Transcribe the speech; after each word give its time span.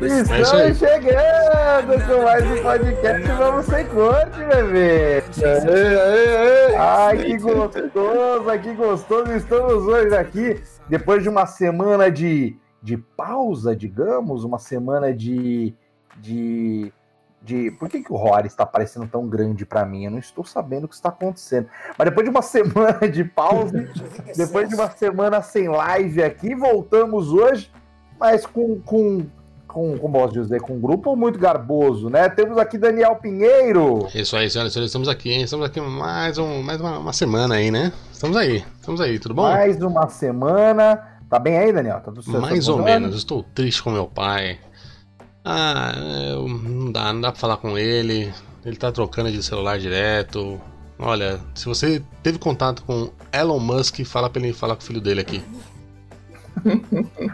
Estamos 0.00 0.78
chegando 0.78 2.06
com 2.06 2.22
mais 2.22 2.44
um 2.44 2.62
podcast 2.62 3.28
Vamos 3.32 3.66
Sem 3.66 3.86
Corte, 3.86 4.38
bebê! 4.44 5.22
Ai, 6.78 7.18
que 7.18 7.36
gostoso, 7.38 8.58
que 8.62 8.74
gostoso! 8.74 9.32
Estamos 9.32 9.86
hoje 9.86 10.16
aqui, 10.16 10.62
depois 10.88 11.22
de 11.22 11.28
uma 11.28 11.46
semana 11.46 12.10
de, 12.10 12.56
de 12.82 12.96
pausa, 12.96 13.74
digamos, 13.74 14.44
uma 14.44 14.58
semana 14.58 15.12
de, 15.12 15.74
de 16.16 16.92
de 17.40 17.70
por 17.72 17.88
que, 17.88 18.02
que 18.02 18.12
o 18.12 18.16
Rory 18.16 18.46
está 18.46 18.66
parecendo 18.66 19.06
tão 19.06 19.26
grande 19.26 19.64
para 19.64 19.84
mim? 19.84 20.04
Eu 20.04 20.10
não 20.10 20.18
estou 20.18 20.44
sabendo 20.44 20.84
o 20.84 20.88
que 20.88 20.94
está 20.94 21.08
acontecendo. 21.08 21.68
Mas 21.96 22.08
depois 22.08 22.24
de 22.24 22.30
uma 22.30 22.42
semana 22.42 23.08
de 23.08 23.24
pausa, 23.24 23.88
depois 24.36 24.68
de 24.68 24.74
uma 24.74 24.90
semana 24.90 25.40
sem 25.42 25.68
live 25.68 26.22
aqui, 26.22 26.54
voltamos 26.54 27.32
hoje, 27.32 27.70
mas 28.18 28.44
com, 28.44 28.80
com, 28.80 29.26
com 29.66 29.96
como 29.98 30.18
posso 30.18 30.34
dizer, 30.34 30.60
com 30.60 30.74
um 30.74 30.80
grupo 30.80 31.14
muito 31.14 31.38
garboso, 31.38 32.10
né? 32.10 32.28
Temos 32.28 32.58
aqui 32.58 32.76
Daniel 32.76 33.16
Pinheiro. 33.16 34.08
Isso 34.14 34.36
aí, 34.36 34.50
senhoras 34.50 34.72
e 34.72 34.74
senhores, 34.74 34.88
estamos 34.88 35.08
aqui, 35.08 35.30
hein? 35.30 35.42
Estamos 35.42 35.64
aqui 35.64 35.80
mais, 35.80 36.38
um, 36.38 36.62
mais 36.62 36.80
uma, 36.80 36.98
uma 36.98 37.12
semana 37.12 37.54
aí, 37.54 37.70
né? 37.70 37.92
Estamos 38.12 38.36
aí, 38.36 38.64
estamos 38.80 39.00
aí, 39.00 39.18
tudo 39.18 39.34
bom? 39.34 39.42
Mais 39.42 39.80
uma 39.80 40.08
semana. 40.08 41.18
Tá 41.30 41.38
bem 41.38 41.58
aí, 41.58 41.72
Daniel? 41.72 41.96
Tá 41.96 42.10
tudo 42.10 42.22
certo? 42.22 42.40
Mais 42.40 42.68
ou 42.68 42.82
menos, 42.82 43.14
estou 43.14 43.42
triste 43.42 43.82
com 43.82 43.90
meu 43.90 44.06
pai. 44.06 44.58
Ah, 45.50 45.94
não 45.96 46.92
dá, 46.92 47.10
não 47.10 47.22
dá 47.22 47.32
pra 47.32 47.40
falar 47.40 47.56
com 47.56 47.78
ele. 47.78 48.30
Ele 48.66 48.76
tá 48.76 48.92
trocando 48.92 49.32
de 49.32 49.42
celular 49.42 49.78
direto. 49.78 50.60
Olha, 50.98 51.40
se 51.54 51.64
você 51.64 52.02
teve 52.22 52.38
contato 52.38 52.84
com 52.84 53.10
Elon 53.32 53.58
Musk, 53.58 54.04
fala 54.04 54.28
pra 54.28 54.42
ele 54.42 54.52
falar 54.52 54.76
com 54.76 54.82
o 54.82 54.84
filho 54.84 55.00
dele 55.00 55.22
aqui. 55.22 55.42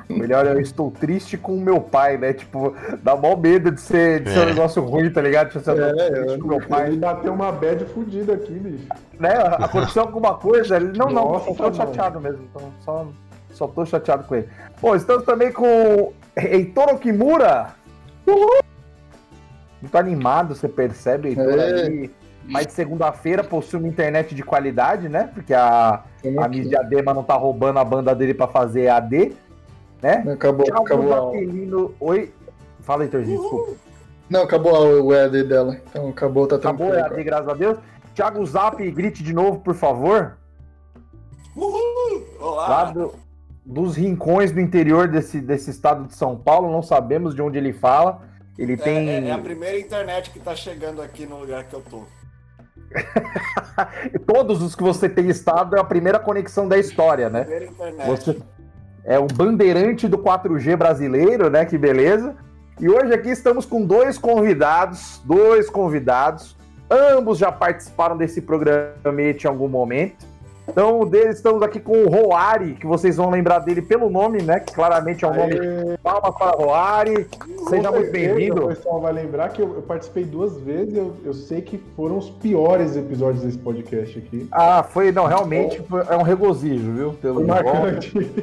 Melhor, 0.09 0.47
eu 0.47 0.61
estou 0.61 0.93
triste 0.93 1.37
com 1.37 1.57
o 1.57 1.61
meu 1.61 1.81
pai, 1.81 2.17
né? 2.17 2.35
Tipo, 2.35 2.73
dá 3.03 3.17
mó 3.17 3.35
medo 3.35 3.73
de 3.73 3.81
ser, 3.81 4.23
de 4.23 4.31
ser 4.31 4.39
um 4.39 4.43
é. 4.43 4.47
negócio 4.47 4.85
ruim, 4.85 5.11
tá 5.11 5.21
ligado? 5.21 5.51
Tipo, 5.51 5.71
é, 5.73 6.35
eu, 6.35 6.39
com 6.39 6.47
meu 6.47 6.61
pai. 6.69 6.87
Ele 6.87 6.99
bateu 6.99 7.33
uma 7.33 7.51
bad 7.51 7.85
fudida 7.87 8.35
aqui, 8.35 8.53
bicho. 8.53 8.87
Né? 9.19 9.35
Aconteceu 9.59 10.03
alguma 10.03 10.35
coisa, 10.35 10.77
ele. 10.77 10.97
Não, 10.97 11.11
Nossa, 11.11 11.47
não, 11.47 11.57
só 11.57 11.65
tô 11.65 11.71
tá 11.71 11.85
chateado 11.85 12.21
mesmo. 12.21 12.45
Então, 12.49 12.73
só, 12.85 13.07
só 13.51 13.67
tô 13.67 13.85
chateado 13.85 14.23
com 14.23 14.37
ele. 14.37 14.49
Bom, 14.81 14.95
estamos 14.95 15.25
também 15.25 15.51
com 15.51 16.13
Heitor 16.37 16.95
Okimura. 16.95 17.75
Uhul! 18.27 18.61
Muito 19.81 19.99
animado, 19.99 20.55
você 20.55 20.69
percebe, 20.69 21.29
Heitor, 21.29 21.59
é. 21.59 21.63
ali. 21.63 22.15
Mas 22.47 22.73
segunda-feira 22.73 23.43
possui 23.43 23.79
uma 23.79 23.89
internet 23.89 24.35
de 24.35 24.43
qualidade, 24.43 25.09
né? 25.09 25.31
Porque 25.33 25.55
a, 25.55 26.03
a 26.39 26.49
Miss 26.49 26.69
Diadema 26.69 27.15
não 27.15 27.23
tá 27.23 27.35
roubando 27.35 27.79
a 27.79 27.85
banda 27.85 28.15
dele 28.15 28.35
pra 28.35 28.47
fazer 28.47 28.89
AD, 28.89 29.33
né? 30.03 30.25
Acabou, 30.31 30.65
Thiago 30.65 30.83
acabou. 30.83 31.29
Apelino... 31.29 31.95
Oi? 32.01 32.33
Fala, 32.81 33.05
Heitorzinho, 33.05 33.41
desculpa. 33.41 33.73
Não, 34.29 34.43
acabou 34.43 35.03
o 35.03 35.15
EAD 35.15 35.45
dela. 35.45 35.81
Então 35.89 36.09
acabou, 36.09 36.47
tá 36.47 36.59
tranquilo. 36.59 36.93
Acabou 36.93 37.11
o 37.11 37.15
EAD, 37.15 37.25
graças 37.25 37.49
a 37.49 37.55
Deus. 37.55 37.79
Thiago 38.15 38.47
Zap, 38.47 38.91
grite 38.91 39.23
de 39.23 39.33
novo, 39.33 39.61
por 39.61 39.75
favor. 39.75 40.37
Uhul! 41.57 42.27
Olá! 42.41 42.69
Lá 42.69 42.85
do, 42.85 43.15
dos 43.65 43.97
rincões 43.97 44.53
do 44.53 44.61
interior 44.61 45.09
desse, 45.09 45.41
desse 45.41 45.71
estado 45.71 46.07
de 46.07 46.15
São 46.15 46.37
Paulo, 46.37 46.71
não 46.71 46.83
sabemos 46.83 47.35
de 47.35 47.41
onde 47.41 47.57
ele 47.57 47.73
fala. 47.73 48.23
Ele 48.59 48.75
é, 48.75 48.77
tem. 48.77 49.09
É, 49.09 49.29
é, 49.29 49.33
a 49.33 49.39
primeira 49.39 49.79
internet 49.79 50.31
que 50.31 50.39
tá 50.39 50.55
chegando 50.55 51.01
aqui 51.01 51.27
no 51.27 51.39
lugar 51.39 51.65
que 51.65 51.75
eu 51.75 51.81
tô. 51.81 52.03
Todos 54.27 54.63
os 54.63 54.77
que 54.77 54.83
você 54.83 55.09
tem 55.09 55.29
estado 55.29 55.77
é 55.77 55.81
a 55.81 55.85
primeira 55.85 56.19
conexão 56.19 56.69
da 56.69 56.79
história, 56.79 57.29
né? 57.29 57.41
Primeira 57.41 57.67
internet. 57.67 58.07
Você 58.07 58.39
é 59.05 59.19
o 59.19 59.27
bandeirante 59.27 60.07
do 60.07 60.19
4G 60.19 60.77
brasileiro, 60.77 61.51
né? 61.51 61.65
Que 61.65 61.77
beleza. 61.77 62.37
E 62.81 62.89
hoje 62.89 63.13
aqui 63.13 63.31
estamos 63.31 63.65
com 63.65 63.85
dois 63.85 64.19
convidados, 64.19 65.21
dois 65.25 65.71
convidados. 65.71 66.57
Ambos 66.91 67.39
já 67.39 67.51
participaram 67.51 68.17
desse 68.17 68.41
programa 68.41 69.23
em 69.23 69.47
algum 69.47 69.69
momento. 69.69 70.34
Então, 70.67 71.09
estamos 71.31 71.63
aqui 71.63 71.79
com 71.79 72.05
o 72.05 72.09
Roari, 72.09 72.75
que 72.75 72.87
vocês 72.87 73.17
vão 73.17 73.31
lembrar 73.31 73.59
dele 73.61 73.83
pelo 73.83 74.09
nome, 74.09 74.43
né? 74.43 74.61
Que 74.61 74.75
claramente 74.75 75.25
é 75.25 75.29
um 75.29 75.35
nome. 75.35 75.57
Palmas 76.03 76.35
para 76.37 76.57
Roari. 76.57 77.29
Seja 77.69 77.91
muito 77.93 78.11
bem-vindo. 78.11 78.65
O 78.65 78.69
pessoal 78.69 79.01
vai 79.01 79.13
lembrar 79.13 79.51
que 79.51 79.61
eu, 79.61 79.75
eu 79.75 79.83
participei 79.83 80.25
duas 80.25 80.59
vezes. 80.59 80.97
Eu, 80.97 81.15
eu, 81.25 81.35
sei 81.35 81.61
que 81.61 81.79
foram 81.95 82.19
os 82.19 82.31
piores 82.31 82.97
episódios 82.97 83.45
desse 83.45 83.59
podcast 83.59 84.19
aqui. 84.19 84.49
Ah, 84.51 84.83
foi, 84.83 85.13
não, 85.13 85.27
realmente 85.27 85.83
foi, 85.83 86.03
é 86.09 86.17
um 86.17 86.23
regozijo, 86.23 86.93
viu? 86.93 87.13
Pelo 87.13 87.37
foi 87.37 87.45
marcante. 87.45 88.35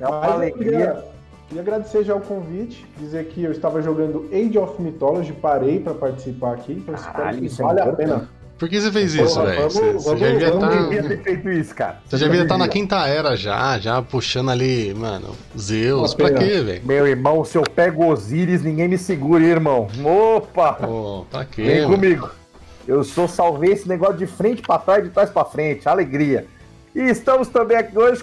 É 0.00 0.06
uma 0.08 0.20
Mas 0.20 0.30
alegria. 0.30 1.04
Queria 1.48 1.62
agradecer 1.62 2.04
já 2.04 2.14
o 2.14 2.20
convite, 2.20 2.86
dizer 2.98 3.26
que 3.26 3.42
eu 3.42 3.52
estava 3.52 3.82
jogando 3.82 4.28
Age 4.32 4.58
of 4.58 4.80
Mythology, 4.80 5.32
parei 5.34 5.78
para 5.78 5.94
participar 5.94 6.54
aqui. 6.54 6.72
Então 6.72 6.94
Caralho, 6.94 7.48
vale 7.50 7.80
a 7.80 7.92
pena. 7.92 8.28
Por 8.58 8.68
que 8.68 8.80
você 8.80 8.92
fez 8.92 9.14
isso, 9.14 9.42
velho? 9.42 9.62
Você, 9.62 9.92
você 9.92 10.16
já 10.16 10.28
devia 10.28 10.48
estar. 10.48 10.68
Tá... 10.68 10.88
ter 10.88 11.22
feito 11.22 11.50
isso, 11.50 11.74
cara. 11.74 11.98
Você 12.06 12.16
já 12.16 12.26
devia 12.26 12.42
estar 12.42 12.54
tá 12.54 12.58
na 12.58 12.68
quinta 12.68 13.06
era 13.06 13.36
já, 13.36 13.78
já 13.78 14.00
puxando 14.00 14.50
ali, 14.50 14.94
mano, 14.94 15.34
Zeus. 15.58 16.14
Pra 16.14 16.30
quê, 16.30 16.60
velho? 16.60 16.82
Meu 16.84 17.06
irmão, 17.06 17.44
se 17.44 17.58
eu 17.58 17.62
pego 17.62 18.06
Osiris, 18.06 18.62
ninguém 18.62 18.86
me 18.86 18.96
segura, 18.96 19.42
irmão. 19.44 19.88
Opa! 20.04 20.78
Oh, 20.86 21.24
pra 21.28 21.44
quê? 21.44 21.62
Vem 21.62 21.82
mano? 21.82 21.94
comigo. 21.94 22.30
Eu 22.86 23.02
sou 23.02 23.26
salvei 23.26 23.72
esse 23.72 23.88
negócio 23.88 24.18
de 24.18 24.26
frente 24.26 24.62
para 24.62 24.78
trás, 24.78 25.02
de 25.02 25.10
trás 25.10 25.30
para 25.30 25.44
frente. 25.44 25.88
Alegria. 25.88 26.46
E 26.94 27.00
estamos 27.00 27.48
também 27.48 27.76
aqui 27.76 27.98
hoje 27.98 28.22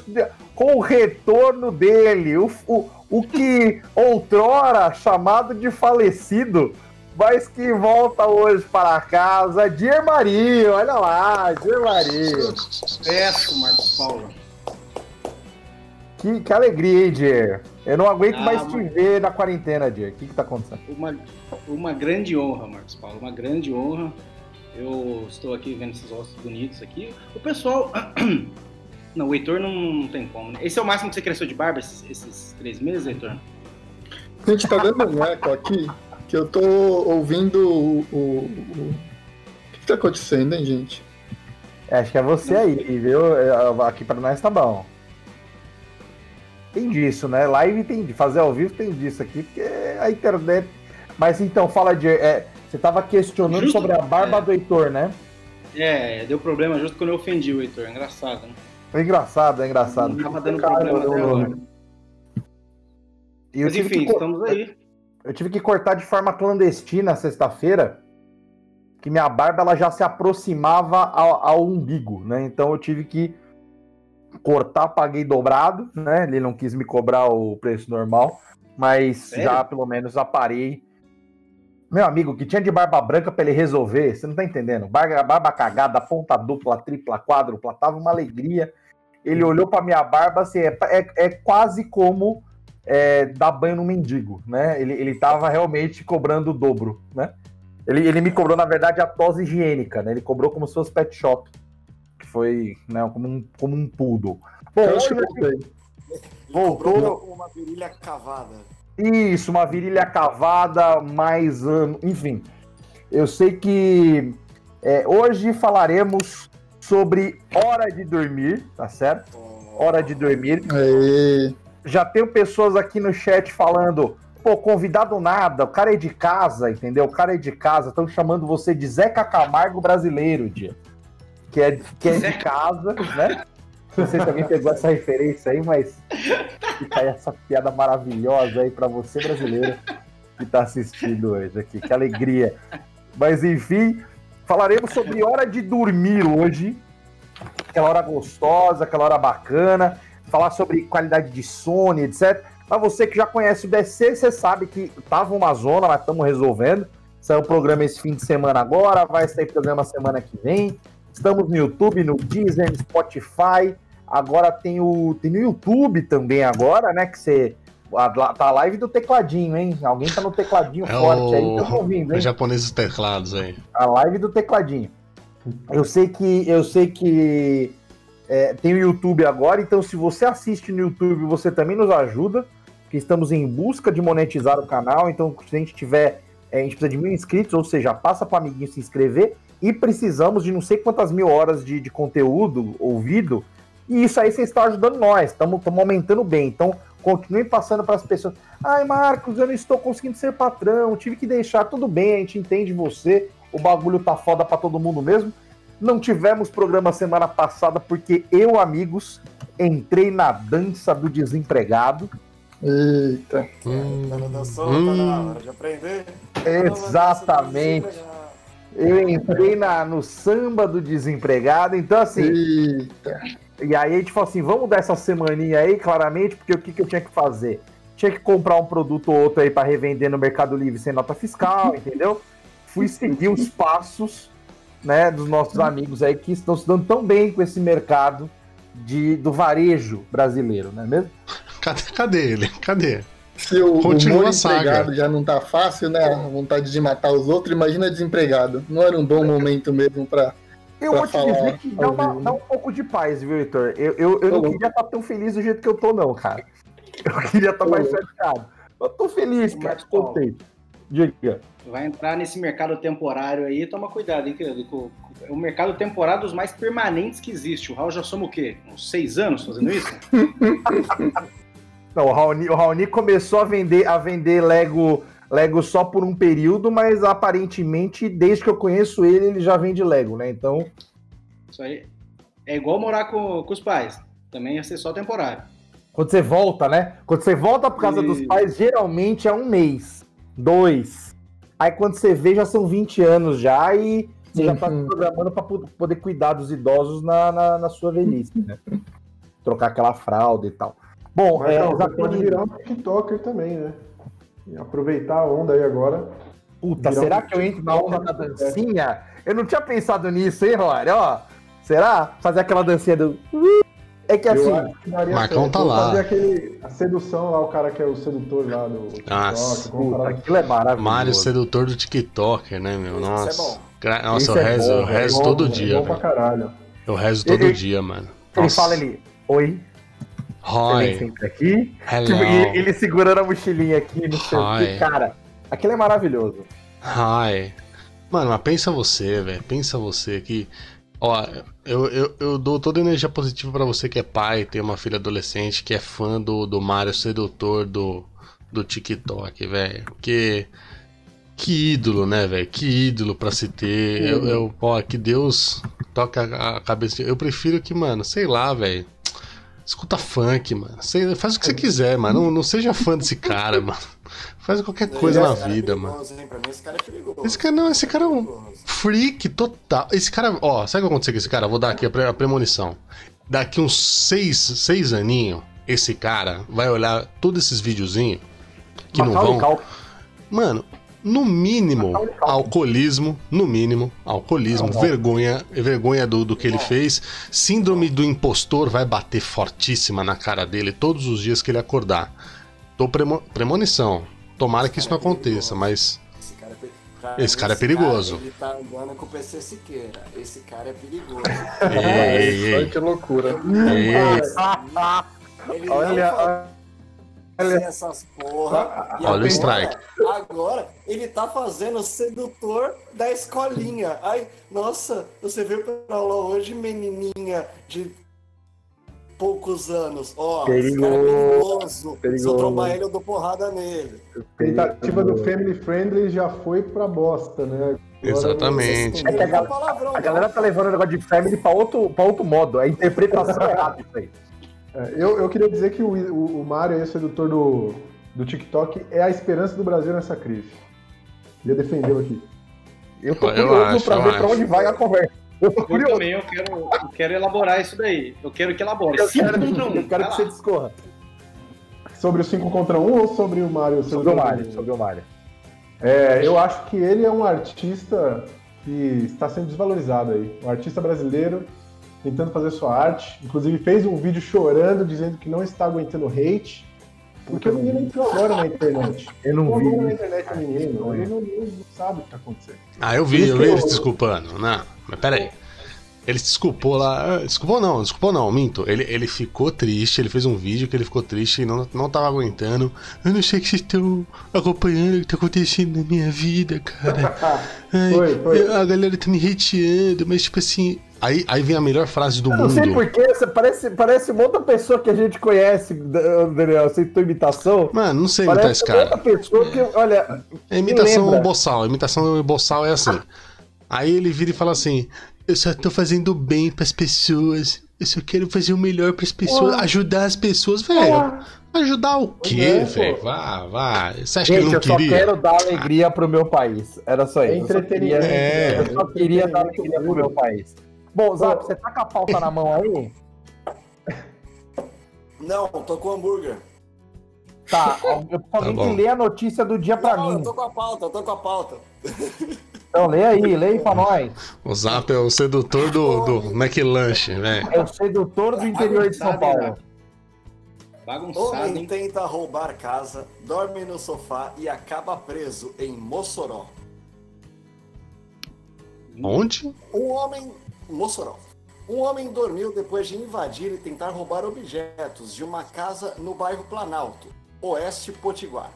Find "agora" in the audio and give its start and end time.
61.22-61.58, 158.62-159.06, 164.08-164.52, 166.44-166.94, 179.26-179.62, 305.64-306.10, 409.16-409.28, 410.12-410.68, 427.58-427.80, 468.12-468.36, 469.60-469.78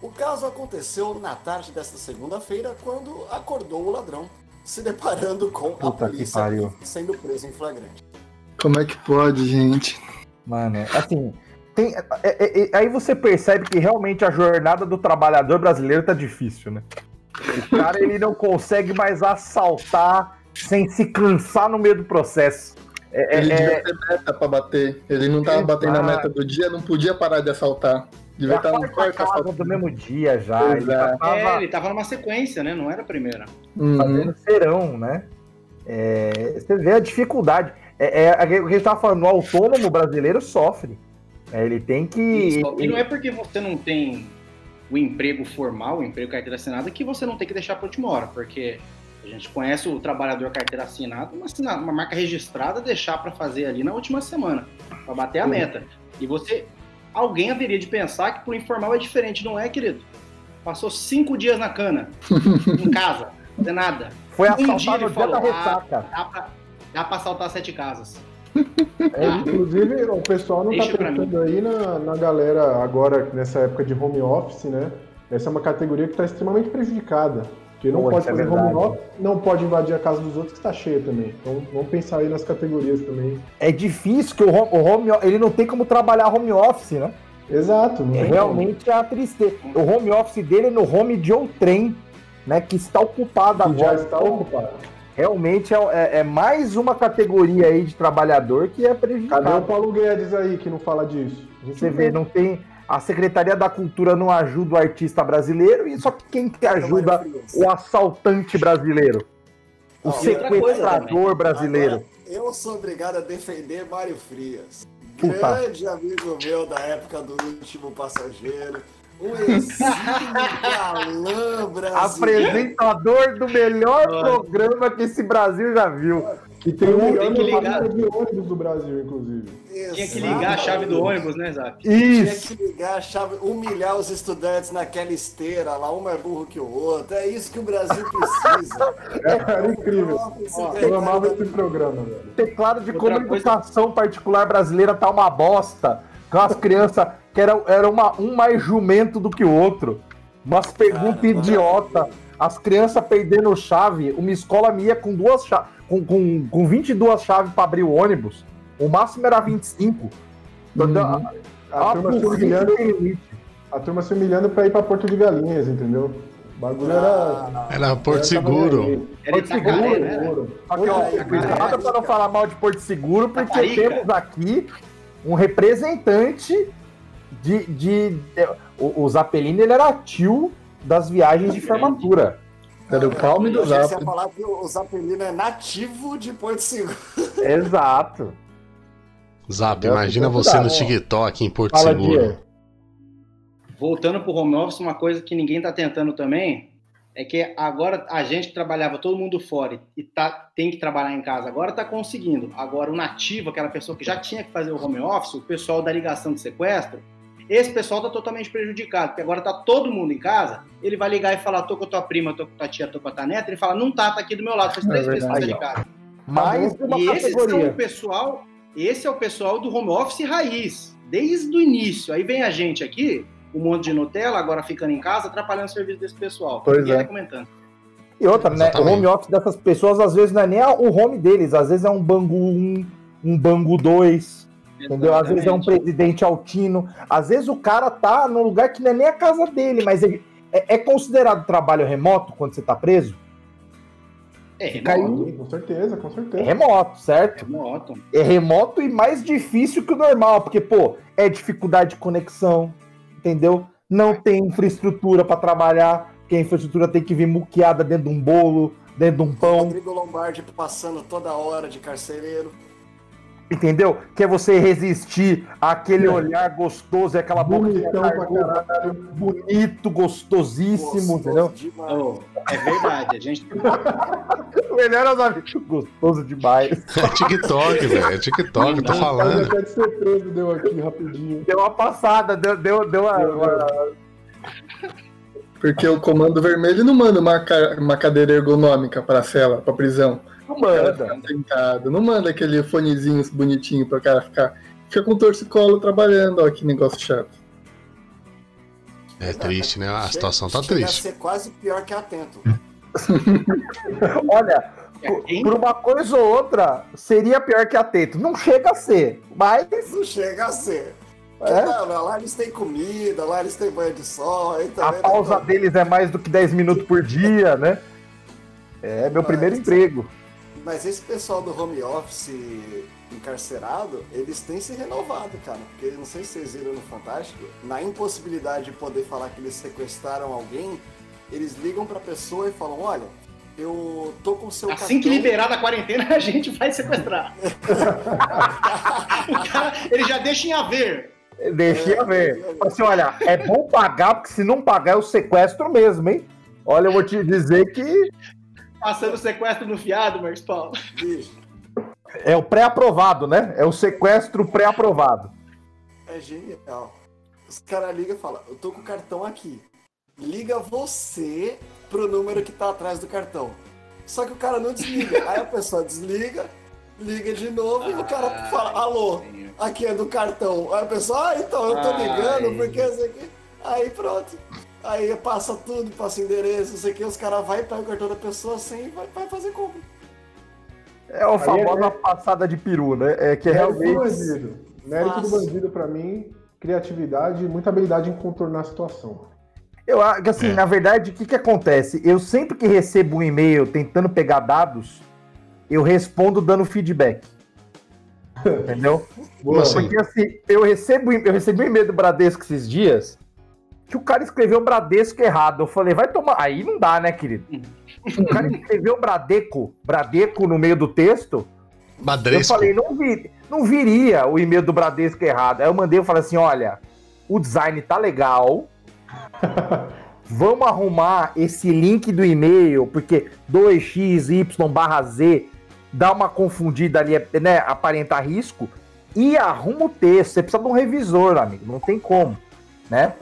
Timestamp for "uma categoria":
75.50-76.06, 96.76-97.66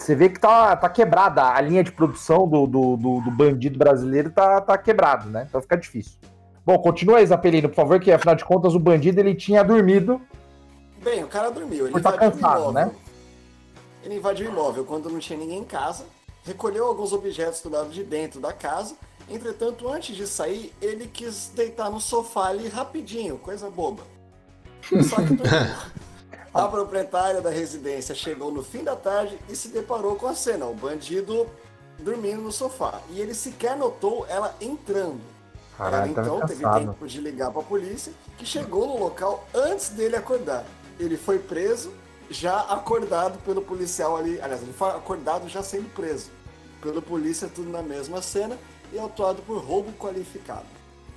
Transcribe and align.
Você 0.00 0.14
vê 0.14 0.30
que 0.30 0.40
tá, 0.40 0.74
tá 0.76 0.88
quebrada. 0.88 1.44
A 1.44 1.60
linha 1.60 1.84
de 1.84 1.92
produção 1.92 2.48
do, 2.48 2.66
do, 2.66 2.96
do, 2.96 3.20
do 3.20 3.30
bandido 3.30 3.78
brasileiro 3.78 4.30
tá, 4.30 4.60
tá 4.60 4.78
quebrado, 4.78 5.28
né? 5.28 5.46
Então 5.46 5.60
fica 5.60 5.76
difícil. 5.76 6.18
Bom, 6.64 6.78
continua 6.78 7.18
aí, 7.18 7.26
Zapelino, 7.26 7.68
por 7.68 7.74
favor, 7.74 8.00
que 8.00 8.10
afinal 8.10 8.34
de 8.34 8.44
contas 8.44 8.74
o 8.74 8.78
bandido 8.78 9.20
ele 9.20 9.34
tinha 9.34 9.62
dormido. 9.62 10.20
Bem, 11.02 11.22
o 11.22 11.26
cara 11.26 11.50
dormiu, 11.50 11.86
ele 11.86 12.00
tá 12.00 12.12
cansado, 12.12 12.60
imóvel. 12.60 12.72
né? 12.72 12.90
Ele 14.02 14.16
invadiu 14.16 14.48
o 14.48 14.52
imóvel 14.52 14.84
quando 14.84 15.10
não 15.10 15.18
tinha 15.18 15.38
ninguém 15.38 15.58
em 15.58 15.64
casa, 15.64 16.04
recolheu 16.44 16.86
alguns 16.86 17.12
objetos 17.12 17.60
do 17.60 17.68
lado 17.68 17.90
de 17.90 18.02
dentro 18.02 18.40
da 18.40 18.52
casa. 18.52 18.94
Entretanto, 19.28 19.88
antes 19.88 20.16
de 20.16 20.26
sair, 20.26 20.72
ele 20.80 21.06
quis 21.06 21.52
deitar 21.54 21.90
no 21.90 22.00
sofá 22.00 22.48
ali 22.48 22.68
rapidinho, 22.68 23.36
coisa 23.38 23.70
boba. 23.70 24.02
Só 24.82 25.16
que 25.16 25.34
dormiu. 25.34 25.76
A 26.52 26.66
proprietária 26.66 27.40
da 27.40 27.50
residência 27.50 28.14
chegou 28.14 28.50
no 28.52 28.62
fim 28.62 28.82
da 28.82 28.96
tarde 28.96 29.38
e 29.48 29.54
se 29.54 29.68
deparou 29.68 30.16
com 30.16 30.26
a 30.26 30.34
cena. 30.34 30.66
O 30.66 30.74
bandido 30.74 31.46
dormindo 31.98 32.42
no 32.42 32.50
sofá. 32.50 33.00
E 33.10 33.20
ele 33.20 33.34
sequer 33.34 33.76
notou 33.76 34.26
ela 34.28 34.54
entrando. 34.60 35.20
ela 35.86 35.90
Caralho, 35.90 36.14
tava 36.14 36.26
então 36.26 36.40
teve 36.46 36.62
cansado. 36.62 36.80
tempo 36.86 37.06
de 37.06 37.20
ligar 37.20 37.50
para 37.52 37.60
a 37.60 37.64
polícia, 37.64 38.12
que 38.36 38.44
chegou 38.44 38.86
no 38.86 38.98
local 38.98 39.46
antes 39.54 39.90
dele 39.90 40.16
acordar. 40.16 40.64
Ele 40.98 41.16
foi 41.16 41.38
preso, 41.38 41.92
já 42.28 42.60
acordado 42.60 43.38
pelo 43.44 43.62
policial 43.62 44.16
ali. 44.16 44.40
Aliás, 44.40 44.62
ele 44.62 44.72
foi 44.72 44.88
acordado 44.88 45.48
já 45.48 45.62
sendo 45.62 45.88
preso 45.94 46.30
pelo 46.82 47.00
polícia, 47.02 47.48
tudo 47.54 47.70
na 47.70 47.82
mesma 47.82 48.20
cena, 48.22 48.58
e 48.92 48.98
autuado 48.98 49.42
por 49.42 49.58
roubo 49.62 49.92
qualificado. 49.92 50.66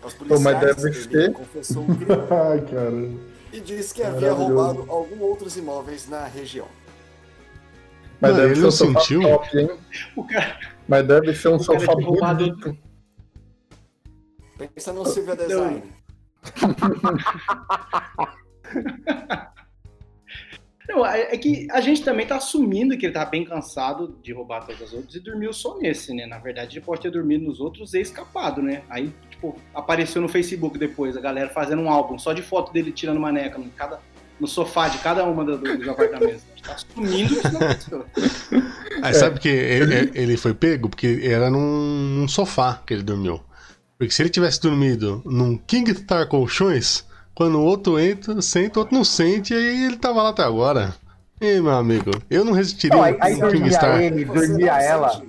Os 0.03 0.13
Pô, 0.27 0.39
mas 0.39 0.59
policiais, 0.59 0.59
deve 0.59 0.89
ele 0.89 1.03
ser. 1.09 1.33
confessou 1.33 1.83
o 1.83 1.91
crime 1.95 2.11
Ai, 2.29 2.61
caramba. 2.61 3.32
E 3.53 3.59
disse 3.59 3.93
que 3.93 4.03
havia 4.03 4.33
roubado 4.33 4.85
alguns 4.89 5.21
outros 5.21 5.55
imóveis 5.55 6.09
na 6.09 6.25
região. 6.25 6.67
Mas 8.19 8.31
Não, 8.31 8.37
deve 8.37 8.53
ele 8.53 8.55
ser 8.55 8.61
não 8.61 8.67
um 8.67 8.71
sofá 8.71 8.99
sentiu? 8.99 9.21
top, 9.21 9.57
hein? 9.57 9.69
O 10.15 10.23
cara, 10.25 10.59
Mas 10.87 11.07
deve 11.07 11.35
ser 11.35 11.47
um 11.49 11.59
sofá 11.59 11.95
bonito. 11.95 12.77
Pensa 14.57 14.93
no 14.93 15.05
Silvia 15.05 15.35
Design. 15.35 15.83
Não, 20.87 21.05
é 21.05 21.33
é 21.33 21.37
que 21.37 21.67
a 21.71 21.79
gente 21.81 22.03
também 22.03 22.25
tá 22.25 22.35
assumindo 22.37 22.97
que 22.97 23.05
ele 23.05 23.13
tá 23.13 23.23
bem 23.25 23.45
cansado 23.45 24.17
de 24.21 24.33
roubar 24.33 24.65
todas 24.65 24.81
as 24.81 24.93
outras 24.93 25.15
e 25.15 25.19
dormiu 25.19 25.53
só 25.53 25.77
nesse, 25.77 26.13
né? 26.13 26.25
Na 26.25 26.37
verdade, 26.39 26.77
ele 26.77 26.85
pode 26.85 27.01
ter 27.01 27.11
dormido 27.11 27.45
nos 27.45 27.59
outros 27.59 27.93
e 27.93 28.01
escapado, 28.01 28.61
né? 28.61 28.81
Aí, 28.89 29.13
tipo, 29.29 29.57
apareceu 29.73 30.21
no 30.21 30.27
Facebook 30.27 30.77
depois, 30.77 31.15
a 31.15 31.21
galera 31.21 31.49
fazendo 31.49 31.81
um 31.81 31.89
álbum 31.89 32.17
só 32.19 32.33
de 32.33 32.41
foto 32.41 32.73
dele 32.73 32.91
tirando 32.91 33.19
maneca 33.19 33.57
no, 33.57 33.69
cada, 33.71 33.99
no 34.39 34.47
sofá 34.47 34.89
de 34.89 34.97
cada 34.97 35.23
uma 35.23 35.45
do- 35.45 35.57
do- 35.57 35.77
dos 35.77 35.87
apartamentos. 35.87 36.43
A 36.43 36.49
gente 36.49 36.63
tá 36.63 36.73
assumindo 36.73 37.35
que 37.35 37.47
isso. 37.77 38.05
Aí 39.01 39.13
sabe 39.13 39.39
que 39.39 39.49
ele, 39.49 40.11
ele 40.13 40.37
foi 40.37 40.53
pego? 40.53 40.89
Porque 40.89 41.19
era 41.23 41.49
num 41.49 42.25
sofá 42.27 42.81
que 42.85 42.93
ele 42.93 43.03
dormiu. 43.03 43.41
Porque 43.97 44.13
se 44.13 44.21
ele 44.21 44.29
tivesse 44.29 44.61
dormido 44.61 45.21
num 45.25 45.57
King 45.57 45.93
Star 45.95 46.27
Colchões, 46.27 47.05
quando 47.35 47.55
o 47.59 47.63
outro 47.63 47.99
entra, 47.99 48.41
senta, 48.41 48.79
o 48.79 48.81
outro 48.83 48.95
não 48.95 49.03
sente, 49.03 49.53
e 49.53 49.57
aí 49.57 49.85
ele 49.85 49.97
tava 49.97 50.21
lá 50.23 50.29
até 50.29 50.43
agora. 50.43 50.93
E 51.41 51.59
meu 51.59 51.71
amigo, 51.71 52.11
eu 52.29 52.45
não 52.45 52.53
resistiria 52.53 52.95
Não, 52.97 53.03
aí, 53.03 53.17
aí 53.19 53.35
dormia 53.39 53.71
Star. 53.71 54.01
ele, 54.01 54.23
dormia 54.25 54.81
ela, 54.81 55.09
sente. 55.09 55.27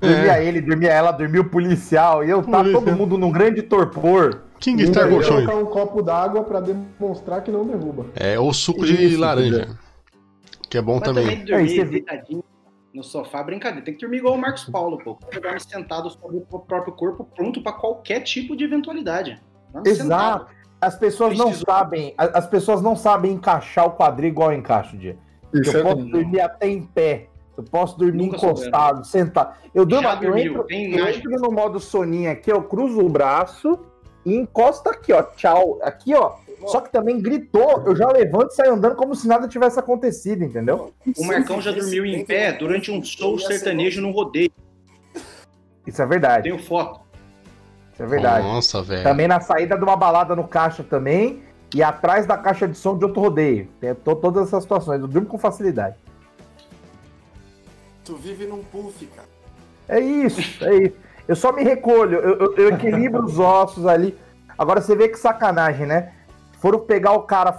dormia 0.00 0.38
É. 0.38 0.44
ele, 0.44 0.60
dormia 0.60 0.90
ela, 0.90 1.12
dormia 1.12 1.40
o 1.40 1.48
policial, 1.48 2.24
e 2.24 2.30
eu 2.30 2.42
tava 2.42 2.64
Polícia. 2.64 2.80
todo 2.80 2.96
mundo 2.96 3.18
num 3.18 3.30
grande 3.30 3.62
torpor. 3.62 4.42
King 4.58 4.82
E 4.82 4.86
Star 4.86 5.08
Colchões. 5.08 5.44
colocar 5.44 5.56
um 5.56 5.66
copo 5.72 6.02
d'água 6.02 6.44
pra 6.44 6.60
demonstrar 6.60 7.42
que 7.42 7.50
não 7.50 7.66
derruba. 7.66 8.06
É, 8.14 8.38
ou 8.38 8.52
suco 8.54 8.84
de 8.86 9.06
Isso, 9.06 9.18
laranja. 9.20 9.76
Que 10.70 10.78
é 10.78 10.82
bom 10.82 10.94
Mas 11.00 11.02
também. 11.08 11.24
também 11.24 11.44
dormir 11.44 11.54
Aí 11.62 11.68
você 11.68 11.84
vê- 11.84 11.90
deitadinho 11.90 12.44
no 12.94 13.02
sofá, 13.02 13.42
brincadeira. 13.42 13.84
Tem 13.84 13.92
que 13.94 14.00
dormir 14.00 14.18
igual 14.18 14.34
o 14.34 14.38
Marcos 14.40 14.64
Paulo, 14.64 14.98
pô. 14.98 15.18
Dorme 15.40 15.58
sentado 15.60 16.08
sobre 16.10 16.36
o 16.36 16.60
próprio 16.60 16.92
corpo, 16.94 17.24
pronto 17.36 17.60
pra 17.60 17.72
qualquer 17.72 18.20
tipo 18.20 18.56
de 18.56 18.64
eventualidade. 18.64 19.40
Exato. 19.84 19.96
sentado. 20.02 20.46
As 20.82 20.96
pessoas 20.98 21.38
não 21.38 21.54
sabem, 21.54 22.12
as 22.18 22.44
pessoas 22.48 22.82
não 22.82 22.96
sabem 22.96 23.30
encaixar 23.30 23.86
o 23.86 23.92
quadril 23.92 24.30
igual 24.30 24.50
eu 24.50 24.58
encaixo, 24.58 24.96
dia. 24.96 25.16
Isso 25.54 25.76
Eu 25.76 25.80
é 25.80 25.82
posso 25.84 25.96
bom. 26.04 26.10
dormir 26.10 26.40
até 26.40 26.66
em 26.66 26.82
pé. 26.82 27.28
Eu 27.56 27.62
posso 27.62 27.96
dormir 27.96 28.24
Nunca 28.24 28.36
encostado, 28.36 29.06
sentado. 29.06 29.54
Eu 29.72 29.86
durmo 29.86 30.08
eu 30.08 30.16
dormiu, 30.16 30.64
entro, 30.68 30.98
eu 30.98 31.08
entro 31.08 31.30
no 31.40 31.52
modo 31.52 31.78
soninho 31.78 32.32
aqui, 32.32 32.50
eu 32.50 32.64
cruzo 32.64 32.98
o 33.00 33.08
braço 33.08 33.78
e 34.26 34.34
encosta 34.34 34.90
aqui, 34.90 35.12
ó. 35.12 35.22
Tchau. 35.22 35.78
Aqui, 35.82 36.14
ó. 36.14 36.32
Só 36.66 36.80
que 36.80 36.90
também 36.90 37.20
gritou, 37.20 37.84
eu 37.86 37.94
já 37.94 38.08
levanto 38.10 38.50
e 38.50 38.54
saio 38.54 38.72
andando 38.72 38.96
como 38.96 39.14
se 39.14 39.28
nada 39.28 39.46
tivesse 39.46 39.78
acontecido, 39.78 40.42
entendeu? 40.42 40.92
O 41.16 41.24
Marcão 41.24 41.60
já 41.60 41.70
dormiu 41.70 42.04
em 42.04 42.24
pé 42.24 42.52
durante 42.52 42.90
um 42.90 43.02
show 43.04 43.38
sertanejo 43.38 44.00
no 44.00 44.10
rodeio. 44.10 44.50
Isso 45.86 46.02
é 46.02 46.06
verdade. 46.06 46.44
Tenho 46.44 46.58
foto. 46.58 47.00
Isso 48.06 48.14
é 48.14 48.16
verdade. 48.20 48.46
Nossa, 48.46 48.82
velho. 48.82 49.02
Também 49.02 49.28
na 49.28 49.40
saída 49.40 49.76
de 49.76 49.82
uma 49.84 49.96
balada 49.96 50.34
no 50.36 50.44
caixa 50.46 50.82
também. 50.82 51.42
E 51.74 51.82
atrás 51.82 52.26
da 52.26 52.36
caixa 52.36 52.68
de 52.68 52.76
som 52.76 52.98
de 52.98 53.04
outro 53.04 53.20
rodeio. 53.20 53.66
Tem 53.80 53.94
to- 53.94 54.16
todas 54.16 54.48
essas 54.48 54.62
situações. 54.62 55.00
Eu 55.00 55.08
durmo 55.08 55.26
com 55.26 55.38
facilidade. 55.38 55.96
Tu 58.04 58.14
vive 58.16 58.46
num 58.46 58.62
puff, 58.62 59.06
cara. 59.06 59.28
É 59.88 60.00
isso, 60.00 60.64
é 60.64 60.74
isso. 60.74 60.96
Eu 61.26 61.36
só 61.36 61.52
me 61.52 61.62
recolho, 61.62 62.18
eu, 62.18 62.36
eu- 62.38 62.54
eu 62.56 62.68
equilibro 62.70 63.24
os 63.24 63.38
ossos 63.38 63.86
ali. 63.86 64.16
Agora 64.58 64.80
você 64.80 64.94
vê 64.94 65.08
que 65.08 65.18
sacanagem, 65.18 65.86
né? 65.86 66.12
Foram 66.60 66.80
pegar 66.80 67.12
o 67.12 67.22
cara, 67.22 67.52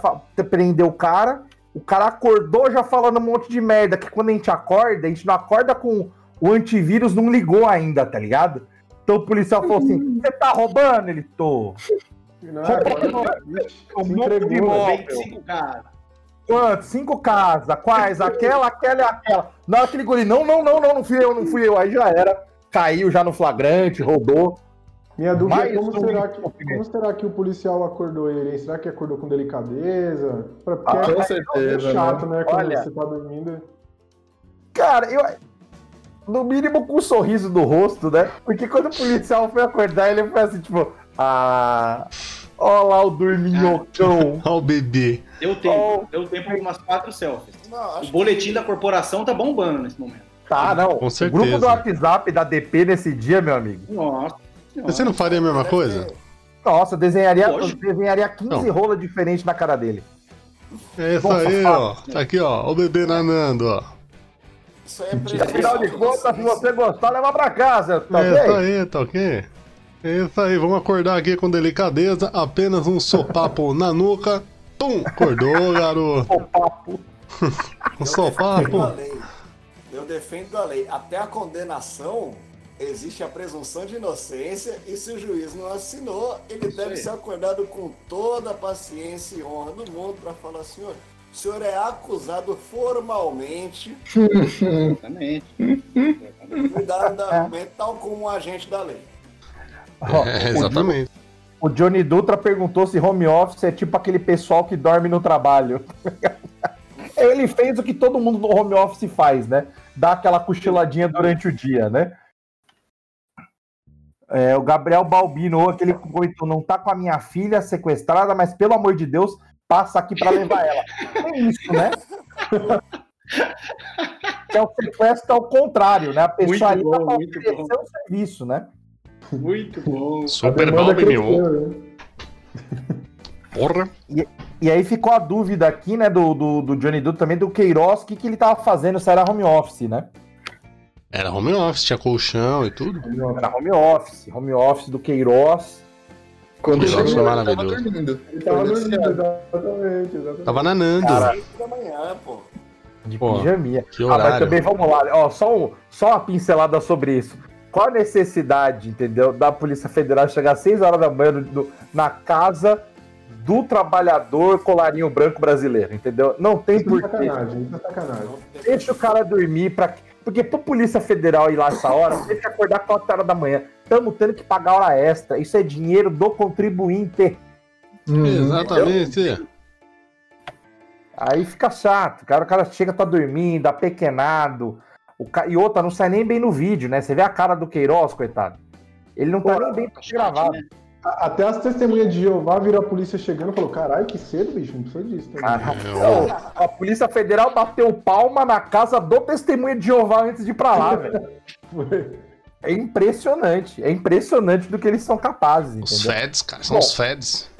prender 0.48 0.84
o 0.86 0.92
cara, 0.92 1.42
o 1.74 1.80
cara 1.80 2.06
acordou 2.06 2.70
já 2.70 2.82
falando 2.84 3.16
um 3.18 3.22
monte 3.22 3.50
de 3.50 3.60
merda, 3.60 3.96
que 3.96 4.10
quando 4.10 4.28
a 4.28 4.32
gente 4.32 4.50
acorda, 4.50 5.06
a 5.06 5.10
gente 5.10 5.26
não 5.26 5.34
acorda 5.34 5.74
com 5.74 6.08
o 6.40 6.52
antivírus 6.52 7.14
não 7.14 7.30
ligou 7.30 7.66
ainda, 7.66 8.04
tá 8.06 8.18
ligado? 8.18 8.66
Então 9.04 9.16
o 9.16 9.26
policial 9.26 9.62
falou 9.62 9.78
assim: 9.78 10.18
você 10.20 10.32
tá 10.32 10.50
roubando? 10.50 11.08
Ele 11.10 11.22
tô. 11.22 11.74
Não, 12.42 12.62
agora, 12.62 13.38
Um 13.96 14.04
monte 14.04 14.28
de 14.40 14.44
entregou. 14.46 14.52
imóvel. 14.52 14.96
25 14.96 15.42
caras. 15.44 15.84
Quanto? 16.46 16.82
Cinco 16.84 17.18
casas. 17.20 17.74
Quais? 17.82 18.20
Aquela, 18.20 18.66
aquela 18.66 19.00
e 19.00 19.04
aquela. 19.04 19.50
Na 19.66 19.78
hora 19.78 19.88
que 19.88 19.96
ele 19.96 20.04
guri, 20.04 20.24
não, 20.26 20.44
não, 20.44 20.62
não, 20.62 20.78
não, 20.80 20.94
não 20.96 21.04
fui 21.04 21.22
eu, 21.24 21.34
não 21.34 21.46
fui 21.46 21.66
eu. 21.66 21.78
Aí 21.78 21.90
já 21.90 22.08
era. 22.10 22.44
Caiu 22.70 23.10
já 23.10 23.22
no 23.24 23.32
flagrante, 23.32 24.02
roubou. 24.02 24.58
Minha 25.16 25.32
dúvida 25.34 25.56
Mais 25.56 25.72
é 25.72 25.76
como 25.76 25.88
um 25.96 26.00
será, 26.00 26.28
que, 26.28 26.40
como 26.42 26.84
será 26.84 27.12
que 27.14 27.24
o 27.24 27.30
policial 27.30 27.84
acordou 27.84 28.28
ele? 28.30 28.50
hein? 28.50 28.58
Será 28.58 28.78
que 28.78 28.88
acordou 28.88 29.16
com 29.16 29.28
delicadeza? 29.28 30.46
Pra- 30.64 30.76
Porque 30.76 30.96
Ah, 30.98 31.00
é, 31.02 31.14
Com 31.14 31.20
é 31.20 31.24
certeza, 31.24 31.92
chato, 31.92 32.26
né? 32.26 32.42
Quando 32.44 32.56
Olha- 32.66 32.82
você 32.82 32.90
tá 32.90 33.04
dormindo. 33.04 33.62
Cara, 34.74 35.10
eu. 35.10 35.20
No 36.26 36.42
mínimo 36.44 36.86
com 36.86 36.98
um 36.98 37.02
sorriso 37.02 37.48
no 37.50 37.64
rosto, 37.64 38.10
né? 38.10 38.30
Porque 38.44 38.66
quando 38.66 38.86
o 38.86 38.96
policial 38.96 39.48
foi 39.50 39.62
acordar, 39.62 40.10
ele 40.10 40.28
foi 40.28 40.40
assim, 40.40 40.60
tipo, 40.60 40.92
ah. 41.18 42.06
Ó 42.56 42.82
lá 42.84 43.04
o 43.04 43.10
dorminhocão. 43.10 44.40
Olha 44.46 44.54
o 44.54 44.60
bebê. 44.60 45.22
Deu 45.40 45.54
tempo. 45.56 46.04
Oh. 46.04 46.06
Deu 46.10 46.26
tempo 46.26 46.50
de 46.54 46.60
umas 46.60 46.78
quatro 46.78 47.12
selfies. 47.12 47.54
Não, 47.70 47.96
acho 47.96 48.08
O 48.08 48.12
boletim 48.12 48.46
que- 48.48 48.52
da 48.54 48.62
corporação 48.62 49.24
tá 49.24 49.34
bombando 49.34 49.80
nesse 49.82 50.00
momento. 50.00 50.22
Tá, 50.48 50.74
não. 50.74 50.96
Com 50.96 51.06
O 51.06 51.10
certeza. 51.10 51.42
grupo 51.42 51.58
do 51.58 51.66
WhatsApp 51.66 52.30
da 52.30 52.44
DP 52.44 52.84
nesse 52.84 53.12
dia, 53.12 53.40
meu 53.42 53.54
amigo. 53.56 53.82
Nossa. 53.92 54.36
Você 54.84 55.02
não 55.04 55.12
faria 55.12 55.38
a 55.38 55.42
mesma 55.42 55.64
coisa? 55.64 56.06
Nossa, 56.64 56.94
eu 56.94 56.98
desenharia, 56.98 57.46
eu 57.48 57.68
desenharia 57.74 58.28
15 58.28 58.48
Não. 58.66 58.72
rolas 58.72 58.98
diferentes 58.98 59.44
na 59.44 59.52
cara 59.54 59.76
dele. 59.76 60.02
É 60.98 61.16
isso 61.16 61.28
Nossa, 61.28 61.48
aí, 61.48 61.64
ó. 61.64 61.94
Tá 62.12 62.20
aqui, 62.20 62.38
ó. 62.40 62.70
O 62.70 62.74
bebê 62.74 63.04
nanando, 63.06 63.66
ó. 63.66 63.82
Isso 64.86 65.02
aí 65.02 65.10
é 65.10 65.42
Afinal 65.42 65.78
de 65.78 65.88
contas, 65.90 66.36
se 66.36 66.42
você 66.42 66.72
gostar, 66.72 67.10
leva 67.10 67.32
pra 67.32 67.50
casa, 67.50 68.00
tá 68.00 68.20
é 68.24 68.32
isso 68.32 68.46
bem? 68.56 68.56
aí, 68.80 68.86
tá 68.86 69.00
ok? 69.00 69.44
É 70.04 70.16
isso 70.18 70.40
aí, 70.40 70.58
vamos 70.58 70.76
acordar 70.76 71.16
aqui 71.16 71.36
com 71.36 71.50
delicadeza. 71.50 72.30
Apenas 72.34 72.86
um 72.86 73.00
sopapo 73.00 73.72
na 73.74 73.92
nuca. 73.92 74.42
Tum! 74.78 75.02
Acordou, 75.04 75.72
garoto. 75.72 76.32
O 76.34 76.40
papo. 76.46 77.00
Um 78.00 78.04
Eu 78.04 78.04
defendo 78.04 78.04
a 78.04 78.06
sopapo. 78.06 78.86
lei. 78.96 79.12
Eu 79.92 80.04
defendo 80.04 80.56
a 80.56 80.64
lei. 80.64 80.86
Até 80.88 81.16
a 81.16 81.26
condenação, 81.26 82.34
existe 82.78 83.22
a 83.22 83.28
presunção 83.28 83.86
de 83.86 83.96
inocência 83.96 84.78
e 84.86 84.96
se 84.96 85.12
o 85.12 85.18
juiz 85.18 85.54
não 85.54 85.72
assinou, 85.72 86.38
ele 86.50 86.68
Isso 86.68 86.76
deve 86.76 86.90
aí. 86.90 86.96
ser 86.96 87.10
acordado 87.10 87.64
com 87.66 87.90
toda 88.08 88.50
a 88.50 88.54
paciência 88.54 89.36
e 89.36 89.42
honra 89.42 89.72
do 89.72 89.90
mundo 89.92 90.16
para 90.22 90.32
falar, 90.34 90.64
senhor, 90.64 90.94
o 91.34 91.36
senhor 91.36 91.62
é 91.62 91.76
acusado 91.76 92.54
formalmente 92.54 93.96
Exatamente. 94.06 95.44
de 95.58 96.68
cuidar 96.72 97.08
da 97.08 97.50
tal 97.76 97.96
como 97.96 98.22
um 98.22 98.28
agente 98.28 98.70
da 98.70 98.82
lei. 98.82 99.02
É, 100.00 100.50
exatamente. 100.54 101.10
O 101.60 101.68
Johnny 101.68 102.04
Dutra 102.04 102.36
perguntou 102.36 102.86
se 102.86 103.00
home 103.00 103.26
office 103.26 103.64
é 103.64 103.72
tipo 103.72 103.96
aquele 103.96 104.20
pessoal 104.20 104.64
que 104.64 104.76
dorme 104.76 105.08
no 105.08 105.20
trabalho. 105.20 105.84
Ele 107.16 107.48
fez 107.48 107.80
o 107.80 107.82
que 107.82 107.94
todo 107.94 108.20
mundo 108.20 108.38
no 108.38 108.56
home 108.56 108.74
office 108.74 109.10
faz, 109.10 109.48
né? 109.48 109.66
Dá 109.96 110.12
aquela 110.12 110.38
cochiladinha 110.38 111.08
durante 111.08 111.48
o 111.48 111.52
dia, 111.52 111.90
né? 111.90 112.16
É, 114.28 114.56
o 114.56 114.62
Gabriel 114.62 115.04
Balbino, 115.04 115.68
aquele 115.68 115.94
que 115.94 116.00
comentou, 116.00 116.46
não 116.46 116.62
tá 116.62 116.78
com 116.78 116.90
a 116.90 116.94
minha 116.94 117.18
filha 117.18 117.60
sequestrada, 117.60 118.34
mas 118.34 118.54
pelo 118.54 118.74
amor 118.74 118.94
de 118.94 119.06
Deus, 119.06 119.36
passa 119.68 119.98
aqui 119.98 120.14
pra 120.14 120.30
levar 120.30 120.66
ela. 120.66 120.84
É 121.14 121.38
isso, 121.38 121.72
né? 121.72 121.90
Que 124.50 124.58
é 124.58 124.62
o 124.62 124.70
sequestro 124.80 125.34
ao 125.34 125.44
contrário, 125.44 126.12
né? 126.12 126.22
A 126.22 126.28
pessoa 126.28 126.70
ali 126.70 126.84
Muito 126.84 126.98
tá 126.98 126.98
bom, 126.98 127.06
pra 127.06 127.16
muito 127.16 127.38
oferecer 127.38 127.66
bom. 127.66 127.82
o 127.82 127.86
serviço, 127.88 128.46
né? 128.46 128.66
Muito 129.32 129.80
bom. 129.80 130.28
Super 130.28 130.70
meu. 130.70 130.94
cresceu, 130.94 131.66
hein? 131.66 131.94
Porra. 133.52 133.88
E 134.60 134.70
aí 134.70 134.82
ficou 134.84 135.12
a 135.12 135.18
dúvida 135.18 135.66
aqui, 135.68 135.96
né, 135.96 136.10
do, 136.10 136.34
do, 136.34 136.62
do 136.62 136.76
Johnny 136.76 137.00
Dutra 137.00 137.20
também, 137.20 137.36
do 137.36 137.50
Queiroz, 137.50 138.02
o 138.02 138.06
que, 138.06 138.16
que 138.16 138.26
ele 138.26 138.36
tava 138.36 138.62
fazendo, 138.62 138.98
se 138.98 139.10
era 139.10 139.24
home 139.28 139.44
office, 139.44 139.88
né? 139.88 140.08
Era 141.12 141.30
home 141.30 141.52
office, 141.52 141.84
tinha 141.84 141.98
colchão 141.98 142.66
e 142.66 142.70
tudo. 142.70 143.00
Era 143.36 143.56
home 143.56 143.70
office, 143.70 144.28
home 144.34 144.52
office 144.52 144.88
do 144.88 144.98
Queiroz. 144.98 145.83
Quando 146.64 146.80
Que 146.80 146.88
chegou, 146.88 147.04
ele 147.30 147.44
tava 147.44 147.64
dormindo. 147.64 148.20
Ele 148.32 148.42
tava 148.42 148.64
dormindo, 148.64 149.10
exatamente, 149.10 150.16
exatamente. 150.16 150.42
Tava 150.44 150.62
nanando. 150.62 151.06
Cara, 151.06 151.36
da 151.58 151.66
manhã, 151.68 152.16
pô. 152.24 152.38
De 153.04 153.18
Pô, 153.18 153.34
pijaminha. 153.34 153.82
que 153.82 154.02
Ah, 154.02 154.06
mas 154.08 154.18
horário. 154.24 154.46
também 154.46 154.60
vamos 154.62 154.88
lá, 154.88 155.02
ó, 155.12 155.28
só, 155.28 155.54
um- 155.54 155.72
só 155.90 156.06
uma 156.08 156.20
pincelada 156.20 156.80
sobre 156.80 157.18
isso. 157.18 157.36
Qual 157.70 157.88
a 157.88 157.90
necessidade, 157.90 158.88
entendeu, 158.88 159.30
da 159.30 159.52
Polícia 159.52 159.90
Federal 159.90 160.26
chegar 160.26 160.52
às 160.52 160.60
6 160.60 160.80
horas 160.80 160.98
da 160.98 161.10
manhã 161.10 161.32
no- 161.32 161.40
no- 161.42 161.68
na 161.92 162.08
casa 162.08 162.80
do 163.28 163.62
trabalhador 163.64 164.60
colarinho 164.60 165.10
branco 165.10 165.38
brasileiro, 165.38 165.92
entendeu? 165.92 166.34
Não 166.38 166.56
tem 166.56 166.76
Isso 166.76 166.86
é 166.86 166.88
porquê. 166.88 167.26
sacanagem, 167.26 167.62
isso 167.62 167.76
é 167.76 167.78
sacanagem. 167.78 168.28
Deixa 168.64 168.92
o 168.92 168.94
cara 168.94 169.22
dormir 169.22 169.68
pra. 169.70 169.94
Porque 170.24 170.42
pra 170.42 170.58
Polícia 170.58 170.98
Federal 171.02 171.50
ir 171.50 171.56
lá 171.56 171.68
essa 171.68 171.92
hora, 171.92 172.16
tem 172.26 172.40
que 172.40 172.46
acordar 172.46 172.78
4 172.78 173.12
horas 173.12 173.26
da 173.26 173.34
manhã. 173.34 173.64
Estamos 173.84 174.14
tendo 174.16 174.34
que 174.34 174.42
pagar 174.42 174.74
hora 174.74 174.98
extra. 174.98 175.38
Isso 175.38 175.56
é 175.56 175.62
dinheiro 175.62 176.10
do 176.10 176.30
contribuinte. 176.30 177.36
Uhum. 178.08 178.26
Exatamente. 178.26 179.46
Aí 181.16 181.44
fica 181.44 181.70
chato. 181.70 182.22
O 182.22 182.26
cara, 182.26 182.44
o 182.44 182.46
cara 182.46 182.64
chega, 182.64 182.92
tá 182.92 183.04
dormindo, 183.04 183.66
apequenado. 183.66 184.80
O 185.18 185.28
ca... 185.28 185.46
E 185.46 185.56
outra, 185.56 185.82
não 185.82 185.90
sai 185.90 186.08
nem 186.08 186.26
bem 186.26 186.40
no 186.40 186.50
vídeo, 186.50 186.88
né? 186.88 187.00
Você 187.00 187.14
vê 187.14 187.22
a 187.22 187.28
cara 187.28 187.54
do 187.54 187.66
Queiroz, 187.68 188.12
coitado. 188.14 188.58
Ele 189.16 189.30
não 189.30 189.40
tá 189.40 189.54
Pô, 189.54 189.60
nem 189.60 189.72
bem 189.72 189.88
pra 189.88 190.02
Chat, 190.02 190.12
gravado. 190.14 190.52
né? 190.52 190.62
A- 191.04 191.26
Até 191.26 191.46
as 191.46 191.58
testemunhas 191.58 192.12
de 192.12 192.22
Jeová 192.22 192.58
viram 192.58 192.80
a 192.80 192.82
polícia 192.82 193.16
chegando 193.18 193.52
e 193.52 193.54
falou: 193.54 193.70
caralho, 193.70 194.06
que 194.06 194.18
cedo, 194.18 194.52
bicho, 194.52 194.72
não 194.74 194.82
precisa 194.82 195.04
disso. 195.04 195.28
também." 195.28 195.42
Cara, 195.42 195.62
É, 195.62 196.64
a 196.64 196.66
Polícia 196.66 197.08
Federal 197.08 197.54
bateu 197.54 197.92
palma 197.92 198.44
na 198.44 198.58
casa 198.60 198.98
do 198.98 199.20
testemunha 199.20 199.76
de 199.76 199.86
Jeová 199.86 200.24
antes 200.24 200.44
de 200.44 200.50
ir 200.50 200.54
pra 200.54 200.74
lá, 200.76 200.96
velho. 200.96 201.28
É 202.64 202.72
impressionante. 202.72 203.82
É 203.82 203.90
impressionante 203.90 204.68
do 204.68 204.78
que 204.78 204.88
eles 204.88 205.02
são 205.02 205.16
capazes, 205.16 205.80
Os 205.82 205.92
entendeu? 206.04 206.20
feds, 206.20 206.42
cara. 206.42 206.62
São 206.62 206.74
Bom, 206.74 206.80
os 206.80 206.94
feds. 206.94 207.50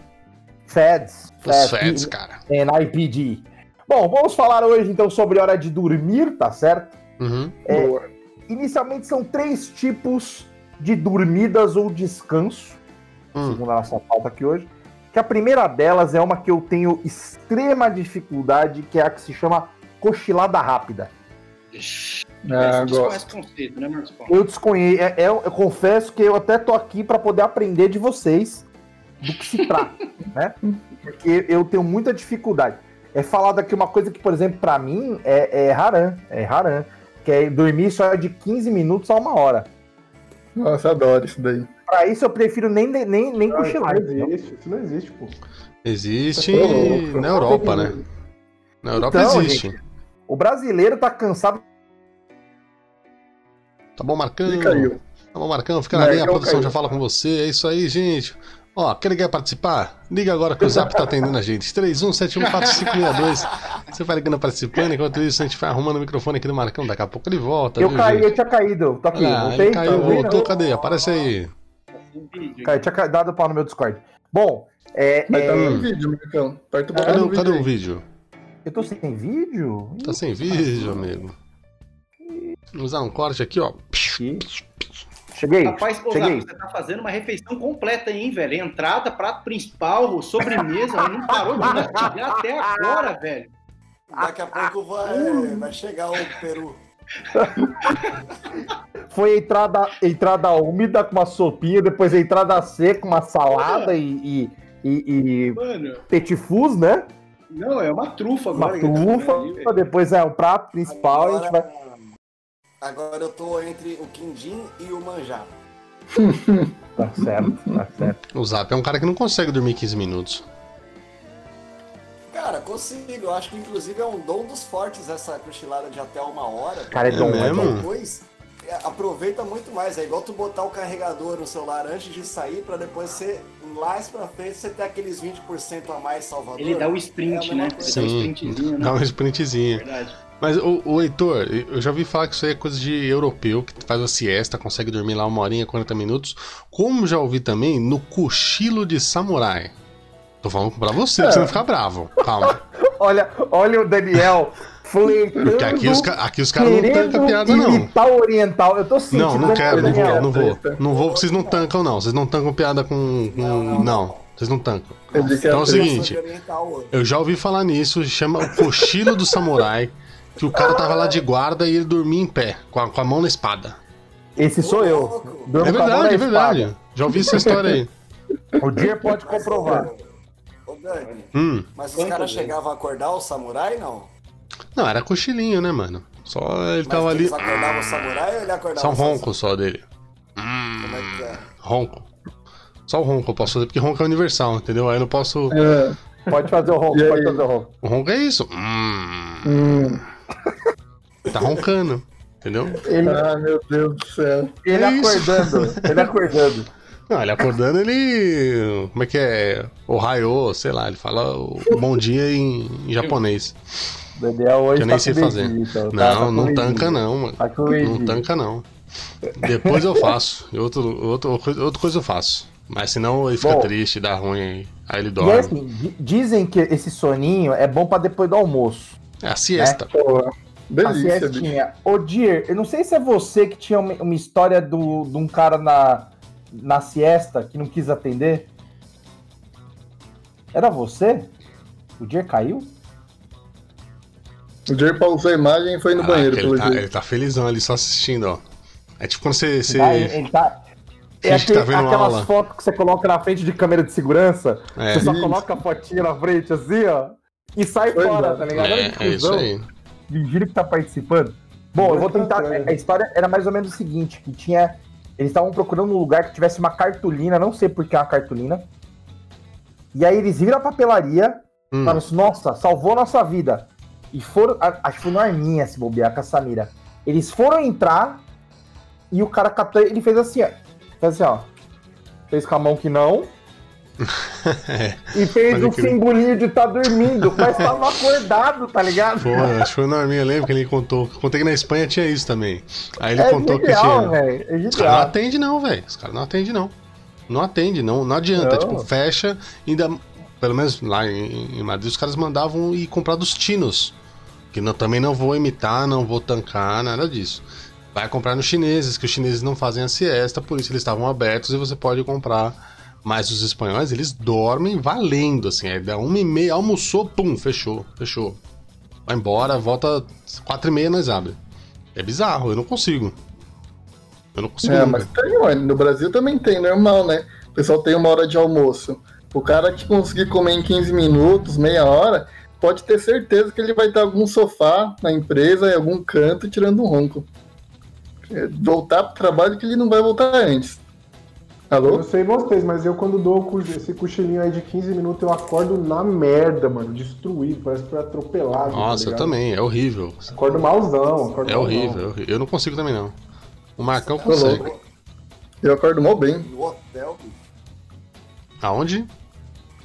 Feds. 0.66 1.32
Os 1.44 1.70
feds, 1.70 2.06
cara. 2.06 2.40
NIPD. 2.48 3.42
Bom, 3.86 4.08
vamos 4.08 4.34
falar 4.34 4.64
hoje 4.64 4.90
então 4.90 5.10
sobre 5.10 5.38
hora 5.38 5.56
de 5.56 5.70
dormir, 5.70 6.36
tá 6.38 6.50
certo? 6.50 6.96
Uhum. 7.20 7.52
É. 7.66 8.10
Inicialmente 8.48 9.06
são 9.06 9.22
três 9.22 9.68
tipos 9.68 10.46
de 10.80 10.96
dormidas 10.96 11.76
ou 11.76 11.90
descanso, 11.90 12.74
Hum. 13.34 13.50
segundo 13.52 13.70
a 13.70 13.74
nossa 13.76 13.98
pauta 14.00 14.28
aqui 14.28 14.44
hoje. 14.44 14.68
Que 15.12 15.18
a 15.18 15.24
primeira 15.24 15.66
delas 15.68 16.14
é 16.14 16.20
uma 16.20 16.36
que 16.38 16.50
eu 16.50 16.60
tenho 16.60 17.00
extrema 17.04 17.88
dificuldade, 17.88 18.82
que 18.82 18.98
é 18.98 19.02
a 19.06 19.10
que 19.10 19.20
se 19.20 19.32
chama 19.32 19.68
cochilada 20.00 20.60
rápida. 20.60 21.10
Ah, 22.50 22.84
Isso 22.86 23.26
conceito, 23.28 23.80
né, 23.80 23.88
Marcos 23.88 24.10
Paulo? 24.10 24.34
Eu 24.34 24.44
desconheço, 24.44 25.02
é- 25.02 25.14
é- 25.16 25.28
eu 25.28 25.40
confesso 25.50 26.12
que 26.12 26.22
eu 26.22 26.34
até 26.36 26.58
tô 26.58 26.74
aqui 26.74 27.02
para 27.02 27.18
poder 27.18 27.42
aprender 27.42 27.88
de 27.88 27.98
vocês 27.98 28.66
do 29.20 29.32
que 29.32 29.46
se 29.46 29.66
trata, 29.66 29.94
né? 30.34 30.54
Porque 31.02 31.46
eu 31.48 31.64
tenho 31.64 31.82
muita 31.82 32.12
dificuldade. 32.12 32.76
É 33.14 33.22
falado 33.22 33.58
aqui 33.60 33.74
uma 33.74 33.86
coisa 33.86 34.10
que, 34.10 34.18
por 34.18 34.32
exemplo, 34.32 34.58
para 34.60 34.78
mim 34.78 35.20
é, 35.24 35.66
é 35.68 35.72
haram, 35.72 36.16
é 36.28 36.44
haram, 36.44 36.84
que 37.24 37.30
é 37.32 37.48
dormir 37.48 37.90
só 37.90 38.14
de 38.14 38.28
15 38.28 38.70
minutos 38.70 39.08
a 39.10 39.14
uma 39.14 39.34
hora. 39.38 39.64
Nossa, 40.54 40.90
adoro 40.90 41.24
isso 41.24 41.40
daí. 41.40 41.64
Pra 41.86 42.06
isso 42.06 42.24
eu 42.24 42.30
prefiro 42.30 42.68
nem, 42.68 42.86
nem, 42.88 43.04
nem 43.06 43.52
Ah, 43.52 43.54
isso 43.54 43.56
cochilar. 43.56 43.94
não 43.94 44.00
entendeu? 44.02 44.26
existe, 44.28 44.54
isso 44.58 44.68
não 44.68 44.78
existe, 44.78 45.12
pô. 45.12 45.26
Existe 45.84 46.52
louco. 46.52 47.20
na 47.20 47.28
Europa, 47.28 47.76
né? 47.76 47.92
Na 48.82 48.92
Europa 48.94 49.18
Então, 49.22 49.40
existe. 49.42 49.74
O 50.26 50.36
brasileiro 50.36 50.96
tá 50.96 51.10
cansado. 51.10 51.62
Tá 53.96 54.04
bom, 54.04 54.16
Marcão? 54.16 54.52
E 54.52 54.58
caiu. 54.58 55.00
Tá 55.32 55.38
bom, 55.40 55.48
Marcão? 55.48 55.82
Fica 55.82 55.98
na 55.98 56.08
linha, 56.08 56.24
a 56.24 56.26
produção 56.26 56.54
caiu. 56.54 56.62
já 56.62 56.70
fala 56.70 56.88
com 56.88 56.98
você. 56.98 57.28
É 57.28 57.46
isso 57.46 57.66
aí, 57.68 57.88
gente. 57.88 58.36
Ó, 58.76 58.92
quer 58.96 59.28
participar? 59.28 60.02
Liga 60.10 60.32
agora 60.32 60.56
que 60.56 60.64
o 60.64 60.68
Zap 60.68 60.92
tá 60.92 61.04
atendendo 61.04 61.38
a 61.38 61.42
gente. 61.42 61.72
31714562. 61.72 63.48
Você 63.92 64.02
vai 64.02 64.16
ligando 64.16 64.36
participando, 64.38 64.92
enquanto 64.94 65.20
isso 65.20 65.42
a 65.42 65.46
gente 65.46 65.56
vai 65.56 65.70
arrumando 65.70 65.96
o 65.96 66.00
microfone 66.00 66.38
aqui 66.38 66.48
do 66.48 66.54
Marcão. 66.54 66.84
Daqui 66.84 67.02
a 67.02 67.06
pouco 67.06 67.28
ele 67.28 67.38
volta. 67.38 67.80
eu 67.80 67.88
viu, 67.88 67.96
caí, 67.96 68.16
gente? 68.16 68.24
eu 68.24 68.34
tinha 68.34 68.46
caído. 68.46 68.98
Tô 69.00 69.08
aqui, 69.08 69.24
Ah, 69.24 69.44
voltei. 69.48 69.66
ele 69.66 69.74
caiu, 69.74 70.00
tá 70.00 70.06
voltou, 70.06 70.42
cadê? 70.42 70.72
Aparece 70.72 71.10
aí. 71.10 71.48
Vídeo. 72.32 72.64
Caiu, 72.64 72.80
tinha 72.80 73.08
dado 73.08 73.32
pau 73.32 73.48
no 73.48 73.54
meu 73.54 73.62
Discord. 73.64 73.96
Bom, 74.32 74.66
é, 74.92 75.24
Mas 75.28 75.46
tá 75.46 75.52
é, 75.52 75.70
no 75.70 75.78
vídeo, 75.78 76.10
Marcão. 76.10 76.60
Aperta 76.68 76.92
o 76.92 76.96
botão 76.96 77.28
Cadê, 77.28 77.36
cadê 77.36 77.50
o 77.50 77.62
vídeo? 77.62 78.02
eu 78.64 78.72
tô 78.72 78.82
sem 78.82 79.14
vídeo? 79.14 79.96
Tá 80.04 80.12
sem 80.12 80.34
vídeo, 80.34 80.90
amigo. 80.90 81.43
Vamos 82.74 82.90
usar 82.90 83.02
um 83.02 83.10
corte 83.10 83.40
aqui, 83.40 83.60
ó. 83.60 83.72
Cheguei. 83.92 85.64
Rapaz, 85.64 86.02
ô, 86.04 86.10
cheguei. 86.10 86.40
Você 86.40 86.54
tá 86.54 86.68
fazendo 86.68 87.00
uma 87.00 87.10
refeição 87.10 87.56
completa 87.56 88.10
aí, 88.10 88.24
hein, 88.24 88.30
velho? 88.32 88.54
Entrada, 88.54 89.12
prato 89.12 89.44
principal, 89.44 90.20
sobremesa, 90.20 91.08
não 91.08 91.24
parou 91.24 91.54
de 91.54 91.60
mastigar 91.60 92.30
até 92.32 92.58
agora, 92.58 93.12
velho. 93.20 93.50
Daqui 94.10 94.42
a 94.42 94.46
pouco 94.46 94.84
vai, 94.84 95.56
vai 95.56 95.72
chegar 95.72 96.10
o 96.10 96.14
Peru. 96.40 96.76
Foi 99.10 99.38
entrada, 99.38 99.88
entrada 100.02 100.50
úmida 100.52 101.04
com 101.04 101.12
uma 101.12 101.26
sopinha, 101.26 101.80
depois 101.80 102.12
entrada 102.14 102.60
seca, 102.62 103.06
uma 103.06 103.20
salada 103.22 103.94
e, 103.94 104.00
e, 104.02 104.50
e, 104.82 105.04
e 105.06 105.52
Mano, 105.52 105.94
petit 106.08 106.34
fus, 106.34 106.76
né? 106.76 107.04
não, 107.50 107.80
é 107.80 107.92
uma 107.92 108.10
trufa 108.10 108.50
Uma 108.50 108.74
agora. 108.74 108.80
tá 108.80 108.88
trufa, 108.88 109.72
depois 109.74 110.12
é 110.12 110.22
o 110.24 110.30
prato 110.30 110.72
principal, 110.72 111.36
a 111.36 111.40
gente 111.40 111.52
vai. 111.52 111.64
Agora, 112.84 113.24
eu 113.24 113.30
tô 113.30 113.60
entre 113.62 113.94
o 114.00 114.06
quindim 114.08 114.62
e 114.78 114.84
o 114.92 115.00
manjar. 115.00 115.46
Tá 116.96 117.10
certo, 117.10 117.50
tá 117.74 117.88
certo. 117.98 118.38
O 118.38 118.44
Zap 118.44 118.72
é 118.72 118.76
um 118.76 118.82
cara 118.82 119.00
que 119.00 119.06
não 119.06 119.14
consegue 119.14 119.50
dormir 119.50 119.74
15 119.74 119.96
minutos. 119.96 120.44
Cara, 122.32 122.60
consigo. 122.60 123.10
Eu 123.10 123.34
acho 123.34 123.50
que 123.50 123.56
inclusive 123.56 124.00
é 124.00 124.04
um 124.06 124.20
dom 124.20 124.44
dos 124.44 124.62
fortes 124.62 125.08
essa 125.08 125.36
cochilada 125.40 125.90
de 125.90 125.98
até 125.98 126.20
uma 126.20 126.46
hora. 126.46 126.84
Cara, 126.84 127.08
é 127.08 127.12
É 127.12 127.16
dom, 127.16 127.30
é 127.30 127.40
mesmo? 127.52 127.62
dom. 127.64 127.74
Depois 127.78 128.22
é, 128.68 128.76
aproveita 128.76 129.42
muito 129.42 129.72
mais. 129.72 129.98
É 129.98 130.04
igual 130.04 130.22
tu 130.22 130.32
botar 130.32 130.62
o 130.62 130.70
carregador 130.70 131.36
no 131.36 131.46
celular 131.48 131.84
antes 131.86 132.14
de 132.14 132.24
sair 132.24 132.62
pra 132.62 132.76
depois 132.76 133.10
você, 133.10 133.40
mais 133.74 134.06
pra 134.06 134.28
frente, 134.28 134.56
você 134.56 134.70
ter 134.70 134.84
aqueles 134.84 135.20
20% 135.20 135.90
a 135.90 135.98
mais 135.98 136.26
Salvador. 136.26 136.60
Ele 136.60 136.76
dá 136.76 136.88
o 136.88 136.94
É 136.94 136.98
sprint, 136.98 137.48
mesma 137.48 137.54
né? 137.56 137.64
Ele 137.72 137.76
dá 137.76 137.82
Sim. 137.82 138.06
sprintzinho, 138.30 138.78
né? 138.78 138.84
Dá 138.84 138.92
um 138.92 139.02
sprintzinho. 139.02 139.78
Verdade. 139.78 140.16
Mas, 140.40 140.56
o, 140.58 140.82
o 140.84 141.00
Heitor, 141.00 141.46
eu 141.70 141.80
já 141.80 141.90
ouvi 141.90 142.04
falar 142.04 142.28
que 142.28 142.34
isso 142.34 142.44
aí 142.44 142.52
é 142.52 142.54
coisa 142.54 142.78
de 142.78 142.92
europeu, 143.06 143.62
que 143.62 143.72
faz 143.86 144.00
a 144.00 144.08
siesta, 144.08 144.58
consegue 144.58 144.90
dormir 144.90 145.14
lá 145.14 145.24
uma 145.26 145.40
horinha, 145.40 145.64
40 145.64 145.94
minutos. 145.94 146.34
Como 146.70 147.06
já 147.06 147.18
ouvi 147.18 147.40
também, 147.40 147.80
no 147.80 147.98
cochilo 147.98 148.84
de 148.84 149.00
samurai. 149.00 149.70
Tô 150.42 150.50
falando 150.50 150.72
pra 150.72 150.92
você, 150.92 151.22
pra 151.22 151.32
você 151.32 151.38
não 151.38 151.46
ficar 151.46 151.62
bravo. 151.62 152.10
Calma. 152.22 152.60
Olha, 153.00 153.28
olha 153.50 153.80
o 153.82 153.88
Daniel 153.88 154.52
flertando. 154.84 155.50
Porque 155.50 155.64
aqui 155.64 155.88
os, 155.88 156.00
aqui 156.02 156.40
os 156.40 156.52
caras 156.52 156.70
não 156.70 156.92
tancam 156.92 157.26
piada, 157.26 157.56
não. 157.56 157.68
imitar 157.74 158.06
o 158.06 158.20
oriental. 158.20 158.78
Eu 158.78 158.84
tô 158.84 159.00
sentindo. 159.00 159.20
Não, 159.26 159.38
não 159.38 159.52
quero, 159.54 159.82
não 159.82 159.92
vou, 159.92 160.22
não 160.22 160.32
vou. 160.32 160.58
Não 160.78 160.94
vou 160.94 161.06
porque 161.08 161.20
vocês 161.20 161.32
não 161.32 161.42
tancam, 161.42 161.82
não. 161.82 162.00
Vocês 162.00 162.14
não 162.14 162.24
tancam 162.24 162.52
piada 162.54 162.84
com. 162.84 163.30
com- 163.34 163.82
Não, 163.82 164.14
vocês 164.36 164.48
não 164.48 164.58
tancam. 164.58 164.96
Então 165.14 165.58
é 165.60 165.62
o 165.62 165.66
seguinte, 165.66 166.16
eu 166.92 167.04
já 167.04 167.18
ouvi 167.18 167.34
falar 167.36 167.64
nisso, 167.64 168.02
chama 168.04 168.38
o 168.38 168.56
cochilo 168.56 169.16
do 169.16 169.26
samurai, 169.26 169.90
que 170.36 170.44
o 170.44 170.50
cara 170.50 170.74
tava 170.74 170.94
lá 170.94 171.06
de 171.06 171.20
guarda 171.20 171.66
e 171.68 171.76
ele 171.76 171.84
dormia 171.84 172.20
em 172.22 172.26
pé, 172.26 172.56
com 172.70 172.80
a, 172.80 172.88
com 172.90 173.00
a 173.00 173.04
mão 173.04 173.20
na 173.22 173.28
espada. 173.28 173.76
Esse 174.36 174.62
sou 174.62 174.84
eu. 174.84 175.22
Durmo 175.46 175.68
É 175.68 175.72
com 175.72 175.78
a 175.78 175.86
mão 175.86 175.88
na 175.88 176.08
verdade, 176.08 176.14
é 176.14 176.14
espada. 176.16 176.52
verdade. 176.54 176.76
Já 176.94 177.04
ouvi 177.04 177.20
essa 177.20 177.36
história 177.36 177.70
aí. 177.70 177.88
O 178.60 178.70
dia 178.70 178.96
pode 178.96 179.24
comprovar. 179.26 179.88
Ô, 180.66 180.74
Dani, 180.82 181.24
Hum. 181.34 181.62
mas 181.76 181.96
os 181.96 182.04
caras 182.04 182.30
chegavam 182.30 182.70
a 182.70 182.74
acordar 182.74 183.10
o 183.10 183.20
samurai, 183.20 183.76
não? 183.76 184.04
Não, 184.74 184.88
era 184.88 185.02
cochilinho, 185.02 185.60
né, 185.60 185.70
mano? 185.72 186.02
Só 186.24 186.40
ele 186.72 186.78
Mas 186.78 186.86
tava 186.88 187.10
ali. 187.10 187.18
eles 187.20 187.32
acordavam 187.32 187.80
o 187.80 187.82
samurai 187.84 188.36
ou 188.36 188.42
ele 188.42 188.50
acordava 188.50 188.80
Só 188.80 188.90
um 188.90 188.94
ronco 188.94 189.34
só 189.34 189.54
dele. 189.54 189.84
Como 190.34 190.96
é 190.96 191.00
que 191.16 191.22
é? 191.22 191.38
Ronco. 191.60 192.02
Só 192.86 193.00
o 193.00 193.04
ronco 193.04 193.30
eu 193.30 193.34
posso 193.34 193.54
fazer, 193.54 193.66
porque 193.66 193.78
ronco 193.78 194.02
é 194.02 194.06
universal, 194.06 194.56
entendeu? 194.56 194.88
Aí 194.88 194.96
eu 194.96 195.00
não 195.00 195.06
posso. 195.06 195.50
É. 195.52 195.94
Pode 196.30 196.48
fazer 196.48 196.70
o 196.70 196.76
ronco, 196.78 196.96
pode 197.08 197.24
fazer 197.24 197.42
o 197.42 197.46
ronco. 197.46 197.70
O 197.82 197.88
ronco 197.88 198.10
é 198.10 198.16
isso. 198.16 198.48
Hum. 198.50 199.42
Hum. 199.46 200.00
Tá 201.32 201.38
roncando. 201.40 202.02
Entendeu? 202.40 202.68
Ele, 202.84 203.08
Ah, 203.08 203.36
meu 203.38 203.60
Deus 203.70 203.96
do 203.96 204.06
céu. 204.06 204.48
ele 204.66 204.84
É 204.84 204.90
isso. 204.92 205.08
acordando. 205.30 205.74
Ele 205.90 206.00
acordando. 206.00 206.64
Não, 207.08 207.22
ele 207.22 207.30
acordando, 207.30 207.80
ele. 207.80 208.88
Como 208.92 209.02
é 209.02 209.06
que 209.06 209.18
é? 209.18 209.66
O 209.86 209.96
raio, 209.96 210.52
sei 210.54 210.72
lá, 210.72 210.86
ele 210.88 210.96
fala 210.96 211.36
o 211.36 211.58
bom 211.78 211.96
dia 211.96 212.30
em, 212.32 212.68
em 212.86 212.92
japonês. 212.92 213.54
Daniel 214.20 214.58
hoje 214.60 214.76
Que 214.76 214.82
eu 214.82 214.86
nem 214.86 214.96
tá 214.96 215.00
sei 215.00 215.14
fazer. 215.14 215.44
então, 215.46 215.84
Não, 215.92 215.92
tá 215.92 216.30
não 216.30 216.54
tanca 216.54 216.90
não, 216.90 217.16
mano. 217.18 217.32
Tá 217.32 217.50
Não 217.58 218.04
tanca 218.04 218.36
não. 218.36 218.62
Depois 219.38 219.84
eu 219.84 219.94
faço. 219.94 220.46
E 220.52 220.58
Outro, 220.58 221.04
outro, 221.04 221.30
outra 221.32 221.80
coisa 221.80 221.98
eu 221.98 222.02
faço. 222.02 222.46
Mas 222.68 222.90
senão 222.92 223.28
ele 223.28 223.36
fica 223.36 223.54
Bom. 223.54 223.60
triste, 223.60 224.00
dá 224.00 224.14
ruim, 224.14 224.66
aí 224.88 225.00
ele 225.00 225.08
E 225.08 225.10
dorme. 225.10 225.32
é 225.32 225.38
assim, 225.40 225.66
di- 225.66 225.94
dizem 226.00 226.46
que 226.46 226.60
esse 226.60 226.90
soninho 226.90 227.52
é 227.52 227.66
bom 227.66 227.84
pra 227.86 227.98
depois 227.98 228.28
do 228.30 228.36
almoço. 228.36 228.96
É 229.24 229.28
a 229.30 229.36
siesta. 229.36 229.86
Pô, 229.86 230.18
A 230.18 230.30
delícia, 230.70 231.02
bicho. 231.20 231.32
siestinha. 231.32 231.72
Ô, 231.84 231.98
Dir, 231.98 232.44
eu 232.48 232.54
não 232.54 232.64
sei 232.64 232.84
se 232.84 232.94
é 232.94 233.00
você 233.00 233.46
que 233.46 233.56
tinha 233.56 233.78
uma, 233.80 233.94
uma 233.94 234.14
história 234.14 234.60
do, 234.60 235.04
de 235.04 235.16
um 235.16 235.26
cara 235.26 235.58
na, 235.58 236.08
na 236.52 236.80
siesta 236.80 237.42
que 237.42 237.56
não 237.58 237.66
quis 237.66 237.88
atender. 237.88 238.46
Era 240.52 240.70
você? 240.70 241.24
O 242.00 242.08
Jer 242.08 242.26
caiu? 242.26 242.62
O 244.70 244.74
Jer 244.78 244.98
pausou 244.98 245.30
a 245.30 245.34
imagem 245.34 245.74
e 245.76 245.80
foi 245.80 245.94
no 245.94 246.02
Ah, 246.02 246.06
banheiro, 246.06 246.38
ele, 246.38 246.58
tá, 246.58 246.66
ele 246.68 246.88
tá 246.88 247.02
felizão 247.02 247.46
ali 247.46 247.60
só 247.60 247.74
assistindo, 247.74 248.24
ó. 248.28 248.38
É 248.98 249.06
tipo 249.06 249.22
quando 249.22 249.34
você. 249.34 249.62
você... 249.62 249.80
Ah, 249.80 249.94
ele, 249.94 250.14
ele 250.14 250.28
tá. 250.30 250.60
É 251.22 251.30
tá 251.30 251.36
aquele- 251.36 251.62
vendo 251.62 251.86
aquelas 251.86 252.12
aula. 252.14 252.26
fotos 252.26 252.56
que 252.56 252.62
você 252.64 252.72
coloca 252.72 253.08
na 253.08 253.18
frente 253.18 253.44
de 253.44 253.52
câmera 253.52 253.82
de 253.82 253.90
segurança. 253.92 254.60
É. 254.76 254.94
Você 254.94 255.00
só 255.00 255.12
Isso. 255.12 255.20
coloca 255.22 255.54
a 255.54 255.56
fotinha 255.56 256.02
na 256.02 256.14
frente 256.14 256.52
assim, 256.52 256.84
ó. 256.86 257.10
E 257.56 257.64
sai 257.64 257.92
Foi 257.92 258.04
fora, 258.06 258.18
embora. 258.28 258.36
tá 258.36 258.44
ligado? 258.46 258.66
É, 258.68 258.88
que 258.90 259.04
é 259.04 259.08
isso 259.08 259.32
aí. 259.32 259.60
Fingindo 260.08 260.46
que 260.46 260.52
tá 260.52 260.64
participando. 260.64 261.34
Bom, 261.74 261.94
eu 261.94 262.00
vou 262.00 262.10
tentar. 262.10 262.42
Muito 262.42 262.68
A 262.68 262.72
história 262.72 263.10
era 263.14 263.26
mais 263.28 263.46
ou 263.46 263.52
menos 263.52 263.72
o 263.72 263.76
seguinte: 263.76 264.20
que 264.22 264.32
tinha. 264.32 264.76
Eles 265.16 265.30
estavam 265.30 265.50
procurando 265.52 265.92
um 265.92 265.98
lugar 265.98 266.24
que 266.28 266.34
tivesse 266.34 266.58
uma 266.58 266.70
cartolina, 266.70 267.38
não 267.38 267.52
sei 267.52 267.68
por 267.68 267.86
que 267.86 267.94
é 267.94 267.98
uma 268.00 268.06
cartolina. 268.06 268.62
E 269.94 270.04
aí 270.04 270.16
eles 270.16 270.40
viram 270.40 270.58
a 270.58 270.60
papelaria, 270.60 271.36
Hum. 271.72 271.80
falaram 271.84 271.98
assim, 271.98 272.14
nossa, 272.16 272.54
salvou 272.54 272.94
nossa 272.94 273.22
vida. 273.22 273.68
E 274.12 274.20
foram. 274.20 274.56
Acho 274.60 274.96
que 274.98 275.02
foi 275.02 275.12
no 275.12 275.18
Arminha 275.18 275.66
se 275.66 275.78
bobear 275.78 276.12
com 276.14 276.20
a 276.20 276.22
Samira. 276.22 276.68
Eles 277.06 277.30
foram 277.30 277.60
entrar 277.60 278.20
e 279.10 279.22
o 279.22 279.28
cara 279.28 279.50
captou. 279.50 279.82
Ele 279.82 280.00
fez 280.00 280.16
assim, 280.16 280.42
ó. 280.42 280.48
Fez 281.00 281.14
assim, 281.14 281.22
ó. 281.24 281.40
Fez 282.28 282.46
com 282.46 282.54
a 282.54 282.58
mão 282.58 282.76
que 282.76 282.88
não. 282.88 283.24
E 285.14 285.26
fez 285.26 285.62
um 285.62 285.70
simbolinho 285.70 286.36
de 286.36 286.48
tá 286.48 286.66
dormindo, 286.66 287.32
mas 287.36 287.56
tava 287.56 287.88
acordado, 287.88 288.66
tá 288.66 288.82
ligado? 288.82 289.22
Pô, 289.22 289.32
acho 289.32 289.66
que 289.66 289.74
foi 289.74 289.86
no 289.86 289.94
Arminha, 289.94 290.20
eu 290.22 290.26
lembro 290.26 290.46
que 290.46 290.52
ele 290.52 290.64
contou. 290.64 291.06
Contei 291.20 291.40
que 291.40 291.44
na 291.44 291.52
Espanha 291.52 291.86
tinha 291.86 292.06
isso 292.06 292.26
também. 292.26 292.62
Aí 292.98 293.12
ele 293.12 293.22
é 293.22 293.30
contou 293.30 293.58
que 293.58 293.66
genial, 293.66 294.08
tinha. 294.08 294.10
velho. 294.10 294.46
É 294.48 294.68
Os 294.68 294.74
caras 294.74 294.92
não 294.92 295.00
atendem, 295.00 295.38
não, 295.38 295.60
velho. 295.60 295.84
Os 295.86 295.96
caras 295.96 296.14
não 296.14 296.22
atendem, 296.22 296.52
não. 296.52 296.70
Não 297.28 297.40
atende, 297.40 297.82
não, 297.82 298.04
não 298.04 298.16
adianta. 298.16 298.50
Não. 298.50 298.58
Tipo, 298.58 298.78
fecha, 298.80 299.38
ainda. 299.66 299.90
Pelo 300.40 300.54
menos 300.54 300.82
lá 300.82 301.06
em, 301.06 301.58
em 301.58 301.62
Madrid, 301.62 301.88
os 301.88 301.96
caras 301.96 302.16
mandavam 302.16 302.74
ir 302.74 302.86
comprar 302.88 303.14
dos 303.14 303.32
tinos. 303.32 303.94
Que 304.52 304.60
não, 304.60 304.72
também 304.72 305.00
não 305.00 305.14
vou 305.14 305.34
imitar, 305.34 305.86
não 305.86 306.04
vou 306.04 306.20
tancar, 306.20 306.82
nada 306.82 307.08
disso. 307.08 307.42
Vai 307.94 308.08
comprar 308.08 308.34
nos 308.34 308.44
chineses, 308.44 308.98
que 308.98 309.06
os 309.06 309.10
chineses 309.10 309.40
não 309.40 309.54
fazem 309.54 309.84
a 309.84 309.88
siesta, 309.88 310.40
por 310.40 310.58
isso 310.60 310.72
eles 310.72 310.80
estavam 310.80 311.08
abertos 311.08 311.50
e 311.50 311.56
você 311.56 311.76
pode 311.76 312.02
comprar. 312.02 312.73
Mas 313.04 313.30
os 313.30 313.42
espanhóis, 313.42 313.92
eles 313.92 314.12
dormem 314.12 314.80
valendo, 314.80 315.48
assim. 315.48 315.68
Aí 315.68 315.78
dá 315.78 315.98
uma 315.98 316.18
e 316.18 316.24
meia, 316.24 316.54
almoçou, 316.54 317.04
pum, 317.04 317.36
fechou, 317.36 317.84
fechou. 317.98 318.34
Vai 319.06 319.14
embora, 319.14 319.58
volta 319.58 320.02
quatro 320.42 320.70
e 320.70 320.74
meia, 320.74 320.88
nós 320.88 321.10
abre. 321.10 321.36
É 321.94 322.02
bizarro, 322.02 322.50
eu 322.50 322.56
não 322.56 322.64
consigo. 322.64 323.12
Eu 324.34 324.42
não 324.42 324.48
consigo. 324.48 324.72
É, 324.72 324.78
nunca. 324.78 324.90
mas 324.90 325.06
tem, 325.06 325.36
ué. 325.36 325.54
No 325.54 325.76
Brasil 325.76 326.10
também 326.10 326.38
tem, 326.38 326.60
normal, 326.60 327.06
né? 327.06 327.26
O 327.48 327.52
pessoal 327.52 327.82
tem 327.82 327.94
uma 327.94 328.08
hora 328.08 328.26
de 328.26 328.38
almoço. 328.38 328.98
O 329.34 329.42
cara 329.42 329.70
que 329.70 329.86
conseguir 329.86 330.28
comer 330.30 330.52
em 330.52 330.62
15 330.62 330.92
minutos, 330.92 331.58
meia 331.58 331.84
hora, 331.84 332.26
pode 332.58 332.84
ter 332.84 332.98
certeza 332.98 333.52
que 333.52 333.60
ele 333.60 333.74
vai 333.74 333.92
ter 333.92 334.00
algum 334.00 334.26
sofá 334.26 334.96
na 335.02 335.12
empresa, 335.12 335.70
em 335.70 335.74
algum 335.74 336.02
canto, 336.02 336.48
tirando 336.48 336.82
um 336.82 336.86
ronco. 336.86 337.24
É, 338.30 338.46
Voltar 338.46 339.02
pro 339.02 339.14
trabalho 339.14 339.58
que 339.58 339.66
ele 339.66 339.76
não 339.76 339.90
vai 339.90 340.00
voltar 340.00 340.34
antes. 340.34 340.80
Eu 341.70 341.76
Alô? 341.78 341.96
não 341.96 342.02
sei 342.04 342.22
vocês, 342.22 342.62
mas 342.62 342.84
eu 342.84 342.94
quando 342.94 343.18
dou 343.18 343.58
esse 343.60 343.94
cochilinho 343.94 344.40
aí 344.42 344.50
de 344.50 344.60
15 344.60 344.90
minutos, 344.94 345.22
eu 345.22 345.32
acordo 345.32 345.76
na 345.78 346.04
merda, 346.04 346.68
mano. 346.68 346.92
Destruído, 346.92 347.62
parece 347.64 347.82
que 347.84 347.90
foi 347.90 347.98
atropelado. 347.98 348.70
tá 348.70 348.76
Nossa, 348.76 349.04
eu 349.04 349.06
ligado? 349.12 349.18
também, 349.18 349.54
é 349.54 349.60
horrível. 349.60 350.12
Acordo 350.30 350.58
malzão. 350.58 351.30
Acordo 351.30 351.50
É 351.50 351.54
malzão. 351.54 351.62
horrível, 351.62 352.02
é 352.02 352.06
horrível. 352.06 352.34
Eu 352.34 352.38
não 352.38 352.46
consigo 352.46 352.76
também, 352.76 352.92
não. 352.94 353.10
O 353.76 353.82
Marcão 353.82 354.18
consegue. 354.18 354.72
Eu 355.62 355.72
acordo 355.72 356.00
mal 356.02 356.14
bem. 356.14 356.38
No 356.38 356.62
hotel, 356.66 357.16
bicho. 357.22 357.34
Aonde? 358.62 359.04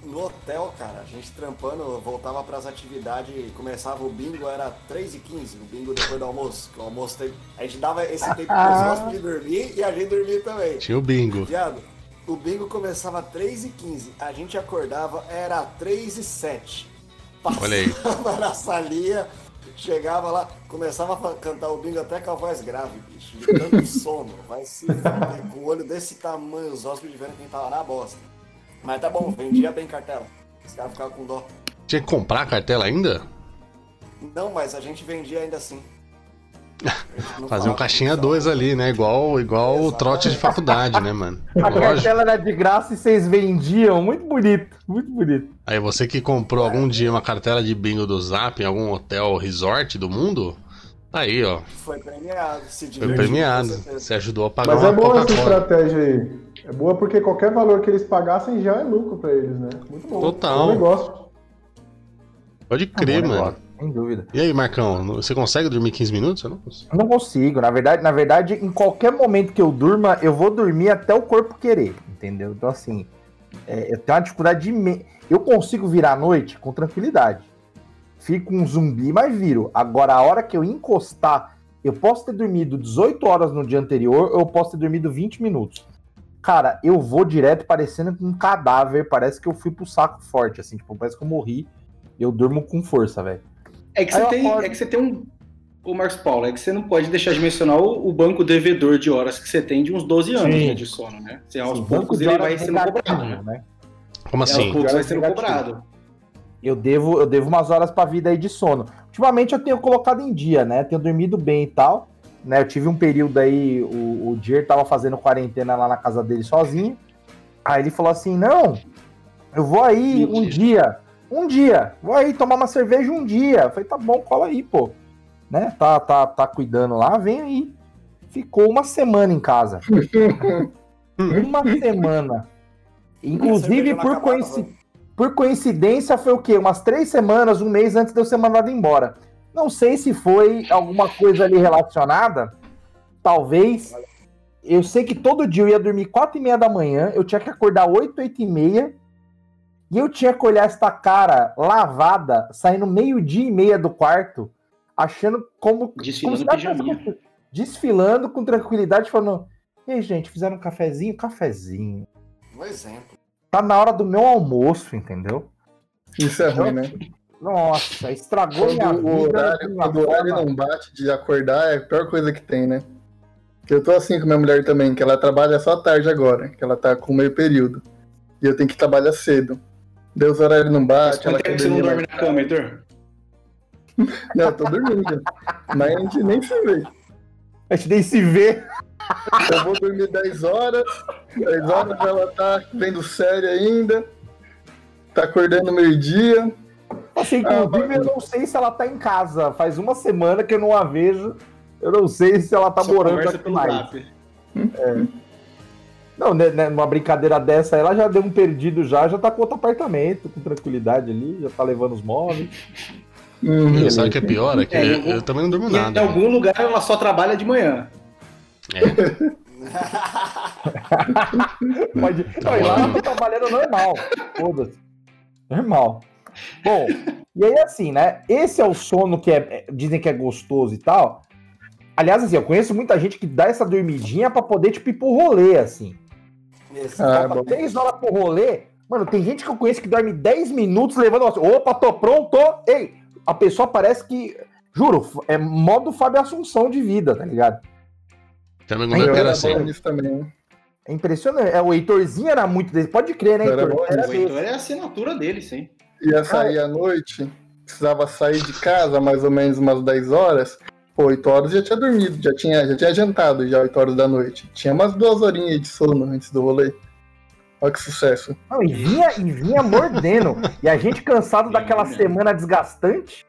No 0.09 0.25
hotel, 0.25 0.73
cara, 0.77 1.01
a 1.01 1.03
gente 1.03 1.31
trampando, 1.33 2.01
voltava 2.01 2.43
pras 2.43 2.65
atividades, 2.65 3.31
começava 3.55 4.03
o 4.03 4.09
bingo, 4.09 4.47
era 4.47 4.75
3h15, 4.91 5.53
o 5.61 5.65
bingo 5.65 5.93
depois 5.93 6.17
do 6.17 6.25
almoço. 6.25 6.71
O 6.75 6.81
almoço 6.81 7.19
tem... 7.19 7.31
A 7.55 7.61
gente 7.61 7.77
dava 7.77 8.03
esse 8.03 8.25
tempo 8.35 8.47
pros 8.47 8.91
hóspedes 8.91 9.21
dormir 9.21 9.73
e 9.77 9.83
a 9.83 9.91
gente 9.91 10.09
dormia 10.09 10.41
também. 10.41 10.79
Tinha 10.79 10.97
o 10.97 11.01
bingo. 11.01 11.45
Viado, 11.45 11.79
o 12.25 12.35
bingo 12.35 12.67
começava 12.67 13.21
3h15, 13.21 14.09
a 14.19 14.31
gente 14.31 14.57
acordava, 14.57 15.23
era 15.29 15.63
3h07. 15.79 16.87
Olha 17.43 17.77
aí. 17.77 17.93
Passava 17.93 18.35
na 18.41 18.53
salinha, 18.55 19.27
chegava 19.75 20.31
lá, 20.31 20.49
começava 20.67 21.13
a 21.13 21.35
cantar 21.35 21.69
o 21.69 21.77
bingo 21.77 21.99
até 21.99 22.19
com 22.19 22.31
a 22.31 22.35
voz 22.35 22.61
grave, 22.61 22.99
bicho. 23.09 23.37
De 23.37 23.45
tanto 23.45 23.85
sono, 23.85 24.33
vai 24.47 24.65
se 24.65 24.87
com 25.53 25.59
o 25.59 25.65
olho 25.67 25.83
desse 25.83 26.15
tamanho, 26.15 26.73
os 26.73 26.83
hóspedes 26.83 27.19
vendo 27.19 27.37
quem 27.37 27.47
tava 27.47 27.69
na 27.69 27.83
bosta. 27.83 28.28
Mas 28.83 29.01
tá 29.01 29.09
bom, 29.09 29.31
vendia 29.31 29.71
bem 29.71 29.87
cartela. 29.87 30.25
Os 30.65 30.73
caras 30.73 30.91
ficavam 30.91 31.13
com 31.13 31.25
dó. 31.25 31.45
Tinha 31.87 32.01
que 32.01 32.07
comprar 32.07 32.41
a 32.41 32.45
cartela 32.45 32.85
ainda? 32.85 33.21
Não, 34.35 34.51
mas 34.51 34.75
a 34.75 34.79
gente 34.79 35.03
vendia 35.03 35.39
ainda 35.39 35.57
assim. 35.57 35.81
Fazer 37.49 37.69
um 37.69 37.75
caixinha 37.75 38.15
2 38.15 38.47
ali, 38.47 38.75
né? 38.75 38.89
Igual, 38.89 39.39
igual 39.39 39.81
o 39.81 39.91
trote 39.91 40.29
de 40.29 40.37
faculdade, 40.37 40.99
né, 41.01 41.11
mano? 41.11 41.41
A 41.55 41.67
Lógico. 41.67 41.81
cartela 41.81 42.21
era 42.21 42.37
de 42.37 42.51
graça 42.53 42.93
e 42.93 42.97
vocês 42.97 43.27
vendiam. 43.27 44.01
Muito 44.01 44.25
bonito, 44.25 44.77
muito 44.87 45.09
bonito. 45.09 45.53
Aí 45.65 45.79
você 45.79 46.07
que 46.07 46.21
comprou 46.21 46.63
algum 46.63 46.87
dia 46.87 47.11
uma 47.11 47.21
cartela 47.21 47.61
de 47.61 47.75
bingo 47.75 48.07
do 48.07 48.19
Zap 48.21 48.61
em 48.61 48.65
algum 48.65 48.91
hotel 48.91 49.35
resort 49.35 49.97
do 49.97 50.09
mundo, 50.09 50.55
tá 51.11 51.21
aí, 51.21 51.43
ó. 51.43 51.59
Foi 51.83 51.99
premiado, 51.99 52.61
se 52.69 52.87
Foi 52.87 53.13
premiado. 53.13 53.67
Você 53.67 54.13
ajudou 54.13 54.45
a 54.45 54.49
pagar 54.49 54.75
Mas 54.75 54.83
é 54.83 54.91
boa 54.91 55.21
essa 55.21 55.33
estratégia 55.33 55.97
aí. 55.97 56.48
É 56.69 56.71
boa 56.71 56.93
porque 56.93 57.19
qualquer 57.19 57.51
valor 57.51 57.82
que 57.82 57.89
eles 57.89 58.03
pagassem 58.03 58.62
já 58.62 58.75
é 58.75 58.84
lucro 58.84 59.17
pra 59.17 59.32
eles, 59.32 59.60
né? 59.60 59.69
Muito 59.89 60.08
bom. 60.08 60.19
Total. 60.21 60.67
Bom 60.67 60.73
negócio. 60.73 61.13
Pode 62.67 62.86
crer, 62.86 63.23
Bom 63.23 63.29
mano. 63.29 63.39
negócio, 63.45 63.63
Sem 63.79 63.91
dúvida. 63.91 64.27
E 64.32 64.39
aí, 64.39 64.53
Marcão, 64.53 65.03
você 65.08 65.34
consegue 65.34 65.67
dormir 65.67 65.89
15 65.89 66.12
minutos? 66.12 66.43
Eu 66.43 66.51
não 66.51 66.58
consigo. 66.58 66.95
Não 66.95 67.08
consigo. 67.08 67.60
Na 67.60 67.71
verdade, 67.71 68.03
na 68.03 68.12
verdade, 68.12 68.53
em 68.53 68.71
qualquer 68.71 69.12
momento 69.12 69.51
que 69.51 69.60
eu 69.60 69.71
durma, 69.71 70.19
eu 70.21 70.32
vou 70.32 70.51
dormir 70.51 70.91
até 70.91 71.12
o 71.12 71.23
corpo 71.23 71.55
querer, 71.55 71.95
entendeu? 72.08 72.51
Então, 72.51 72.69
assim, 72.69 73.08
é, 73.67 73.91
eu 73.91 73.97
tenho 73.97 74.17
uma 74.17 74.21
dificuldade 74.21 74.62
de. 74.62 74.71
Me... 74.71 75.03
Eu 75.27 75.39
consigo 75.39 75.88
virar 75.88 76.12
à 76.12 76.15
noite 76.15 76.60
com 76.60 76.71
tranquilidade. 76.71 77.43
Fico 78.19 78.53
um 78.53 78.67
zumbi, 78.67 79.12
mas 79.12 79.36
viro. 79.36 79.71
Agora, 79.73 80.13
a 80.13 80.21
hora 80.21 80.43
que 80.43 80.55
eu 80.55 80.63
encostar, 80.63 81.58
eu 81.84 81.93
posso 81.93 82.27
ter 82.27 82.34
dormido 82.34 82.77
18 82.77 83.25
horas 83.25 83.51
no 83.51 83.65
dia 83.65 83.79
anterior, 83.79 84.29
ou 84.34 84.41
eu 84.41 84.45
posso 84.45 84.71
ter 84.71 84.77
dormido 84.77 85.12
20 85.12 85.41
minutos. 85.41 85.88
Cara, 86.41 86.80
eu 86.84 86.99
vou 87.02 87.25
direto 87.25 87.65
parecendo 87.65 88.15
um 88.21 88.34
cadáver, 88.34 89.10
parece 89.10 89.41
que 89.41 89.47
eu 89.47 89.54
fui 89.54 89.71
pro 89.71 89.86
saco 89.86 90.21
forte, 90.23 90.62
assim, 90.62 90.78
tipo, 90.78 90.95
parece 90.95 91.17
que 91.17 91.23
eu 91.23 91.28
morri. 91.28 91.67
Eu 92.19 92.32
durmo 92.32 92.62
com 92.63 92.82
força, 92.82 93.21
velho. 93.23 93.41
É 93.93 94.06
que 94.06 94.13
você 94.13 94.21
eu 94.21 94.28
tem, 94.28 94.47
acordo. 94.47 94.65
é 94.65 94.69
que 94.69 94.75
você 94.75 94.86
tem 94.86 94.99
um. 95.02 95.25
Ô, 95.84 95.93
Marcos 95.93 96.17
Paulo, 96.17 96.45
é 96.45 96.52
que 96.52 96.60
você 96.60 96.71
não 96.73 96.84
pode 96.84 97.10
deixar 97.10 97.34
de 97.34 97.39
mencionar 97.39 97.78
o, 97.78 98.08
o 98.08 98.12
banco 98.13 98.43
devedor 98.43 98.97
de 98.99 99.10
horas 99.10 99.39
que 99.39 99.47
você 99.47 99.62
tem 99.62 99.84
de 99.84 99.93
uns 99.93 100.04
12 100.04 100.36
anos 100.36 100.56
Sim. 100.56 100.67
né, 100.67 100.73
de 100.73 100.86
sono, 100.86 101.19
né? 101.21 101.41
Você, 101.47 101.60
aos 101.60 101.78
Sim, 101.78 101.86
poucos 101.86 102.21
ele 102.21 102.38
vai 102.38 102.58
sendo 102.58 102.80
cobrado, 102.80 103.25
né? 103.25 103.41
né? 103.43 103.63
Como 104.30 104.43
É, 104.43 104.45
aos 104.45 104.52
assim? 104.52 104.71
poucos 104.71 104.91
vai 104.91 105.04
sendo 105.04 105.21
cobrado. 105.21 105.84
Eu 106.62 106.75
devo, 106.75 107.19
eu 107.21 107.25
devo 107.25 107.47
umas 107.47 107.69
horas 107.69 107.89
pra 107.89 108.04
vida 108.04 108.30
aí 108.30 108.38
de 108.38 108.49
sono. 108.49 108.86
Ultimamente 109.08 109.54
eu 109.54 109.60
tenho 109.63 109.78
colocado 109.80 110.21
em 110.21 110.34
dia, 110.34 110.65
né? 110.65 110.84
Tenho 110.84 111.02
dormido 111.02 111.38
bem 111.38 111.63
e 111.63 111.67
tal. 111.67 112.10
Né? 112.43 112.62
Eu 112.62 112.67
tive 112.67 112.88
um 112.88 112.95
período 112.95 113.38
aí, 113.38 113.82
o, 113.82 114.32
o 114.32 114.38
Dier 114.38 114.65
tava 114.65 114.86
fazendo 114.86 115.17
quarentena 115.17 115.75
lá 115.75 115.88
na 115.88 115.97
casa 115.97 116.23
dele 116.23 116.43
sozinho. 116.43 116.97
Aí 117.63 117.82
ele 117.82 117.89
falou 117.89 118.12
assim: 118.12 118.38
não, 118.38 118.78
eu 119.56 119.63
vou 119.63 119.84
aí 119.84 120.25
um 120.25 120.47
dia. 120.47 120.99
Um 121.32 121.47
dia. 121.47 121.93
Vou 122.02 122.15
aí 122.15 122.34
tomar 122.34 122.56
uma 122.56 122.67
cerveja 122.67 123.12
um 123.12 123.23
dia. 123.23 123.63
Eu 123.63 123.69
falei, 123.69 123.88
tá 123.88 123.97
bom, 123.97 124.19
cola 124.21 124.47
aí, 124.47 124.63
pô. 124.63 124.89
Né? 125.49 125.75
Tá, 125.78 125.99
tá, 125.99 126.25
tá 126.25 126.47
cuidando 126.47 126.95
lá, 126.95 127.17
vem 127.17 127.42
aí. 127.42 127.75
Ficou 128.29 128.69
uma 128.69 128.83
semana 128.83 129.33
em 129.33 129.40
casa. 129.40 129.79
uma 131.17 131.63
semana. 131.63 132.48
Inclusive, 133.23 133.96
por 133.96 134.13
acabava, 134.13 134.21
coincidência. 134.21 134.79
Por 135.15 135.35
coincidência, 135.35 136.17
foi 136.17 136.33
o 136.33 136.37
quê? 136.37 136.58
Umas 136.58 136.81
três 136.81 137.10
semanas, 137.10 137.62
um 137.62 137.69
mês 137.69 137.96
antes 137.96 138.13
de 138.13 138.19
eu 138.19 138.25
ser 138.25 138.37
mandado 138.37 138.71
embora. 138.71 139.15
Não 139.54 139.69
sei 139.69 139.97
se 139.97 140.13
foi 140.13 140.65
alguma 140.69 141.10
coisa 141.10 141.45
ali 141.45 141.58
relacionada. 141.58 142.56
Talvez. 143.21 143.93
Eu 144.63 144.83
sei 144.83 145.04
que 145.04 145.15
todo 145.15 145.47
dia 145.47 145.63
eu 145.63 145.69
ia 145.69 145.79
dormir 145.79 146.06
quatro 146.06 146.37
e 146.37 146.41
meia 146.41 146.58
da 146.58 146.69
manhã. 146.69 147.12
Eu 147.15 147.23
tinha 147.23 147.39
que 147.39 147.50
acordar 147.50 147.89
oito, 147.89 148.19
oito 148.19 148.41
e 148.41 148.45
meia. 148.45 148.93
E 149.91 149.97
eu 149.97 150.08
tinha 150.08 150.33
que 150.33 150.45
olhar 150.45 150.65
esta 150.65 150.91
cara 150.91 151.54
lavada, 151.58 152.47
saindo 152.52 152.85
meio-dia 152.85 153.47
e 153.47 153.52
meia 153.52 153.77
do 153.77 153.89
quarto, 153.89 154.52
achando 154.95 155.47
como. 155.60 155.93
Desfilando 155.97 156.45
como 156.45 156.52
pijaminha. 156.52 157.17
Desfilando 157.52 158.29
com 158.29 158.45
tranquilidade, 158.45 159.10
falando: 159.10 159.47
Ei, 159.87 160.02
gente, 160.02 160.29
fizeram 160.29 160.58
um 160.58 160.60
cafezinho? 160.60 161.17
Cafezinho. 161.17 162.08
Um 162.56 162.63
exemplo. 162.63 163.17
Tá 163.50 163.63
na 163.63 163.75
hora 163.79 163.91
do 163.91 164.06
meu 164.06 164.23
almoço, 164.23 164.95
entendeu? 164.95 165.50
Isso 166.19 166.43
é 166.43 166.50
ruim, 166.50 166.71
né? 166.71 166.91
Nossa, 167.42 168.12
estragou 168.12 168.67
minha 168.67 168.85
Quando 168.85 169.08
o 169.08 169.23
vida. 169.25 169.40
horário, 169.40 169.67
de 169.67 169.73
uma 169.73 169.83
quando 169.83 169.96
o 169.96 170.10
horário 170.10 170.35
não 170.35 170.56
bate 170.56 170.94
de 170.94 171.10
acordar, 171.10 171.73
é 171.73 171.77
a 171.77 171.81
pior 171.81 172.10
coisa 172.10 172.33
que 172.33 172.42
tem, 172.42 172.67
né? 172.67 172.83
Porque 173.62 173.73
eu 173.73 173.83
tô 173.83 173.92
assim 173.92 174.19
com 174.19 174.25
minha 174.25 174.37
mulher 174.37 174.63
também, 174.65 174.94
que 174.94 175.02
ela 175.02 175.17
trabalha 175.17 175.60
só 175.60 175.73
à 175.73 175.81
tarde 175.81 176.10
agora, 176.10 176.50
que 176.50 176.63
ela 176.63 176.75
tá 176.75 176.96
com 176.96 177.13
meio 177.13 177.31
período. 177.31 177.81
E 178.42 178.46
eu 178.48 178.56
tenho 178.56 178.67
que 178.67 178.75
trabalhar 178.75 179.13
cedo. 179.13 179.60
Deus 180.15 180.40
horário 180.40 180.71
não 180.71 180.85
bate. 180.85 181.23
Quanto 181.23 181.44
tempo 181.44 181.60
você 181.60 181.69
não 181.69 181.81
dorme 181.81 182.02
na 182.02 182.17
cama, 182.17 182.42
Heitor? 182.42 182.79
Não, 184.33 184.46
eu 184.46 184.52
tô 184.54 184.63
dormindo. 184.63 185.21
Mas 185.75 185.94
a 185.94 186.00
gente 186.00 186.23
nem 186.23 186.42
se 186.42 186.62
vê. 186.62 186.83
A 187.69 187.75
gente 187.75 187.90
nem 187.90 188.02
se 188.02 188.21
vê. 188.21 188.63
Eu 189.52 189.63
vou 189.65 189.73
dormir 189.79 190.08
10 190.08 190.44
horas. 190.46 190.83
10 191.35 191.69
horas 191.69 192.00
ela 192.00 192.27
tá 192.27 192.63
vendo 192.73 193.04
série 193.04 193.46
ainda. 193.46 194.06
Tá 195.13 195.23
acordando 195.23 195.73
meio-dia. 195.73 196.52
Ah, 197.46 197.67
mas- 197.69 197.98
eu 197.98 198.04
não 198.04 198.19
sei 198.19 198.46
se 198.46 198.58
ela 198.58 198.71
tá 198.71 198.86
em 198.88 198.98
casa. 198.98 199.52
Faz 199.54 199.77
uma 199.77 199.96
semana 199.96 200.44
que 200.44 200.54
eu 200.54 200.60
não 200.60 200.75
a 200.75 200.84
vejo. 200.84 201.36
Eu 201.82 201.92
não 201.92 202.08
sei 202.08 202.42
se 202.42 202.54
ela 202.54 202.69
tá 202.71 202.84
Só 202.84 202.94
morando 202.94 203.30
aqui 203.30 203.50
mais. 203.50 203.73
zap. 203.73 204.06
Não, 206.17 206.34
né, 206.34 206.50
né, 206.50 206.69
numa 206.69 206.86
brincadeira 206.86 207.40
dessa, 207.40 207.77
ela 207.77 207.96
já 207.96 208.08
deu 208.10 208.21
um 208.21 208.30
perdido 208.30 208.84
já, 208.84 209.08
já 209.08 209.17
tá 209.17 209.32
com 209.32 209.40
outro 209.42 209.56
apartamento, 209.56 210.27
com 210.27 210.42
tranquilidade 210.42 211.10
ali, 211.12 211.38
já 211.42 211.50
tá 211.50 211.63
levando 211.63 211.94
os 211.94 212.02
móveis. 212.02 212.50
Meu, 213.42 213.90
sabe 213.90 214.10
o 214.10 214.12
que 214.12 214.17
é 214.17 214.21
pior? 214.21 214.60
É 214.60 214.65
que 214.65 214.75
É, 214.75 214.96
eu, 214.96 215.00
eu 215.06 215.21
também 215.21 215.44
não 215.44 215.50
durmo 215.50 215.69
nada. 215.69 215.98
em 215.98 216.04
algum 216.06 216.30
lugar 216.30 216.54
ela 216.60 216.82
só 216.82 216.98
trabalha 216.98 217.38
de 217.38 217.46
manhã. 217.46 217.88
É. 218.75 218.82
Pode... 222.00 222.25
Não, 222.44 222.58
e 222.58 222.63
lá 222.63 222.80
ela 222.80 222.94
tá 222.94 223.02
trabalhando 223.02 223.50
normal. 223.50 223.94
Foda-se. 224.38 224.77
Normal. 225.50 226.02
Bom, 226.63 226.87
e 227.35 227.46
aí 227.46 227.60
assim, 227.60 227.92
né? 227.92 228.21
Esse 228.27 228.62
é 228.62 228.65
o 228.65 228.73
sono 228.73 229.19
que 229.19 229.31
é, 229.31 229.35
é- 229.37 229.65
dizem 229.71 230.00
que 230.00 230.10
é 230.10 230.13
gostoso 230.13 230.73
e 230.73 230.77
tal. 230.77 231.21
Aliás, 231.96 232.23
assim, 232.23 232.35
eu 232.35 232.44
conheço 232.44 232.73
muita 232.73 232.98
gente 233.00 233.17
que 233.19 233.27
dá 233.27 233.46
essa 233.46 233.65
dormidinha 233.65 234.29
pra 234.29 234.42
poder, 234.42 234.71
tipo, 234.71 234.90
ir 234.90 234.94
pro 234.94 235.13
rolê, 235.13 235.58
assim. 235.58 235.96
Esse 236.73 237.02
Ah, 237.02 237.27
três 237.46 237.75
horas 237.75 238.00
pro 238.00 238.10
rolê. 238.13 238.62
Mano, 238.90 239.06
tem 239.06 239.21
gente 239.23 239.44
que 239.44 239.50
eu 239.50 239.58
conheço 239.58 239.81
que 239.81 239.87
dorme 239.87 240.13
10 240.13 240.50
minutos 240.52 240.96
levando. 240.98 241.25
assim, 241.27 241.40
Opa, 241.40 241.73
tô 241.73 241.94
pronto! 241.94 242.37
Ei! 242.67 242.94
A 243.25 243.33
pessoa 243.33 243.67
parece 243.67 244.06
que. 244.08 244.35
Juro, 244.73 245.06
é 245.27 245.37
modo 245.37 245.92
Fábio 245.92 246.21
Assunção 246.21 246.69
de 246.69 246.81
vida, 246.81 247.15
tá 247.15 247.25
ligado? 247.25 247.60
Também 248.67 248.87
não 248.87 248.98
Eu 248.98 249.10
era 249.10 249.19
era 249.19 249.31
assim. 249.31 249.54
nisso 249.60 249.81
também. 249.81 250.31
É 250.87 250.94
impressionante. 250.94 251.50
É, 251.50 251.62
o 251.62 251.73
Heitorzinho 251.73 252.29
era 252.29 252.48
muito 252.48 252.71
desse. 252.71 252.87
Pode 252.87 253.13
crer, 253.13 253.37
né, 253.40 253.46
Heitor? 253.46 253.85
Era 253.90 254.08
O. 254.08 254.13
Heitor 254.13 254.37
é 254.44 254.50
a 254.50 254.56
assinatura 254.56 255.15
dele, 255.15 255.42
sim. 255.42 255.69
Ia 256.02 256.23
sair 256.23 256.60
à 256.60 256.67
noite, 256.67 257.29
precisava 257.65 258.08
sair 258.08 258.41
de 258.41 258.54
casa 258.54 259.00
mais 259.02 259.23
ou 259.23 259.31
menos 259.31 259.58
umas 259.58 259.81
10 259.83 260.12
horas. 260.12 260.58
Pô, 260.95 261.06
8 261.06 261.29
horas 261.29 261.52
já 261.52 261.62
tinha 261.62 261.77
dormido, 261.77 262.17
já 262.21 262.33
tinha, 262.33 262.67
já 262.67 262.75
tinha 262.75 262.93
jantado 262.93 263.47
já 263.47 263.60
8 263.62 263.79
horas 263.79 263.95
da 263.95 264.08
noite. 264.08 264.50
Tinha 264.54 264.73
umas 264.73 264.93
duas 264.93 265.21
horinhas 265.21 265.62
de 265.62 265.67
sono 265.67 266.06
antes 266.06 266.31
do 266.31 266.41
rolê. 266.41 266.73
Olha 267.62 267.71
que 267.73 267.81
sucesso. 267.81 268.35
Não, 268.50 268.63
e 268.63 268.73
vinha, 268.73 269.12
e 269.17 269.23
vinha 269.31 269.62
mordendo. 269.62 270.35
e 270.63 270.69
a 270.69 270.77
gente 270.77 271.02
cansado 271.02 271.50
daquela 271.52 271.85
semana 271.85 272.33
desgastante. 272.33 273.25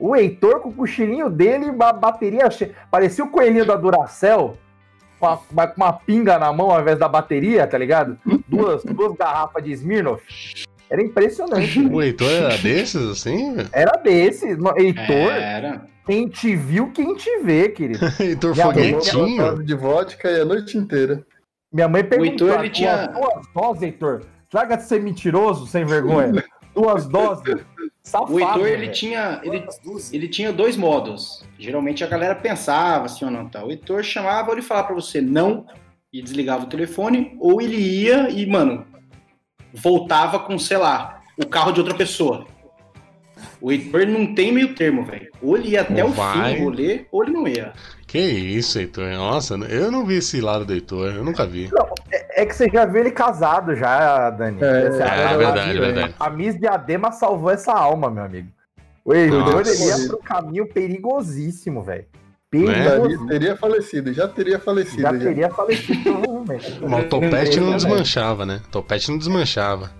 O 0.00 0.14
Heitor 0.14 0.60
com 0.60 0.68
o 0.68 0.72
cochilinho 0.72 1.28
dele, 1.30 1.72
a 1.80 1.92
bateria 1.92 2.50
cheia. 2.50 2.72
Parecia 2.90 3.24
o 3.24 3.30
coelhinho 3.30 3.64
da 3.66 3.76
Duracell. 3.76 4.56
Com, 5.20 5.26
a- 5.26 5.36
com 5.36 5.54
uma 5.76 5.92
pinga 5.92 6.38
na 6.38 6.52
mão 6.52 6.70
ao 6.70 6.80
invés 6.80 6.98
da 6.98 7.08
bateria, 7.08 7.66
tá 7.66 7.76
ligado? 7.76 8.16
Duas, 8.46 8.84
duas 8.84 9.16
garrafas 9.16 9.64
de 9.64 9.72
Smirnoff. 9.72 10.22
Era 10.90 11.02
impressionante. 11.02 11.78
O 11.92 12.02
Heitor 12.02 12.30
era 12.30 12.56
desses, 12.58 12.96
assim? 13.10 13.56
Era 13.72 13.92
desse. 14.02 14.54
no- 14.56 14.76
Heitor, 14.78 15.32
Era. 15.32 15.84
quem 16.06 16.28
te 16.28 16.54
viu, 16.56 16.90
quem 16.92 17.14
te 17.14 17.38
vê, 17.40 17.68
querido. 17.68 18.00
Heitor 18.18 18.54
Tomou 18.54 18.72
foguetinho. 18.72 19.62
de 19.64 19.74
vodka 19.74 20.30
e 20.30 20.40
a 20.40 20.44
noite 20.44 20.76
inteira. 20.78 21.24
Minha 21.72 21.88
mãe 21.88 22.02
perguntou, 22.02 22.48
Heitor, 22.48 22.64
ele 22.64 22.70
tinha- 22.72 23.06
duas 23.08 23.46
doses, 23.54 23.82
Heitor? 23.82 24.22
Larga 24.52 24.76
de 24.76 24.84
ser 24.84 25.02
mentiroso, 25.02 25.66
sem 25.66 25.84
vergonha. 25.84 26.42
duas 26.74 27.06
doses. 27.06 27.56
Safado, 28.02 28.32
O 28.32 28.40
Heitor, 28.40 28.66
ele 28.66 28.76
velho. 28.78 28.92
tinha. 28.92 29.40
Ele, 29.44 29.62
ele 30.12 30.28
tinha 30.28 30.50
dois 30.50 30.78
modos. 30.78 31.44
Geralmente 31.58 32.02
a 32.02 32.06
galera 32.06 32.34
pensava 32.34 33.04
assim 33.04 33.26
ou 33.26 33.30
não. 33.30 33.46
Tá? 33.46 33.62
O 33.62 33.70
Heitor 33.70 34.02
chamava 34.02 34.52
ele 34.52 34.62
falava 34.62 34.86
pra 34.86 34.96
você 34.96 35.20
não 35.20 35.66
e 36.10 36.22
desligava 36.22 36.64
o 36.64 36.68
telefone, 36.68 37.36
ou 37.38 37.60
ele 37.60 37.76
ia 37.76 38.30
e, 38.30 38.46
mano, 38.46 38.86
voltava 39.74 40.38
com, 40.38 40.58
sei 40.58 40.76
lá, 40.76 41.20
o 41.36 41.46
carro 41.46 41.72
de 41.72 41.80
outra 41.80 41.94
pessoa. 41.94 42.46
O 43.60 43.70
Heitor 43.70 44.06
não 44.06 44.34
tem 44.34 44.52
meio 44.52 44.74
termo, 44.74 45.04
velho. 45.04 45.28
Ou 45.40 45.56
ele 45.56 45.70
ia 45.70 45.82
até 45.82 46.04
o 46.04 46.08
vai. 46.08 46.54
fim 46.54 46.58
do 46.58 46.64
rolê, 46.64 47.06
ou 47.12 47.22
ele 47.22 47.32
não 47.32 47.46
ia. 47.46 47.72
Que 48.06 48.18
isso, 48.18 48.78
Heitor? 48.78 49.08
Nossa, 49.12 49.54
eu 49.54 49.92
não 49.92 50.04
vi 50.04 50.16
esse 50.16 50.40
lado 50.40 50.64
do 50.64 50.72
Heitor, 50.72 51.14
eu 51.14 51.24
nunca 51.24 51.46
vi. 51.46 51.68
É 52.34 52.44
que 52.46 52.54
você 52.54 52.68
já 52.68 52.84
viu 52.84 53.00
ele 53.00 53.10
casado 53.10 53.76
já, 53.76 54.30
Dani. 54.30 54.58
É, 54.62 54.66
É, 54.66 55.02
a- 55.02 55.36
verdade, 55.36 55.78
a- 55.78 55.80
verdade. 55.80 56.14
A 56.18 56.30
Miss 56.30 56.58
Diadema 56.58 57.12
salvou 57.12 57.50
essa 57.50 57.72
alma, 57.72 58.10
meu 58.10 58.24
amigo. 58.24 58.48
O 59.04 59.14
Heitor 59.14 59.62
ia 59.66 60.08
pro 60.08 60.18
caminho 60.18 60.66
perigosíssimo, 60.66 61.82
velho. 61.82 62.04
Né? 62.52 62.64
Davi 62.64 62.88
Perigosíssimo. 62.88 63.28
teria 63.28 63.56
falecido, 63.56 64.12
já 64.12 64.26
teria 64.26 64.58
falecido. 64.58 65.02
Já 65.02 65.12
já. 65.12 65.18
teria 65.18 65.50
falecido, 65.50 66.37
Mas 66.88 67.04
o 67.04 67.08
topete 67.08 67.60
não 67.60 67.68
Ele- 67.68 67.76
desmanchava, 67.76 68.46
né? 68.46 68.60
O 68.66 68.70
topete 68.70 69.10
não 69.10 69.18
desmanchava. 69.18 69.90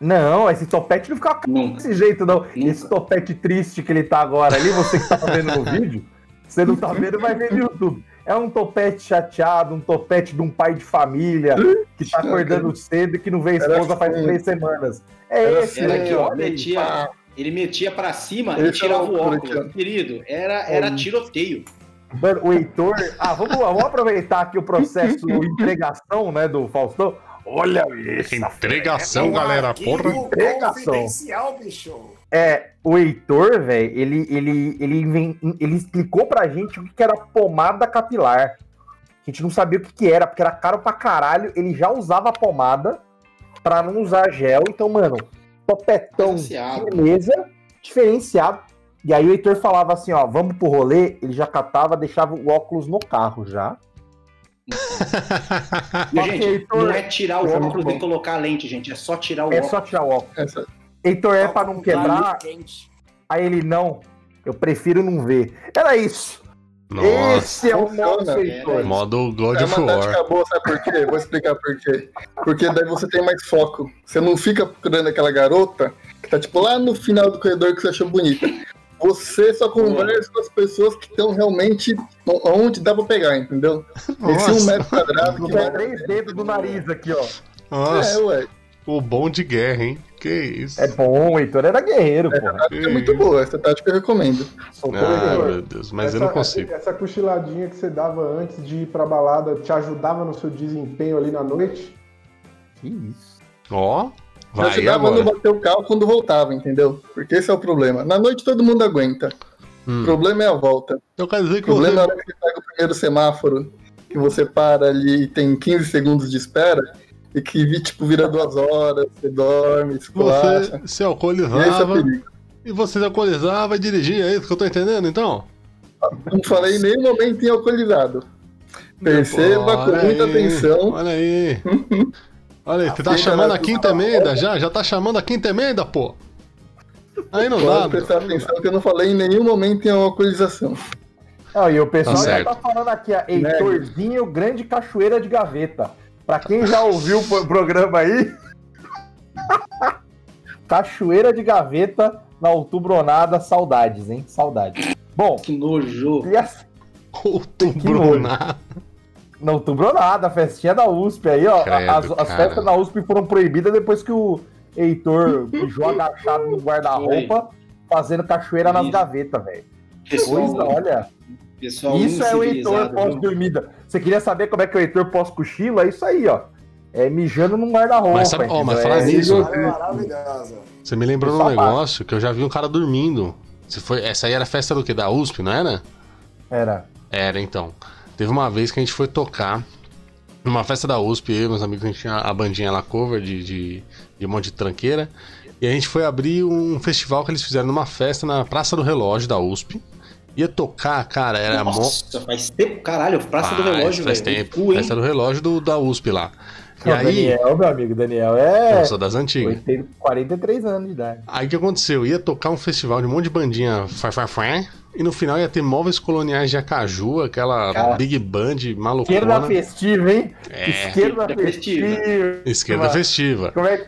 Não, 0.00 0.50
esse 0.50 0.66
topete 0.66 1.10
não 1.10 1.16
fica 1.16 1.38
Nunca. 1.46 1.74
desse 1.76 1.92
jeito, 1.94 2.24
não. 2.24 2.40
Nunca. 2.40 2.58
Esse 2.58 2.88
topete 2.88 3.34
triste 3.34 3.82
que 3.82 3.92
ele 3.92 4.02
tá 4.02 4.20
agora 4.20 4.54
ali, 4.56 4.70
você 4.70 4.98
que 4.98 5.08
tá 5.08 5.16
vendo 5.16 5.54
no 5.56 5.64
vídeo, 5.64 6.04
você 6.48 6.64
não 6.64 6.74
tá 6.74 6.92
vendo, 6.92 7.18
vai 7.20 7.34
ver 7.34 7.52
no 7.52 7.58
YouTube. 7.58 8.04
É 8.24 8.34
um 8.34 8.48
topete 8.48 9.02
chateado, 9.02 9.74
um 9.74 9.80
topete 9.80 10.34
de 10.34 10.40
um 10.40 10.48
pai 10.48 10.74
de 10.74 10.84
família 10.84 11.54
que 11.98 12.08
tá 12.10 12.18
acordando 12.20 12.74
cedo 12.76 13.16
e 13.16 13.18
que 13.18 13.30
não 13.30 13.42
vê 13.42 13.50
a 13.50 13.54
Era 13.56 13.72
esposa 13.74 13.96
faz 13.96 14.14
assim. 14.14 14.22
três 14.24 14.42
semanas. 14.42 15.02
É 15.28 15.44
Era 15.44 15.64
esse, 15.64 15.80
Era 15.80 15.94
Sim, 15.94 16.00
aqui, 16.02 16.14
ó, 16.14 16.28
olha 16.30 16.44
aí. 16.44 16.50
metia, 16.50 17.10
ele 17.36 17.50
metia 17.50 17.90
pra 17.90 18.12
cima 18.12 18.54
Esse 18.58 18.68
e 18.68 18.72
tirava 18.72 19.04
o 19.04 19.14
óculos. 19.16 19.72
Querido, 19.72 20.22
era, 20.26 20.62
era 20.70 20.90
tiroteio. 20.94 21.64
Mano, 22.12 22.40
o 22.44 22.52
Heitor. 22.52 22.94
Ah, 23.18 23.34
vamos 23.34 23.56
lá, 23.56 23.66
vamos 23.66 23.84
aproveitar 23.84 24.40
aqui 24.40 24.58
o 24.58 24.62
processo 24.62 25.26
de 25.26 25.32
entregação, 25.46 26.32
né, 26.32 26.48
do 26.48 26.68
Faustão. 26.68 27.16
Olha 27.44 27.84
isso. 28.18 28.34
Entregação, 28.34 29.32
galera, 29.32 29.68
arquivo 29.68 30.02
porra. 30.02 30.26
Entregação. 30.26 31.08
bicho. 31.58 32.10
É, 32.30 32.70
o 32.84 32.96
Heitor, 32.96 33.60
velho, 33.60 33.98
ele, 33.98 34.26
ele, 34.30 34.76
ele, 34.78 35.38
ele 35.58 35.74
explicou 35.74 36.26
pra 36.26 36.48
gente 36.48 36.78
o 36.78 36.84
que 36.84 37.02
era 37.02 37.16
pomada 37.16 37.86
capilar. 37.86 38.56
A 39.26 39.30
gente 39.30 39.42
não 39.42 39.50
sabia 39.50 39.78
o 39.78 39.82
que, 39.82 39.92
que 39.92 40.12
era, 40.12 40.26
porque 40.26 40.42
era 40.42 40.52
caro 40.52 40.78
pra 40.78 40.92
caralho. 40.92 41.52
Ele 41.56 41.74
já 41.74 41.90
usava 41.90 42.32
pomada 42.32 43.00
pra 43.62 43.82
não 43.82 44.00
usar 44.00 44.30
gel. 44.30 44.62
Então, 44.68 44.88
mano, 44.88 45.16
topetão, 45.66 46.36
beleza, 46.84 47.48
diferenciado. 47.82 48.60
E 49.04 49.14
aí 49.14 49.26
o 49.26 49.30
Heitor 49.30 49.56
falava 49.56 49.92
assim, 49.94 50.12
ó, 50.12 50.26
vamos 50.26 50.56
pro 50.56 50.68
rolê. 50.68 51.16
Ele 51.22 51.32
já 51.32 51.46
catava, 51.46 51.96
deixava 51.96 52.34
o 52.34 52.48
óculos 52.50 52.86
no 52.86 52.98
carro 52.98 53.46
já. 53.46 53.76
E, 56.12 56.22
gente, 56.22 56.44
Heitor. 56.44 56.84
não 56.84 56.90
é 56.90 57.02
tirar 57.02 57.42
o 57.42 57.46
Isso 57.46 57.54
é 57.54 57.58
óculos 57.58 57.94
e 57.94 57.98
colocar 57.98 58.34
a 58.34 58.38
lente, 58.38 58.68
gente. 58.68 58.92
É 58.92 58.94
só 58.94 59.16
tirar 59.16 59.46
o 59.46 59.52
É 59.52 59.56
óculos. 59.56 59.70
só 59.70 59.80
tirar 59.80 60.02
o 60.04 60.08
óculos. 60.10 60.38
Essa- 60.38 60.66
Heitor 61.02 61.34
é 61.34 61.48
pra 61.48 61.64
não 61.64 61.80
quebrar. 61.80 62.38
Quente. 62.38 62.90
Aí 63.28 63.44
ele, 63.44 63.62
não, 63.62 64.00
eu 64.44 64.52
prefiro 64.52 65.02
não 65.02 65.24
ver. 65.24 65.52
Era 65.74 65.96
isso. 65.96 66.42
Nossa. 66.90 67.36
Esse 67.38 67.70
é 67.70 67.76
o 67.76 67.86
funciona. 67.86 68.16
nosso 68.16 68.38
Heitor. 68.38 68.84
Modo 68.84 69.32
God 69.32 69.60
É 69.60 69.64
of 69.64 69.74
uma 69.80 69.92
War. 69.92 70.00
tática 70.04 70.24
boa, 70.24 70.44
sabe 70.46 70.62
por 70.64 70.82
quê? 70.82 71.06
Vou 71.06 71.16
explicar 71.16 71.54
por 71.54 71.76
quê. 71.78 72.10
Porque 72.44 72.68
daí 72.70 72.84
você 72.84 73.08
tem 73.08 73.24
mais 73.24 73.42
foco. 73.44 73.90
Você 74.04 74.20
não 74.20 74.36
fica 74.36 74.66
procurando 74.66 75.08
aquela 75.08 75.30
garota 75.30 75.94
que 76.22 76.28
tá 76.28 76.38
tipo 76.38 76.60
lá 76.60 76.78
no 76.78 76.94
final 76.94 77.30
do 77.30 77.38
corredor 77.40 77.74
que 77.74 77.80
você 77.82 77.88
achou 77.88 78.08
bonita. 78.08 78.46
Você 79.02 79.54
só 79.54 79.68
conversa 79.68 80.30
com 80.32 80.40
as 80.40 80.48
pessoas 80.48 80.94
que 80.96 81.06
estão 81.06 81.32
realmente 81.32 81.96
onde 82.26 82.80
dá 82.80 82.94
pra 82.94 83.04
pegar, 83.04 83.36
entendeu? 83.38 83.84
Esse 83.96 84.12
um 84.22 84.26
Nossa. 84.54 84.66
metro 84.66 84.88
quadrado 84.88 85.46
que 85.46 85.52
vai. 85.52 85.70
três 85.70 86.06
dedos 86.06 86.34
do 86.34 86.44
nariz 86.44 86.88
aqui, 86.88 87.12
ó. 87.12 87.22
É, 87.22 87.28
Nossa, 87.70 88.22
ué. 88.24 88.46
o 88.86 89.00
bom 89.00 89.30
de 89.30 89.42
guerra, 89.44 89.84
hein? 89.84 89.98
Que 90.20 90.28
isso. 90.28 90.78
É 90.80 90.86
bom, 90.88 91.32
o 91.32 91.38
Heitor 91.38 91.64
era 91.64 91.80
guerreiro, 91.80 92.30
porra. 92.30 92.52
tática 92.58 92.88
é 92.88 92.92
muito 92.92 93.16
boa, 93.16 93.40
essa 93.40 93.58
tática 93.58 93.90
eu 93.90 93.94
recomendo. 93.94 94.46
Ah, 94.84 95.44
meu 95.46 95.62
Deus, 95.62 95.90
mas 95.92 96.12
eu 96.12 96.18
essa, 96.18 96.26
não 96.26 96.32
consigo. 96.34 96.72
Essa 96.74 96.92
cochiladinha 96.92 97.68
que 97.68 97.76
você 97.76 97.88
dava 97.88 98.20
antes 98.38 98.62
de 98.66 98.82
ir 98.82 98.86
pra 98.88 99.06
balada 99.06 99.54
te 99.54 99.72
ajudava 99.72 100.24
no 100.26 100.34
seu 100.34 100.50
desempenho 100.50 101.16
ali 101.16 101.30
na 101.30 101.42
noite? 101.42 101.96
Que 102.82 102.88
isso. 102.88 103.38
Ó, 103.70 104.04
Já 104.04 104.10
vai 104.54 104.72
chegava 104.72 105.06
agora. 105.08 105.24
no 105.24 105.32
bater 105.32 105.48
o 105.50 105.60
carro 105.60 105.82
quando 105.84 106.06
voltava, 106.06 106.54
entendeu? 106.54 107.00
Porque 107.14 107.34
esse 107.36 107.50
é 107.50 107.54
o 107.54 107.58
problema. 107.58 108.04
Na 108.04 108.18
noite 108.18 108.44
todo 108.44 108.62
mundo 108.62 108.82
aguenta. 108.84 109.28
O 109.86 109.90
Hum. 109.90 110.04
problema 110.04 110.44
é 110.44 110.46
a 110.48 110.52
volta. 110.52 110.98
Eu 111.16 111.26
quero 111.26 111.44
dizer 111.44 111.58
O 111.58 111.62
que 111.62 111.66
problema 111.70 112.00
é 112.00 112.04
a 112.04 112.06
você... 112.06 112.12
hora 112.12 112.20
que 112.22 112.26
você 112.32 112.36
pega 112.40 112.58
o 112.58 112.62
primeiro 112.62 112.94
semáforo, 112.94 113.72
que 114.08 114.18
você 114.18 114.44
para 114.44 114.88
ali 114.88 115.22
e 115.22 115.26
tem 115.26 115.56
15 115.56 115.84
segundos 115.86 116.30
de 116.30 116.36
espera, 116.36 116.82
e 117.34 117.40
que 117.40 117.80
tipo, 117.80 118.04
vira 118.06 118.28
duas 118.28 118.54
horas, 118.56 119.06
você 119.20 119.28
dorme, 119.30 119.94
esculacha. 119.96 120.78
Você 120.78 120.78
se 120.78 120.82
E 120.82 120.84
esse 120.84 121.02
é 121.02 121.06
o 121.06 121.08
alcoolizava 121.10 121.94
perigo. 122.02 122.24
e 122.64 122.72
você 122.72 122.98
se 122.98 123.04
alcoolizava 123.04 123.76
e 123.76 123.78
dirigia, 123.78 124.24
é 124.26 124.32
isso 124.36 124.46
que 124.46 124.52
eu 124.52 124.56
tô 124.56 124.66
entendendo, 124.66 125.08
então? 125.08 125.44
Não 126.30 126.40
falei 126.44 126.76
em 126.76 126.80
nenhum 126.80 127.02
momento 127.02 127.44
em 127.44 127.48
alcoolizado. 127.48 128.22
Perceba 129.02 129.60
Olha 129.76 129.76
com 130.00 130.06
muita 130.06 130.24
aí, 130.24 130.30
atenção. 130.30 130.90
Olha 130.92 131.10
aí. 131.10 131.58
Olha 132.70 132.84
aí, 132.84 132.90
você 132.90 133.02
tá 133.02 133.10
Fica 133.12 133.18
chamando 133.18 133.48
na 133.48 133.54
a 133.54 133.58
quinta 133.58 133.88
emenda 133.88 134.36
já? 134.36 134.56
Já 134.58 134.70
tá 134.70 134.84
chamando 134.84 135.18
a 135.18 135.22
quinta 135.22 135.48
emenda, 135.48 135.84
pô? 135.84 136.14
Aí 137.32 137.48
não 137.48 137.64
dá. 137.64 137.88
Prestar 137.88 138.18
atenção 138.18 138.54
que 138.60 138.68
eu 138.68 138.72
não 138.72 138.80
falei 138.80 139.10
em 139.10 139.14
nenhum 139.14 139.42
momento 139.42 139.86
em 139.86 139.90
alcoolização. 139.90 140.74
Ó, 141.52 141.68
e 141.68 141.80
o 141.80 141.86
pessoal 141.88 142.14
Tá 142.16 142.22
já 142.22 142.28
certo. 142.30 142.46
tá 142.46 142.54
falando 142.54 142.88
aqui, 142.88 143.12
ó, 143.12 143.22
Heitorzinho, 143.26 144.24
grande 144.26 144.62
cachoeira 144.62 145.20
de 145.20 145.28
gaveta. 145.28 145.90
Pra 146.24 146.38
quem 146.38 146.64
já 146.64 146.82
ouviu 146.84 147.18
o 147.18 147.24
pro- 147.28 147.44
programa 147.46 147.98
aí, 147.98 148.32
cachoeira 150.68 151.32
de 151.32 151.42
gaveta 151.42 152.20
na 152.40 152.50
outubronada, 152.50 153.40
saudades, 153.40 154.08
hein? 154.10 154.24
Saudades. 154.28 154.94
Bom, 155.16 155.36
Que 155.36 155.56
nojo. 155.56 156.24
e 156.28 156.36
a, 156.36 156.48
Outubro 157.24 158.12
nada. 159.40 159.46
na 159.46 159.52
outubronada, 159.52 160.26
a 160.26 160.30
festinha 160.30 160.74
da 160.74 160.88
USP 160.88 161.28
aí, 161.28 161.46
ó. 161.46 161.62
Credo, 161.62 161.90
as, 161.90 162.10
as 162.10 162.34
festas 162.34 162.64
da 162.64 162.74
USP 162.76 163.02
foram 163.02 163.26
proibidas 163.26 163.72
depois 163.72 164.02
que 164.02 164.12
o 164.12 164.40
Heitor 164.76 165.48
mijou 165.52 165.88
agachado 165.88 166.50
no 166.50 166.58
guarda-roupa, 166.58 167.48
fazendo 167.88 168.24
cachoeira 168.24 168.72
nas 168.72 168.88
gavetas, 168.88 169.44
velho. 169.44 169.64
Pessoal, 170.08 170.46
Coisa, 170.46 170.64
olha. 170.64 171.06
pessoal 171.58 171.96
Isso 171.96 172.22
é 172.22 172.34
o 172.34 172.44
Heitor 172.44 172.90
pós-dormida. 172.90 173.70
Você 173.86 174.00
queria 174.00 174.20
saber 174.20 174.46
como 174.48 174.62
é 174.62 174.66
que 174.66 174.76
é 174.76 174.80
o 174.80 174.82
Heitor 174.82 175.10
pós-cochilo? 175.10 175.80
É 175.80 175.88
isso 175.88 176.04
aí, 176.04 176.26
ó. 176.26 176.42
É 176.92 177.08
mijando 177.08 177.56
num 177.56 177.70
guarda-roupa. 177.70 178.18
Mas 178.18 178.28
sabe- 178.28 178.46
ó, 178.48 178.64
mas 178.64 178.82
falar 178.82 178.98
é, 178.98 179.04
nisso-. 179.04 179.46
Você 180.82 180.96
me 180.96 181.06
lembrou 181.06 181.36
de 181.36 181.42
um 181.42 181.48
negócio 181.48 182.04
que 182.04 182.14
eu 182.14 182.20
já 182.20 182.32
vi 182.32 182.42
um 182.42 182.48
cara 182.48 182.68
dormindo. 182.68 183.34
Você 183.68 183.78
foi, 183.78 184.04
essa 184.04 184.26
aí 184.26 184.32
era 184.32 184.42
a 184.42 184.46
festa 184.46 184.74
do 184.74 184.82
quê? 184.82 184.92
Da 184.92 185.08
USP, 185.08 185.42
não 185.42 185.52
era? 185.52 185.80
Era. 186.50 186.86
Era, 187.10 187.40
então. 187.40 187.72
Teve 188.20 188.30
uma 188.30 188.50
vez 188.50 188.70
que 188.70 188.78
a 188.78 188.82
gente 188.82 188.92
foi 188.92 189.08
tocar 189.08 189.64
numa 190.44 190.62
festa 190.62 190.86
da 190.86 191.00
USP, 191.00 191.32
eu 191.32 191.46
e 191.46 191.48
meus 191.48 191.62
amigos, 191.62 191.86
a 191.86 191.88
gente 191.88 192.00
tinha 192.00 192.16
a 192.16 192.34
bandinha 192.34 192.70
lá 192.70 192.82
cover 192.82 193.18
de, 193.18 193.42
de, 193.42 193.82
de 194.18 194.26
um 194.26 194.28
monte 194.28 194.44
de 194.44 194.52
tranqueira. 194.52 195.08
E 195.58 195.66
a 195.66 195.70
gente 195.70 195.88
foi 195.88 196.04
abrir 196.04 196.44
um 196.44 196.78
festival 196.78 197.24
que 197.24 197.30
eles 197.30 197.42
fizeram 197.42 197.66
numa 197.66 197.86
festa 197.86 198.26
na 198.26 198.44
Praça 198.44 198.76
do 198.76 198.82
Relógio 198.82 199.26
da 199.26 199.38
USP. 199.38 199.82
Ia 200.36 200.48
tocar, 200.48 201.02
cara, 201.08 201.38
era. 201.38 201.64
Nossa, 201.64 202.20
faz 202.20 202.50
tempo. 202.50 202.82
Caralho, 202.82 203.24
Praça 203.24 203.54
do 203.54 203.62
Relógio, 203.62 204.04
Faz 204.04 204.20
velho. 204.20 204.36
tempo. 204.36 204.66
Cu? 204.66 204.74
Festa 204.74 204.94
do 204.94 205.00
relógio 205.00 205.40
do, 205.40 205.58
da 205.58 205.78
USP 205.78 206.10
lá. 206.10 206.30
E 206.84 206.90
o 206.90 206.92
aí. 206.92 207.04
Daniel, 207.06 207.56
meu 207.56 207.68
amigo, 207.68 207.94
Daniel 207.94 208.36
é. 208.36 208.82
Eu 208.82 208.84
sou 208.84 208.98
das 208.98 209.14
antigas. 209.14 209.56
80, 209.66 209.88
43 209.98 210.64
anos 210.66 210.88
de 210.88 210.92
idade. 210.92 211.22
Aí 211.26 211.46
o 211.46 211.48
que 211.48 211.56
aconteceu? 211.56 212.04
Ia 212.04 212.18
tocar 212.18 212.50
um 212.50 212.58
festival 212.58 213.00
de 213.00 213.06
um 213.06 213.10
monte 213.10 213.24
de 213.24 213.30
bandinha 213.30 213.86
far, 213.88 214.12
far, 214.12 214.28
far, 214.28 214.66
e 214.94 215.02
no 215.02 215.12
final 215.12 215.38
ia 215.38 215.48
ter 215.48 215.62
móveis 215.62 215.98
coloniais 215.98 216.50
de 216.50 216.56
Acaju, 216.56 217.22
aquela 217.22 217.72
Cara. 217.72 217.96
big 217.96 218.18
band 218.18 218.56
Esquerda 218.56 218.80
malucona. 218.80 219.42
festiva, 219.46 220.12
hein? 220.12 220.34
É. 220.50 220.70
Esquerda 220.70 221.24
Esquerda 221.24 221.42
festiva. 221.42 221.86
festiva. 221.86 222.40
Esquerda 222.44 222.90
festiva. 222.90 223.52
Como 223.52 223.66
é, 223.66 223.86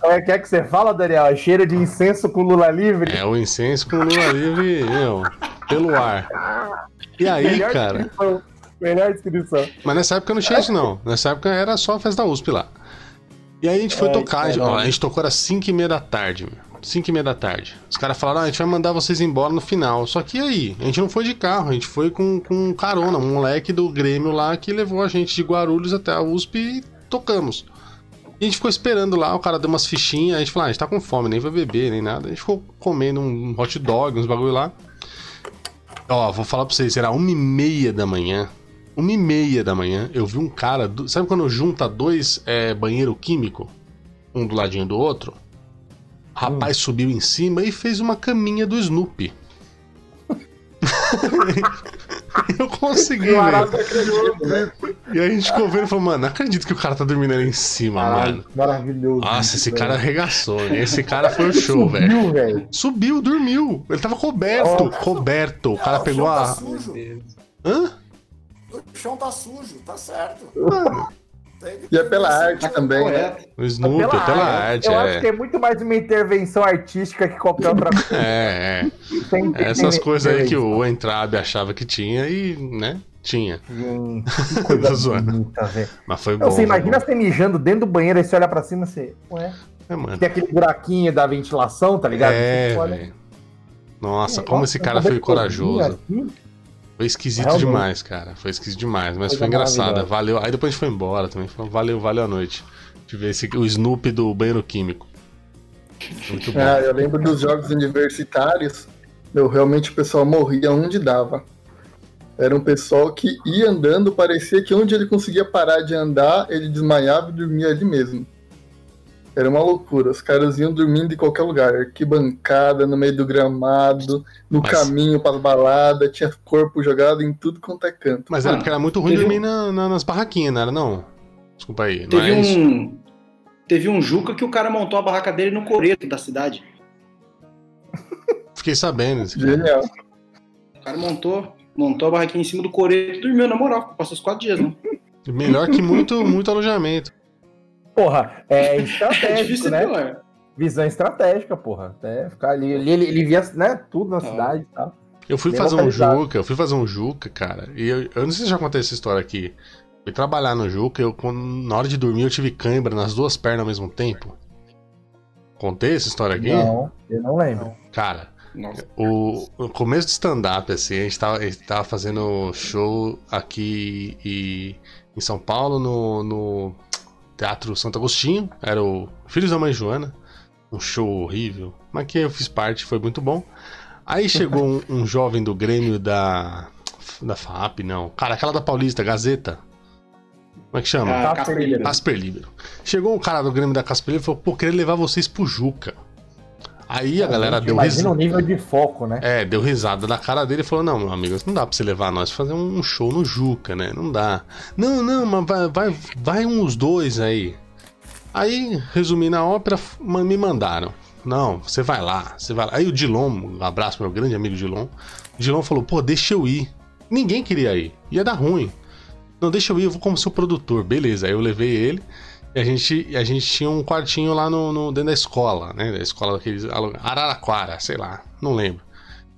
como 0.00 0.12
é 0.12 0.20
que 0.22 0.32
é 0.32 0.38
que 0.38 0.48
você 0.48 0.64
fala, 0.64 0.92
Daniel? 0.92 1.26
É 1.26 1.36
cheiro 1.36 1.66
de 1.66 1.76
incenso 1.76 2.28
com 2.28 2.42
Lula 2.42 2.70
livre? 2.70 3.16
É 3.16 3.24
o 3.24 3.36
incenso 3.36 3.88
com 3.88 3.96
Lula 3.96 4.32
livre, 4.32 4.84
meu, 4.84 5.22
pelo 5.68 5.94
ar. 5.94 6.26
E 7.18 7.28
aí, 7.28 7.44
Melhor 7.44 7.72
cara. 7.72 7.98
descrição. 7.98 8.42
Melhor 8.80 9.12
descrição. 9.12 9.66
Mas 9.84 9.94
nessa 9.96 10.14
época 10.16 10.34
não 10.34 10.40
tinha 10.40 10.58
isso, 10.58 10.72
não. 10.72 10.98
Nessa 11.04 11.30
época 11.30 11.50
era 11.50 11.76
só 11.76 11.94
a 11.96 12.00
festa 12.00 12.22
da 12.24 12.28
USP 12.28 12.50
lá. 12.50 12.66
E 13.62 13.68
aí 13.68 13.78
a 13.78 13.82
gente 13.82 13.94
foi 13.94 14.08
É, 14.08 14.12
tocar, 14.12 14.40
a 14.44 14.46
gente, 14.50 14.58
é 14.60 14.62
ó, 14.62 14.74
a 14.78 14.84
gente 14.86 14.98
tocou 14.98 15.22
às 15.24 15.34
5 15.34 15.68
e 15.68 15.72
meia 15.74 15.86
da 15.88 16.00
tarde, 16.00 16.44
meu. 16.46 16.69
5 16.82 17.08
e 17.08 17.12
meia 17.12 17.22
da 17.24 17.34
tarde. 17.34 17.74
Os 17.90 17.96
caras 17.96 18.18
falaram, 18.18 18.40
ah, 18.40 18.44
a 18.44 18.46
gente 18.46 18.58
vai 18.58 18.66
mandar 18.66 18.92
vocês 18.92 19.20
embora 19.20 19.52
no 19.52 19.60
final. 19.60 20.06
Só 20.06 20.22
que 20.22 20.38
aí? 20.38 20.76
A 20.80 20.84
gente 20.84 21.00
não 21.00 21.08
foi 21.08 21.24
de 21.24 21.34
carro, 21.34 21.70
a 21.70 21.72
gente 21.72 21.86
foi 21.86 22.10
com, 22.10 22.40
com 22.40 22.72
carona, 22.74 23.18
um 23.18 23.34
moleque 23.34 23.72
do 23.72 23.88
Grêmio 23.88 24.30
lá 24.32 24.56
que 24.56 24.72
levou 24.72 25.02
a 25.02 25.08
gente 25.08 25.34
de 25.34 25.42
Guarulhos 25.42 25.92
até 25.92 26.12
a 26.12 26.20
USP 26.22 26.58
e 26.58 26.84
tocamos. 27.08 27.64
E 28.40 28.44
a 28.44 28.46
gente 28.46 28.56
ficou 28.56 28.70
esperando 28.70 29.16
lá, 29.16 29.34
o 29.34 29.38
cara 29.38 29.58
deu 29.58 29.68
umas 29.68 29.84
fichinhas, 29.86 30.36
a 30.36 30.38
gente 30.40 30.50
falou, 30.50 30.64
ah, 30.64 30.68
a 30.68 30.72
gente 30.72 30.78
tá 30.78 30.86
com 30.86 31.00
fome, 31.00 31.28
nem 31.28 31.38
vai 31.40 31.50
beber, 31.50 31.90
nem 31.90 32.00
nada. 32.00 32.26
A 32.26 32.30
gente 32.30 32.38
ficou 32.40 32.62
comendo 32.78 33.20
um 33.20 33.54
hot 33.58 33.78
dog, 33.78 34.18
uns 34.18 34.26
bagulho 34.26 34.52
lá. 34.52 34.72
Ó, 36.08 36.32
vou 36.32 36.44
falar 36.44 36.64
pra 36.66 36.74
vocês, 36.74 36.96
era 36.96 37.10
uma 37.10 37.30
e 37.30 37.34
meia 37.34 37.92
da 37.92 38.06
manhã. 38.06 38.48
Uma 38.96 39.12
e 39.12 39.16
meia 39.16 39.62
da 39.62 39.74
manhã, 39.74 40.10
eu 40.12 40.26
vi 40.26 40.38
um 40.38 40.48
cara. 40.48 40.88
do- 40.88 41.08
Sabe 41.08 41.26
quando 41.28 41.48
junta 41.48 41.88
dois 41.88 42.42
é, 42.46 42.74
banheiro 42.74 43.14
químico? 43.14 43.68
Um 44.34 44.46
do 44.46 44.54
ladinho 44.54 44.86
do 44.86 44.98
outro? 44.98 45.34
Rapaz 46.40 46.78
subiu 46.78 47.10
em 47.10 47.20
cima 47.20 47.62
e 47.62 47.70
fez 47.70 48.00
uma 48.00 48.16
caminha 48.16 48.66
do 48.66 48.78
Snoopy. 48.78 49.30
eu 52.58 52.66
consegui, 52.68 53.26
velho. 53.26 53.36
Maravilhoso. 53.36 54.32
E 55.12 55.20
aí 55.20 55.26
a 55.26 55.28
gente 55.28 55.46
ficou 55.52 55.68
vendo 55.68 55.84
e 55.84 55.86
falou, 55.86 56.02
mano, 56.04 56.18
não 56.18 56.28
acredito 56.28 56.66
que 56.66 56.72
o 56.72 56.76
cara 56.76 56.94
tá 56.94 57.04
dormindo 57.04 57.34
ali 57.34 57.46
em 57.48 57.52
cima, 57.52 58.02
mano. 58.02 58.44
Maravilhoso. 58.56 59.20
Nossa, 59.20 59.56
esse 59.56 59.70
velho. 59.70 59.82
cara 59.82 59.94
arregaçou, 59.94 60.60
hein? 60.64 60.76
Esse 60.76 61.02
cara 61.02 61.28
foi 61.36 61.50
o 61.50 61.52
show, 61.52 61.86
velho. 61.90 62.10
Subiu, 62.10 62.32
velho. 62.32 62.68
Subiu, 62.70 63.20
dormiu. 63.20 63.84
Ele 63.90 64.00
tava 64.00 64.16
coberto, 64.16 64.90
coberto. 65.02 65.74
O 65.74 65.78
cara 65.78 65.98
Ah, 65.98 66.00
pegou 66.00 66.26
o 66.26 66.26
chão 66.26 66.34
tá 66.36 66.42
a. 66.50 66.54
sujo. 66.54 66.94
Hã? 67.64 67.92
O 68.72 68.80
chão 68.94 69.16
tá 69.18 69.30
sujo, 69.30 69.74
tá 69.84 69.96
certo. 69.98 70.46
Que- 70.54 71.20
E 71.92 71.98
é 71.98 72.04
pela 72.04 72.28
arte 72.28 72.68
também, 72.70 73.04
né? 73.04 73.36
O 73.56 73.64
Snoopy, 73.64 74.08
pela, 74.08 74.24
pela 74.24 74.44
arte, 74.44 74.86
Eu 74.86 74.92
é. 74.92 74.96
acho 74.96 75.20
que 75.20 75.26
é 75.26 75.32
muito 75.32 75.58
mais 75.60 75.82
uma 75.82 75.94
intervenção 75.94 76.62
artística 76.64 77.28
que 77.28 77.38
qualquer 77.38 77.68
outra 77.68 77.90
coisa. 77.92 78.16
É, 78.16 78.86
é. 78.86 78.90
Tem- 79.30 79.52
Essas 79.56 79.96
tem- 79.96 80.04
coisas 80.04 80.32
aí 80.34 80.46
que 80.48 80.56
o 80.56 80.84
Entrabe 80.84 81.36
achava 81.36 81.74
que 81.74 81.84
tinha 81.84 82.26
e, 82.28 82.56
né, 82.56 82.98
tinha. 83.22 83.60
Hum, 83.70 84.22
que 84.24 84.62
coisa 84.64 85.20
bonita, 85.20 85.64
velho. 85.66 85.88
Mas 86.06 86.24
foi 86.24 86.36
bom. 86.38 86.46
Você 86.50 86.62
imagina 86.62 86.98
bom. 86.98 87.04
você 87.04 87.14
mijando 87.14 87.58
dentro 87.58 87.80
do 87.80 87.86
banheiro 87.86 88.18
e 88.18 88.24
você 88.24 88.36
olha 88.36 88.48
pra 88.48 88.62
cima 88.62 88.84
e 88.84 88.88
você. 88.88 89.14
Ué, 89.30 89.52
É, 89.88 89.96
mano. 89.96 90.16
tem 90.16 90.28
aquele 90.28 90.46
buraquinho 90.50 91.12
da 91.12 91.26
ventilação, 91.26 91.98
tá 91.98 92.08
ligado? 92.08 92.32
É. 92.32 93.10
Nossa, 94.00 94.40
É, 94.40 94.44
como 94.44 94.64
esse 94.64 94.78
cara 94.78 95.00
é 95.00 95.02
foi 95.02 95.18
corajoso. 95.20 95.98
assim? 96.08 96.26
Foi 97.00 97.06
esquisito 97.06 97.44
Realmente. 97.44 97.66
demais, 97.66 98.02
cara. 98.02 98.36
Foi 98.36 98.50
esquisito 98.50 98.80
demais, 98.80 99.16
mas 99.16 99.28
Coisa 99.28 99.38
foi 99.38 99.46
engraçado. 99.46 99.78
maravilhosa. 99.78 100.06
Valeu. 100.06 100.38
Aí 100.38 100.50
depois 100.50 100.68
a 100.68 100.70
gente 100.72 100.80
foi 100.80 100.88
embora 100.88 101.28
também. 101.28 101.48
Falou, 101.48 101.70
valeu, 101.70 101.98
valeu 101.98 102.24
a 102.24 102.28
noite. 102.28 102.62
De 103.06 103.16
ver 103.16 103.30
esse, 103.30 103.48
o 103.56 103.64
Snoopy 103.64 104.12
do 104.12 104.34
banheiro 104.34 104.62
químico. 104.62 105.06
Muito 106.28 106.52
bom. 106.52 106.60
Ah, 106.60 106.78
eu 106.78 106.92
lembro 106.92 107.18
dos 107.18 107.40
jogos 107.40 107.70
universitários. 107.70 108.86
Eu 109.34 109.48
realmente 109.48 109.90
o 109.90 109.94
pessoal 109.94 110.26
morria 110.26 110.70
onde 110.72 110.98
dava. 110.98 111.42
Era 112.36 112.54
um 112.54 112.60
pessoal 112.60 113.14
que 113.14 113.38
ia 113.46 113.70
andando, 113.70 114.12
parecia 114.12 114.62
que 114.62 114.74
onde 114.74 114.94
ele 114.94 115.06
conseguia 115.06 115.46
parar 115.46 115.80
de 115.80 115.94
andar, 115.94 116.48
ele 116.50 116.68
desmaiava 116.68 117.30
e 117.30 117.32
dormia 117.32 117.68
ali 117.68 117.84
mesmo. 117.86 118.26
Era 119.40 119.48
uma 119.48 119.60
loucura. 119.60 120.10
Os 120.10 120.20
caras 120.20 120.58
iam 120.58 120.72
dormindo 120.72 121.14
em 121.14 121.16
qualquer 121.16 121.42
lugar. 121.42 121.74
Arquibancada, 121.74 122.86
no 122.86 122.96
meio 122.96 123.16
do 123.16 123.24
gramado, 123.24 124.24
no 124.50 124.60
Mas- 124.60 124.70
caminho 124.70 125.18
para 125.18 125.38
balada, 125.38 126.08
tinha 126.10 126.30
corpo 126.44 126.82
jogado 126.82 127.22
em 127.22 127.32
tudo 127.32 127.58
quanto 127.60 127.86
é 127.86 127.92
canto. 127.92 128.24
Mas 128.30 128.44
era 128.44 128.52
Mano, 128.52 128.58
porque 128.60 128.68
era 128.68 128.78
muito 128.78 129.00
ruim 129.00 129.12
teve 129.12 129.22
dormir 129.22 129.38
na- 129.40 129.72
na- 129.72 129.88
nas 129.88 130.04
barraquinhas, 130.04 130.52
não 130.52 130.60
era 130.60 130.70
não? 130.70 131.04
Desculpa 131.56 131.84
aí. 131.84 132.00
Não 132.02 132.08
Teve 132.08 132.30
é 132.32 132.40
isso? 132.40 132.58
um. 132.58 132.98
Teve 133.66 133.88
um 133.88 134.02
Juca 134.02 134.34
que 134.34 134.44
o 134.44 134.50
cara 134.50 134.68
montou 134.68 134.98
a 134.98 135.02
barraca 135.02 135.32
dele 135.32 135.50
no 135.52 135.64
coreto 135.64 136.06
da 136.08 136.18
cidade. 136.18 136.62
Fiquei 138.54 138.74
sabendo. 138.74 139.26
Genial. 139.26 139.80
O 140.76 140.80
cara 140.82 140.96
montou, 140.98 141.56
montou 141.76 142.08
a 142.08 142.10
barraquinha 142.10 142.42
em 142.42 142.44
cima 142.44 142.62
do 142.62 142.70
coreto 142.70 143.18
e 143.18 143.20
dormiu, 143.22 143.48
na 143.48 143.54
moral. 143.56 143.94
Passou 143.96 144.14
os 144.14 144.20
quatro 144.20 144.40
dias, 144.40 144.60
né? 144.60 144.74
Melhor 145.28 145.68
que 145.68 145.80
muito, 145.80 146.24
muito 146.24 146.50
alojamento. 146.50 147.12
Porra, 148.02 148.44
é 148.48 148.76
É 148.76 148.82
estratégico, 148.82 149.36
difícil 149.42 149.70
ser 149.70 149.88
né? 149.88 150.16
Visão 150.56 150.84
estratégica, 150.84 151.56
porra. 151.56 151.86
Até 151.98 152.28
ficar 152.30 152.50
ali. 152.50 152.70
Ele, 152.70 152.90
ele, 152.90 153.04
ele 153.06 153.24
via 153.24 153.40
né, 153.54 153.80
tudo 153.90 154.10
na 154.10 154.18
Ah. 154.18 154.20
cidade 154.20 154.62
e 154.62 154.74
tal. 154.74 154.94
Eu 155.28 155.38
fui 155.38 155.52
Bem 155.52 155.60
fazer 155.60 155.74
um 155.74 155.78
localizado. 155.78 156.20
Juca, 156.22 156.38
eu 156.38 156.44
fui 156.44 156.56
fazer 156.56 156.74
um 156.74 156.86
Juca, 156.86 157.28
cara. 157.30 157.68
E 157.76 157.88
eu, 157.88 158.02
eu 158.14 158.22
não 158.24 158.30
sei 158.32 158.44
se 158.44 158.50
já 158.50 158.58
contei 158.58 158.80
essa 158.80 158.94
história 158.94 159.20
aqui. 159.20 159.54
Fui 160.02 160.12
trabalhar 160.12 160.54
no 160.54 160.68
Juca, 160.68 161.00
eu, 161.02 161.12
quando- 161.14 161.38
na 161.38 161.76
hora 161.76 161.86
de 161.88 161.96
dormir, 161.96 162.22
eu 162.22 162.30
tive 162.30 162.50
cãibra 162.50 162.94
nas 162.94 163.14
duas 163.14 163.36
pernas 163.36 163.60
ao 163.60 163.66
mesmo 163.66 163.88
tempo. 163.88 164.36
Contei 165.58 165.94
essa 165.94 166.08
história 166.08 166.36
aqui? 166.36 166.50
Não, 166.52 166.90
eu 167.08 167.22
não 167.22 167.36
lembro. 167.36 167.72
Cara, 167.92 168.28
Nossa. 168.54 168.86
o, 168.96 169.46
o 169.58 169.68
começo 169.68 170.06
do 170.08 170.10
stand-up, 170.10 170.72
assim, 170.72 170.98
a 170.98 171.02
gente, 171.02 171.18
tava, 171.18 171.36
a 171.36 171.42
gente 171.42 171.58
tava 171.66 171.84
fazendo 171.84 172.50
show 172.54 173.18
aqui 173.30 174.16
e, 174.24 174.74
em 175.16 175.20
São 175.20 175.38
Paulo, 175.38 175.78
no, 175.78 176.22
no 176.24 176.74
Teatro 177.40 177.74
Santo 177.74 177.98
Agostinho. 177.98 178.50
Era 178.60 178.82
o 178.82 179.08
Filhos 179.26 179.50
da 179.50 179.58
Mãe 179.58 179.72
Joana. 179.72 180.14
Um 180.70 180.78
show 180.78 181.22
horrível, 181.22 181.74
mas 181.90 182.04
que 182.04 182.18
eu 182.18 182.28
fiz 182.28 182.46
parte, 182.46 182.84
foi 182.84 182.98
muito 182.98 183.20
bom. 183.22 183.42
Aí 184.04 184.28
chegou 184.28 184.62
um, 184.62 184.82
um 184.90 185.06
jovem 185.06 185.42
do 185.42 185.54
Grêmio 185.54 185.98
da. 185.98 186.68
Da 187.22 187.34
FAP, 187.36 187.80
não. 187.80 188.10
Cara, 188.10 188.34
aquela 188.34 188.52
da 188.52 188.60
Paulista, 188.60 189.02
Gazeta. 189.02 189.58
Como 190.70 190.78
é 190.78 190.82
que 190.82 190.88
chama? 190.88 191.12
Ah, 191.12 191.34
Casper. 191.34 191.58
Libero. 191.58 191.82
Casper 191.82 192.14
Libero. 192.14 192.48
Chegou 192.84 193.14
um 193.14 193.18
cara 193.18 193.42
do 193.42 193.50
Grêmio 193.50 193.74
da 193.74 193.82
Casper 193.82 194.12
Libero 194.12 194.22
e 194.22 194.26
falou: 194.26 194.40
pô, 194.40 194.56
queria 194.56 194.74
levar 194.74 194.94
vocês 194.94 195.26
pro 195.26 195.46
Juca. 195.46 195.94
Aí 196.92 197.22
a 197.22 197.28
galera 197.28 197.60
deu 197.60 197.72
Imagina 197.74 197.96
risada. 197.96 198.10
o 198.10 198.14
nível 198.16 198.42
de 198.42 198.58
foco, 198.58 199.06
né? 199.06 199.20
É, 199.22 199.44
deu 199.44 199.60
risada 199.60 200.08
na 200.08 200.18
cara 200.18 200.44
dele 200.44 200.62
e 200.62 200.64
falou: 200.64 200.84
Não, 200.84 200.98
meu 200.98 201.12
amigo, 201.12 201.36
não 201.46 201.54
dá 201.54 201.64
pra 201.64 201.76
você 201.76 201.84
levar 201.84 202.10
nós 202.10 202.30
pra 202.30 202.38
fazer 202.38 202.52
um 202.52 202.82
show 202.82 203.12
no 203.12 203.24
Juca, 203.24 203.76
né? 203.76 203.92
Não 203.94 204.10
dá. 204.10 204.40
Não, 204.76 205.00
não, 205.00 205.24
mas 205.24 205.46
vai, 205.46 205.68
vai, 205.68 205.96
vai 206.16 206.46
uns 206.46 206.74
dois 206.74 207.20
aí. 207.20 207.54
Aí, 208.34 208.82
resumindo 208.92 209.36
a 209.36 209.44
ópera, 209.44 209.78
me 210.00 210.36
mandaram. 210.36 210.92
Não, 211.24 211.58
você 211.58 211.80
vai 211.80 212.00
lá, 212.02 212.34
você 212.36 212.52
vai 212.52 212.66
lá. 212.66 212.72
Aí 212.74 212.88
o 212.88 212.92
Dilon, 212.92 213.28
um 213.30 213.62
abraço 213.62 214.02
meu 214.02 214.10
grande 214.10 214.34
amigo 214.34 214.56
Dilon. 214.56 214.86
O 214.86 214.88
Dilon 215.38 215.62
falou, 215.62 215.84
pô, 215.84 216.02
deixa 216.02 216.34
eu 216.34 216.48
ir. 216.48 216.68
Ninguém 217.08 217.44
queria 217.44 217.76
ir, 217.76 217.92
ia 218.10 218.24
dar 218.24 218.32
ruim. 218.32 218.68
Não, 219.40 219.48
deixa 219.48 219.72
eu 219.72 219.78
ir, 219.78 219.84
eu 219.84 219.90
vou 219.92 220.00
como 220.00 220.18
seu 220.18 220.30
produtor. 220.32 220.82
Beleza, 220.82 221.28
aí 221.28 221.32
eu 221.32 221.40
levei 221.40 221.70
ele. 221.70 222.02
E 222.54 222.60
a 222.60 222.64
gente, 222.64 223.16
a 223.16 223.22
gente 223.24 223.46
tinha 223.46 223.70
um 223.70 223.82
quartinho 223.82 224.34
lá 224.34 224.50
no, 224.50 224.72
no- 224.72 224.90
dentro 224.92 225.06
da 225.06 225.12
escola, 225.12 225.72
né? 225.72 225.92
Da 225.92 225.98
escola 225.98 226.32
daqueles. 226.32 226.64
Araraquara, 226.64 227.78
sei 227.78 227.96
lá, 227.96 228.22
não 228.42 228.54
lembro. 228.54 228.82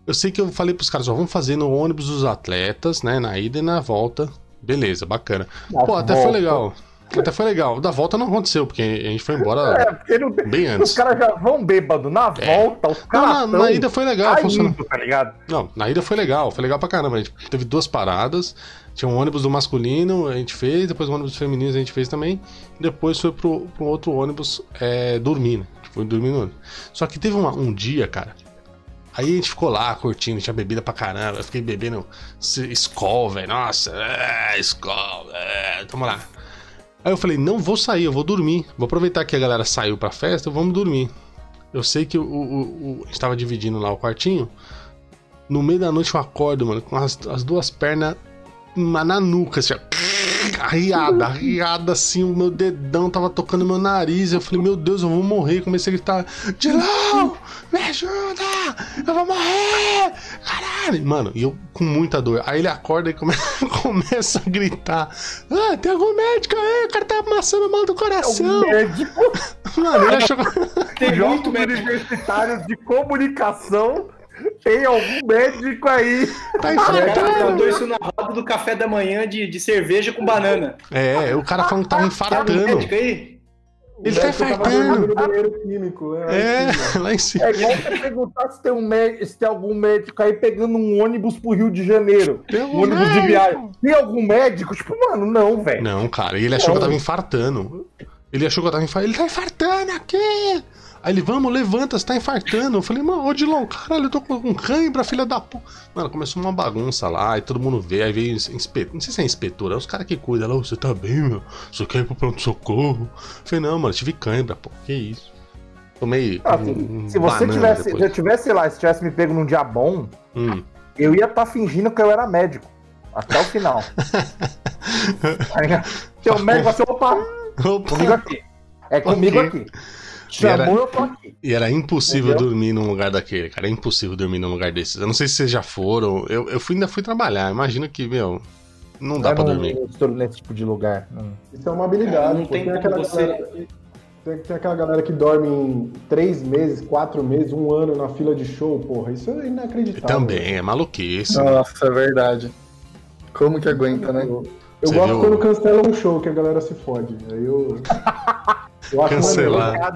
Eu 0.07 0.15
sei 0.15 0.33
que 0.33 0.41
eu 0.41 0.49
falei 0.49 0.75
pros 0.75 0.91
caras, 0.91 1.09
ó, 1.09 1.15
vamos 1.15 1.31
fazer 1.31 1.57
no 1.57 1.71
ônibus 1.73 2.07
dos 2.09 2.25
atletas, 2.25 3.03
né? 3.03 3.21
Na 3.21 3.39
ida 3.39 3.59
e 3.59 3.63
na 3.63 3.81
volta. 3.81 4.29
Beleza, 4.61 5.05
bacana. 5.07 5.47
Pô, 5.87 5.95
até 5.95 6.15
foi 6.23 6.33
legal. 6.33 6.75
Até 7.19 7.31
foi 7.33 7.45
legal. 7.47 7.81
Da 7.81 7.91
volta 7.91 8.17
não 8.19 8.27
aconteceu, 8.27 8.67
porque 8.67 8.83
a 8.83 9.11
gente 9.11 9.23
foi 9.23 9.35
embora 9.35 9.81
É, 9.81 9.93
porque 9.93 10.19
não 10.19 10.31
bem 10.31 10.65
Os 10.67 10.71
antes. 10.73 10.93
caras 10.95 11.19
já 11.19 11.35
vão 11.35 11.65
bêbado 11.65 12.09
na 12.11 12.31
volta, 12.31 12.91
os 12.91 12.99
Não, 13.01 13.07
caras. 13.07 13.51
na, 13.51 13.59
na 13.59 13.71
ida 13.73 13.91
foi 13.91 14.05
legal, 14.05 14.37
funcionou. 14.39 14.73
caindo, 14.73 14.85
tá 14.89 14.97
ligado? 14.97 15.35
Não, 15.49 15.69
na 15.77 15.89
ida 15.91 16.01
foi 16.03 16.17
legal, 16.17 16.51
foi 16.51 16.63
legal 16.63 16.79
pra 16.79 16.89
caramba. 16.89 17.17
A 17.17 17.19
gente 17.19 17.33
teve 17.51 17.65
duas 17.65 17.87
paradas. 17.87 18.55
Tinha 18.95 19.09
um 19.09 19.17
ônibus 19.17 19.43
do 19.43 19.49
masculino, 19.51 20.29
a 20.29 20.35
gente 20.35 20.53
fez, 20.55 20.87
depois 20.89 21.09
o 21.09 21.13
ônibus 21.15 21.35
feminino 21.37 21.71
a 21.71 21.79
gente 21.79 21.93
fez 21.93 22.09
também. 22.09 22.39
Depois 22.79 23.19
foi 23.19 23.33
pro, 23.33 23.61
pro 23.75 23.87
outro 23.87 24.13
ônibus 24.13 24.61
é, 24.81 25.19
dormir, 25.19 25.59
né? 25.59 25.67
No 25.97 26.03
ônibus. 26.03 26.55
Só 26.93 27.07
que 27.07 27.19
teve 27.19 27.35
uma- 27.37 27.55
um 27.55 27.73
dia, 27.73 28.07
cara. 28.07 28.35
Aí 29.15 29.27
a 29.27 29.37
gente 29.37 29.51
ficou 29.51 29.69
lá 29.69 29.95
curtindo, 29.95 30.41
tinha 30.41 30.55
bebida 30.55 30.81
pra 30.81 30.95
caramba. 30.95 31.39
Eu 31.39 31.45
fiquei 31.45 31.61
bebendo 31.61 32.07
Skol, 32.41 33.29
velho. 33.31 33.49
Nossa, 33.49 33.91
é, 33.95 34.59
Skol, 34.61 35.27
é, 35.35 35.85
tamo 35.87 36.05
lá. 36.07 36.19
Aí 37.05 37.13
eu 37.13 37.17
falei, 37.17 37.37
não 37.37 37.59
vou 37.59 37.77
sair, 37.77 38.05
eu 38.05 38.13
vou 38.13 38.23
dormir. 38.25 38.65
Vou 38.79 38.87
aproveitar 38.87 39.25
que 39.25 39.35
a 39.35 39.39
galera 39.39 39.65
saiu 39.65 39.97
pra 39.99 40.11
festa, 40.11 40.51
vamos 40.51 40.73
dormir. 40.73 41.11
Eu 41.73 41.83
sei 41.83 42.05
que 42.05 42.17
o, 42.19 42.23
o, 42.23 42.63
o- 42.63 43.01
a 43.05 43.07
gente 43.07 43.19
tava 43.21 43.37
dividindo 43.37 43.79
lá 43.79 43.91
o 43.93 43.97
quartinho. 43.99 44.49
No 45.49 45.63
meio 45.63 45.79
da 45.81 45.91
noite 45.91 46.15
eu 46.15 46.21
acordo, 46.21 46.65
mano, 46.67 46.81
com 46.81 46.97
as, 46.97 47.19
as 47.27 47.43
duas 47.43 47.71
pernas 47.71 48.15
na, 48.77 49.05
na 49.05 49.21
nuca, 49.21 49.61
assim, 49.61 49.75
ó. 49.75 49.79
Arriada, 50.61 51.27
arriada 51.27 51.93
assim, 51.93 52.23
o 52.25 52.35
meu 52.35 52.51
dedão 52.51 53.09
tava 53.11 53.29
tocando 53.31 53.65
meu 53.65 53.79
nariz. 53.79 54.33
Eu 54.33 54.41
falei, 54.41 54.61
meu 54.63 54.77
Deus, 54.77 55.03
eu 55.03 55.09
vou 55.09 55.23
morrer. 55.23 55.61
Comecei 55.63 55.93
a 55.93 55.97
gritar: 55.97 56.27
Dilão, 56.59 57.37
me 57.73 57.79
ajuda! 57.81 58.43
Eu 59.07 59.15
vou 59.15 59.27
morrer! 59.27 60.13
Caralho! 60.45 61.05
Mano, 61.07 61.33
e 61.35 61.43
eu 61.43 61.57
com 61.73 61.85
muita 61.85 62.21
dor. 62.21 62.43
Aí 62.47 62.59
ele 62.61 62.69
acorda 62.69 63.11
e 63.11 63.15
come- 63.15 63.35
começa 63.83 64.43
a 64.45 64.51
gritar: 64.51 65.09
Ah, 65.51 65.77
tem 65.77 65.93
algum 65.93 66.15
médico 66.17 66.57
aí? 66.57 66.87
O 66.87 66.89
cara 66.93 67.05
tá 67.05 67.19
amassando 67.19 67.71
mal 67.71 67.85
do 67.87 67.95
coração. 67.95 68.61
médico, 68.63 69.33
Mano, 69.77 70.07
ele 70.07 70.17
achou. 70.17 70.37
Tem 70.99 71.19
muito 71.19 71.51
médico. 71.51 71.81
universitários 71.81 72.67
de 72.67 72.77
comunicação. 72.77 74.09
Tem 74.65 74.85
algum 74.85 75.27
médico 75.27 75.89
aí. 75.89 76.27
Tá 76.27 76.59
O 76.59 76.61
cara 76.61 76.75
infartando. 76.75 77.33
cantou 77.39 77.69
isso 77.69 77.87
na 77.87 77.97
roda 78.01 78.33
do 78.33 78.45
café 78.45 78.75
da 78.75 78.87
manhã 78.89 79.27
de, 79.29 79.47
de 79.47 79.61
cerveja 79.61 80.13
com 80.13 80.25
banana. 80.25 80.77
É, 80.91 81.35
o 81.35 81.43
cara 81.45 81.65
falando 81.65 81.85
que 81.85 81.91
tava 81.91 82.03
Tem 82.03 82.09
infartando. 82.09 82.53
médico 82.67 82.95
aí? 82.95 83.33
Ele 84.05 84.19
tá 84.19 84.29
infartando. 84.31 84.85
dormindo 84.85 85.07
no 85.07 85.15
banheiro 85.15 85.53
químico, 85.63 86.15
né? 86.15 86.27
É, 86.65 86.73
lá 86.99 87.15
em 87.15 87.19
cima. 87.19 87.45
É 87.45 87.51
igual 87.53 87.71
você 87.77 87.99
perguntar 87.99 88.51
se 88.51 88.61
tem, 88.63 88.73
um 88.73 88.81
médico, 88.83 89.27
se 89.27 89.39
tem 89.39 89.49
algum 89.49 89.75
médico 89.75 90.23
aí 90.23 90.33
pegando 90.33 90.77
um 90.77 91.01
ônibus 91.01 91.39
pro 91.39 91.51
Rio 91.53 91.71
de 91.71 91.85
Janeiro. 91.85 92.43
Tem 92.49 92.63
Um 92.63 92.83
ônibus 92.83 93.13
de 93.13 93.21
viagem. 93.21 93.71
Tem 93.81 93.93
algum 93.95 94.27
médico? 94.27 94.75
Tipo, 94.75 94.97
mano, 95.09 95.25
não, 95.27 95.63
velho. 95.63 95.83
Não, 95.85 96.09
cara, 96.09 96.37
e 96.39 96.45
ele 96.47 96.55
achou 96.57 96.71
que 96.73 96.77
eu 96.79 96.81
tava 96.81 96.95
infartando. 96.95 97.87
Ele 98.33 98.45
achou 98.47 98.63
que 98.63 98.67
eu 98.69 98.73
tava 98.73 98.83
infartando. 98.83 99.13
Ele 99.13 99.19
tá 99.19 99.25
infartando 99.27 99.93
aqui! 99.93 100.65
Aí 101.03 101.13
ele, 101.13 101.21
vamos, 101.21 101.53
levanta, 101.53 101.99
você 101.99 102.07
tá 102.07 102.15
infartando. 102.17 102.79
Eu 102.79 102.83
falei, 102.83 103.03
mano, 103.03 103.25
ô 103.27 103.35
Dilon, 103.35 103.67
caralho, 103.67 104.05
eu 104.05 104.11
tô 104.11 104.21
com 104.21 104.41
com 104.41 104.55
cãibra, 104.55 105.03
filha 105.03 105.27
da 105.27 105.41
puta. 105.41 105.65
Mano, 105.95 106.09
começou 106.09 106.41
uma 106.41 106.53
bagunça 106.53 107.09
lá, 107.09 107.37
e 107.37 107.41
todo 107.41 107.59
mundo 107.59 107.81
vê, 107.81 108.03
aí 108.05 108.13
veio 108.13 108.33
inspetor. 108.35 108.95
Não 108.95 109.01
sei 109.01 109.13
se 109.13 109.21
é 109.21 109.25
inspetor, 109.25 109.73
é 109.73 109.75
os 109.77 109.85
caras 109.87 110.07
que 110.07 110.17
cuidam 110.17 110.49
lá, 110.49 110.55
"Ô, 110.55 110.63
você 110.65 110.77
tá 110.77 110.95
bem, 110.95 111.21
meu? 111.23 111.43
Você 111.73 111.85
quer 111.87 111.99
ir 111.99 112.05
pro 112.05 112.15
pronto-socorro? 112.15 113.11
Eu 113.13 113.21
falei, 113.45 113.65
não, 113.65 113.79
mano, 113.81 113.93
tive 113.93 114.13
cãibra, 114.13 114.55
pô, 114.55 114.71
que 114.87 114.93
isso. 114.93 115.33
Tomei. 115.99 116.41
Ah, 116.45 116.57
um- 116.57 116.65
se, 116.65 116.71
um 116.73 117.09
se 117.11 117.19
você 117.19 117.47
tivesse, 117.49 117.83
se 117.83 117.85
depois. 117.87 118.03
eu 118.05 118.11
tivesse 118.11 118.53
lá, 118.53 118.71
se 118.71 118.79
tivesse 118.79 119.03
me 119.05 119.11
pego 119.11 119.35
num 119.35 119.45
dia 119.47 119.63
bom, 119.65 120.09
Hum. 120.37 120.63
eu 120.99 121.15
ia 121.15 121.25
estar 121.27 121.47
fingindo 121.47 121.91
que 121.91 122.01
eu 122.01 122.11
era 122.11 122.27
médico. 122.27 122.67
Até 123.15 123.41
o 123.41 123.45
final. 123.45 123.83
Tá 125.53 125.61
ligado? 125.61 125.89
Porque 126.15 126.31
o 126.31 126.39
médico 126.41 126.65
vai 126.65 126.73
ser, 126.75 126.83
opa, 126.89 127.15
Opa. 127.65 127.89
comigo 127.91 128.13
aqui. 128.13 128.43
É 128.91 129.01
comigo 129.01 129.39
Ok. 129.39 129.61
aqui. 129.61 129.71
Chamou, 130.33 130.55
era- 130.55 130.71
eu 130.73 130.87
tô 130.87 130.99
aqui. 131.03 131.35
E 131.43 131.53
era 131.55 131.71
impossível 131.71 132.31
Entendeu? 132.31 132.49
dormir 132.49 132.73
num 132.73 132.89
lugar 132.89 133.11
daquele, 133.11 133.49
cara. 133.51 133.67
É 133.67 133.71
impossível 133.71 134.17
dormir 134.17 134.39
num 134.39 134.49
lugar 134.51 134.73
desses. 134.73 134.97
Eu 134.97 135.07
não 135.07 135.15
sei 135.15 135.29
se 135.29 135.35
vocês 135.35 135.51
já 135.51 135.63
foram. 135.63 136.25
Eu, 136.29 136.49
eu 136.49 136.59
fui, 136.61 136.75
ainda 136.77 136.89
fui 136.89 137.03
trabalhar. 137.03 137.51
Imagina 137.51 137.87
que, 137.89 138.07
meu, 138.09 138.41
não 139.01 139.21
dá 139.21 139.31
Eu 139.31 139.35
pra 139.35 139.45
não- 139.45 139.53
dormir. 139.55 139.77
nesse 140.17 140.37
tipo 140.37 140.55
de 140.55 140.65
lugar. 140.65 141.09
Não. 141.11 141.33
Isso 141.53 141.69
é 141.69 141.73
uma 141.73 141.85
habilidade. 141.85 142.17
Cara, 142.17 142.35
não 142.35 142.47
tem 142.47 142.65
como 142.65 142.77
aquela 142.77 142.99
você- 142.99 143.27
galera, 143.27 143.49
tem, 144.25 144.39
tem 144.39 144.57
aquela 144.57 144.75
galera 144.77 145.03
que 145.03 145.13
dorme 145.13 145.49
em 145.49 145.93
três 146.09 146.43
meses, 146.43 146.81
quatro 146.81 147.23
meses, 147.25 147.53
um 147.53 147.75
ano 147.75 147.97
na 147.97 148.09
fila 148.11 148.35
de 148.35 148.45
show, 148.45 148.79
porra. 148.79 149.13
Isso 149.13 149.29
é 149.31 149.47
inacreditável. 149.49 150.07
também, 150.17 150.55
é 150.55 150.63
maluquice. 150.63 151.37
Nossa, 151.37 151.87
é 151.87 151.91
verdade. 151.91 152.51
Como 153.35 153.61
que 153.61 153.69
aguenta, 153.69 154.13
né? 154.13 154.23
Eu, 154.25 154.45
eu 154.81 154.89
Você 154.89 154.95
gosto 154.95 155.09
viu? 155.09 155.21
quando 155.21 155.39
cancela 155.39 155.83
um 155.89 155.93
show 155.93 156.21
que 156.21 156.29
a 156.29 156.33
galera 156.33 156.61
se 156.61 156.73
fode. 156.75 157.17
Aí 157.33 157.45
eu. 157.45 157.81
eu 158.93 159.03
acho 159.03 159.15
Cancelar. 159.15 159.95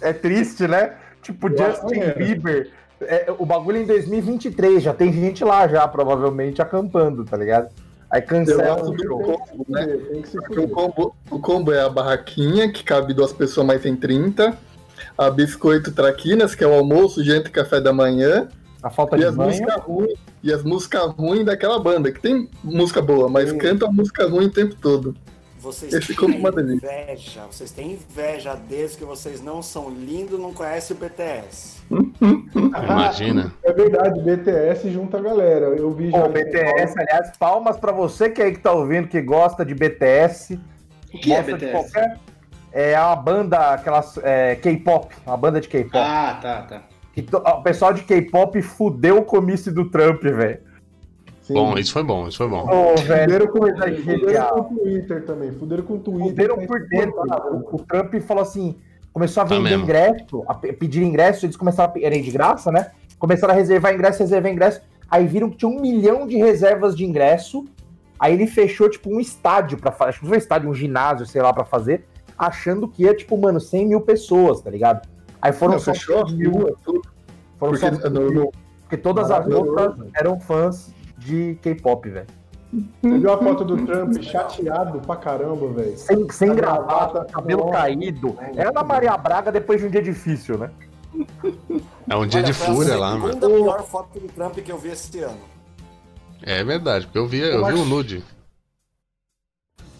É 0.00 0.12
triste, 0.12 0.66
né? 0.68 0.94
Tipo, 1.22 1.48
Eu 1.48 1.56
Justin. 1.56 2.00
Bieber. 2.16 2.70
É, 3.00 3.32
o 3.38 3.44
bagulho 3.44 3.78
é 3.78 3.82
em 3.82 3.86
2023, 3.86 4.82
já 4.82 4.94
tem 4.94 5.12
gente 5.12 5.44
lá 5.44 5.66
já, 5.68 5.86
provavelmente, 5.88 6.62
acampando, 6.62 7.24
tá 7.24 7.36
ligado? 7.36 7.68
Aí 8.10 8.22
cancela 8.22 8.76
gosto 8.76 8.92
o 8.92 8.96
do 8.96 9.02
show. 9.02 9.18
combo, 9.20 9.66
né? 9.68 9.98
O 10.56 10.68
combo, 10.68 11.16
o 11.30 11.38
combo 11.40 11.72
é 11.72 11.80
a 11.80 11.88
barraquinha, 11.88 12.70
que 12.70 12.84
cabe 12.84 13.12
duas 13.12 13.32
pessoas, 13.32 13.66
mas 13.66 13.82
tem 13.82 13.96
30. 13.96 14.56
A 15.18 15.30
biscoito 15.30 15.90
traquinas, 15.92 16.54
que 16.54 16.62
é 16.62 16.66
o 16.66 16.72
almoço, 16.74 17.24
janta 17.24 17.48
e 17.48 17.52
café 17.52 17.80
da 17.80 17.92
manhã. 17.92 18.48
A 18.82 18.90
falta 18.90 19.16
E 19.16 19.20
de 19.20 19.26
as 19.26 19.34
banho. 19.34 19.48
músicas 19.50 19.82
ruins. 19.82 20.18
E 20.42 20.52
as 20.52 20.62
músicas 20.62 21.10
ruins 21.12 21.44
daquela 21.44 21.78
banda, 21.80 22.12
que 22.12 22.20
tem 22.20 22.48
música 22.62 23.00
boa, 23.02 23.28
mas 23.28 23.50
Sim. 23.50 23.58
canta 23.58 23.86
a 23.86 23.90
música 23.90 24.28
ruim 24.28 24.46
o 24.46 24.50
tempo 24.50 24.76
todo. 24.76 25.14
Vocês 25.64 25.92
Esse 25.94 26.08
têm 26.08 26.16
como 26.16 26.36
uma 26.36 26.52
delícia. 26.52 26.86
inveja, 27.06 27.40
vocês 27.50 27.70
têm 27.72 27.92
inveja 27.92 28.54
desde 28.68 28.98
que 28.98 29.04
vocês 29.04 29.40
não 29.42 29.62
são 29.62 29.88
lindos, 29.88 30.38
não 30.38 30.52
conhecem 30.52 30.94
o 30.94 31.00
BTS. 31.00 31.82
Imagina. 32.54 33.52
É 33.64 33.72
verdade, 33.72 34.20
BTS 34.20 34.90
junta 34.90 35.18
a 35.18 35.22
galera. 35.22 35.66
Eu 35.66 35.90
vi 35.92 36.10
já. 36.10 36.20
Pô, 36.20 36.28
BTS, 36.28 36.94
aliás, 36.98 37.36
palmas 37.38 37.76
pra 37.76 37.92
você 37.92 38.28
que 38.30 38.42
aí 38.42 38.52
que 38.52 38.60
tá 38.60 38.72
ouvindo, 38.72 39.08
que 39.08 39.20
gosta 39.22 39.64
de 39.64 39.74
BTS. 39.74 40.60
O 41.14 41.18
que 41.18 41.32
é 41.32 41.36
gosta 41.36 41.52
de 41.52 41.66
BTS? 41.66 41.72
qualquer- 41.92 42.18
É 42.72 43.00
uma 43.00 43.16
banda, 43.16 43.70
aquelas 43.72 44.18
é, 44.22 44.56
K-pop, 44.56 45.14
uma 45.24 45.36
banda 45.36 45.60
de 45.60 45.68
K-pop. 45.68 45.96
Ah, 45.96 46.38
tá, 46.42 46.62
tá. 46.62 46.82
Que 47.12 47.22
to- 47.22 47.38
O 47.38 47.62
pessoal 47.62 47.92
de 47.94 48.02
K-pop 48.02 48.60
fudeu 48.60 49.18
o 49.18 49.24
comício 49.24 49.72
do 49.72 49.88
Trump, 49.88 50.22
velho. 50.24 50.58
Sim. 51.44 51.52
Bom, 51.54 51.76
isso 51.78 51.92
foi 51.92 52.02
bom, 52.02 52.26
isso 52.26 52.38
foi 52.38 52.48
bom. 52.48 52.66
Velho. 52.66 52.98
Fuderam 53.22 53.46
com, 53.48 53.58
fuderam 53.60 54.64
com 54.64 54.74
o 54.74 54.78
Twitter 54.78 55.24
também. 55.26 55.52
Fuderam 55.52 55.82
com 55.84 55.94
o 55.94 55.98
Twitter. 55.98 56.28
Fuderam 56.30 56.56
tá 56.56 56.66
por 56.66 56.88
dentro. 56.88 57.20
O, 57.70 57.76
o 57.76 57.78
Trump 57.84 58.14
falou 58.22 58.42
assim: 58.42 58.76
começou 59.12 59.42
a 59.42 59.46
Tá 59.46 59.54
vender 59.54 59.68
mesmo. 59.70 59.84
ingresso, 59.84 60.42
a 60.48 60.54
pe- 60.54 60.72
pedir 60.72 61.02
ingresso, 61.02 61.44
eles 61.44 61.54
começaram 61.56 61.92
a 61.94 62.00
era 62.00 62.18
de 62.18 62.30
graça, 62.30 62.72
né? 62.72 62.90
Começaram 63.18 63.52
a 63.52 63.56
reservar 63.56 63.92
ingresso, 63.92 64.20
reservar 64.20 64.50
ingresso. 64.50 64.80
Aí 65.10 65.26
viram 65.26 65.50
que 65.50 65.58
tinha 65.58 65.68
um 65.70 65.80
milhão 65.80 66.26
de 66.26 66.36
reservas 66.38 66.96
de 66.96 67.04
ingresso. 67.04 67.66
Aí 68.18 68.32
ele 68.32 68.46
fechou, 68.46 68.88
tipo, 68.88 69.10
um 69.14 69.20
estádio 69.20 69.76
pra 69.76 69.92
fazer. 69.92 70.08
Acho 70.10 70.20
que 70.20 70.26
foi 70.26 70.36
um 70.36 70.38
estádio, 70.38 70.70
um 70.70 70.74
ginásio, 70.74 71.26
sei 71.26 71.42
lá, 71.42 71.52
pra 71.52 71.64
fazer, 71.64 72.06
achando 72.38 72.88
que 72.88 73.02
ia, 73.02 73.14
tipo, 73.14 73.36
mano, 73.36 73.60
100 73.60 73.86
mil 73.86 74.00
pessoas, 74.00 74.62
tá 74.62 74.70
ligado? 74.70 75.06
Aí 75.42 75.52
foram 75.52 75.74
Não, 75.74 75.78
só 75.78 75.92
fechou? 75.92 76.26
100 76.26 76.36
mil. 76.38 76.52
Foram 76.82 77.02
Porque 77.58 77.78
só 77.78 77.90
no- 78.08 78.50
porque 78.80 78.96
todas 78.96 79.30
as 79.30 79.46
outras 79.46 79.94
eram 80.16 80.40
fãs 80.40 80.94
de 81.24 81.58
K-pop, 81.62 82.08
velho. 82.08 82.26
Você 83.02 83.18
viu 83.18 83.32
a 83.32 83.38
foto 83.38 83.64
do 83.64 83.86
Trump 83.86 84.20
chateado 84.20 85.00
pra 85.00 85.16
caramba, 85.16 85.68
velho? 85.68 85.96
Sem, 85.96 86.28
sem 86.30 86.50
A 86.50 86.54
gravata, 86.54 86.86
gravata, 87.12 87.32
cabelo 87.32 87.66
nossa. 87.66 87.72
caído. 87.78 88.36
É 88.56 88.64
a 88.64 88.68
Ana 88.70 88.82
Maria 88.82 89.16
Braga 89.16 89.52
depois 89.52 89.80
de 89.80 89.86
um 89.86 89.90
dia 89.90 90.02
difícil, 90.02 90.58
né? 90.58 90.70
É 92.06 92.14
um 92.16 92.26
dia 92.26 92.40
Olha, 92.40 92.46
de 92.46 92.52
fúria 92.52 92.94
a 92.94 92.98
lá, 92.98 93.16
mano. 93.16 93.32
segunda 93.32 93.48
pior 93.48 93.82
foto 93.84 94.20
do 94.20 94.28
Trump 94.28 94.56
que 94.58 94.70
eu 94.70 94.76
vi 94.76 94.90
esse 94.90 95.20
ano. 95.20 95.38
É 96.42 96.62
verdade, 96.62 97.06
porque 97.06 97.16
eu 97.16 97.26
vi, 97.26 97.38
eu 97.40 97.64
vi 97.64 97.72
o 97.72 97.84
nude. 97.86 98.22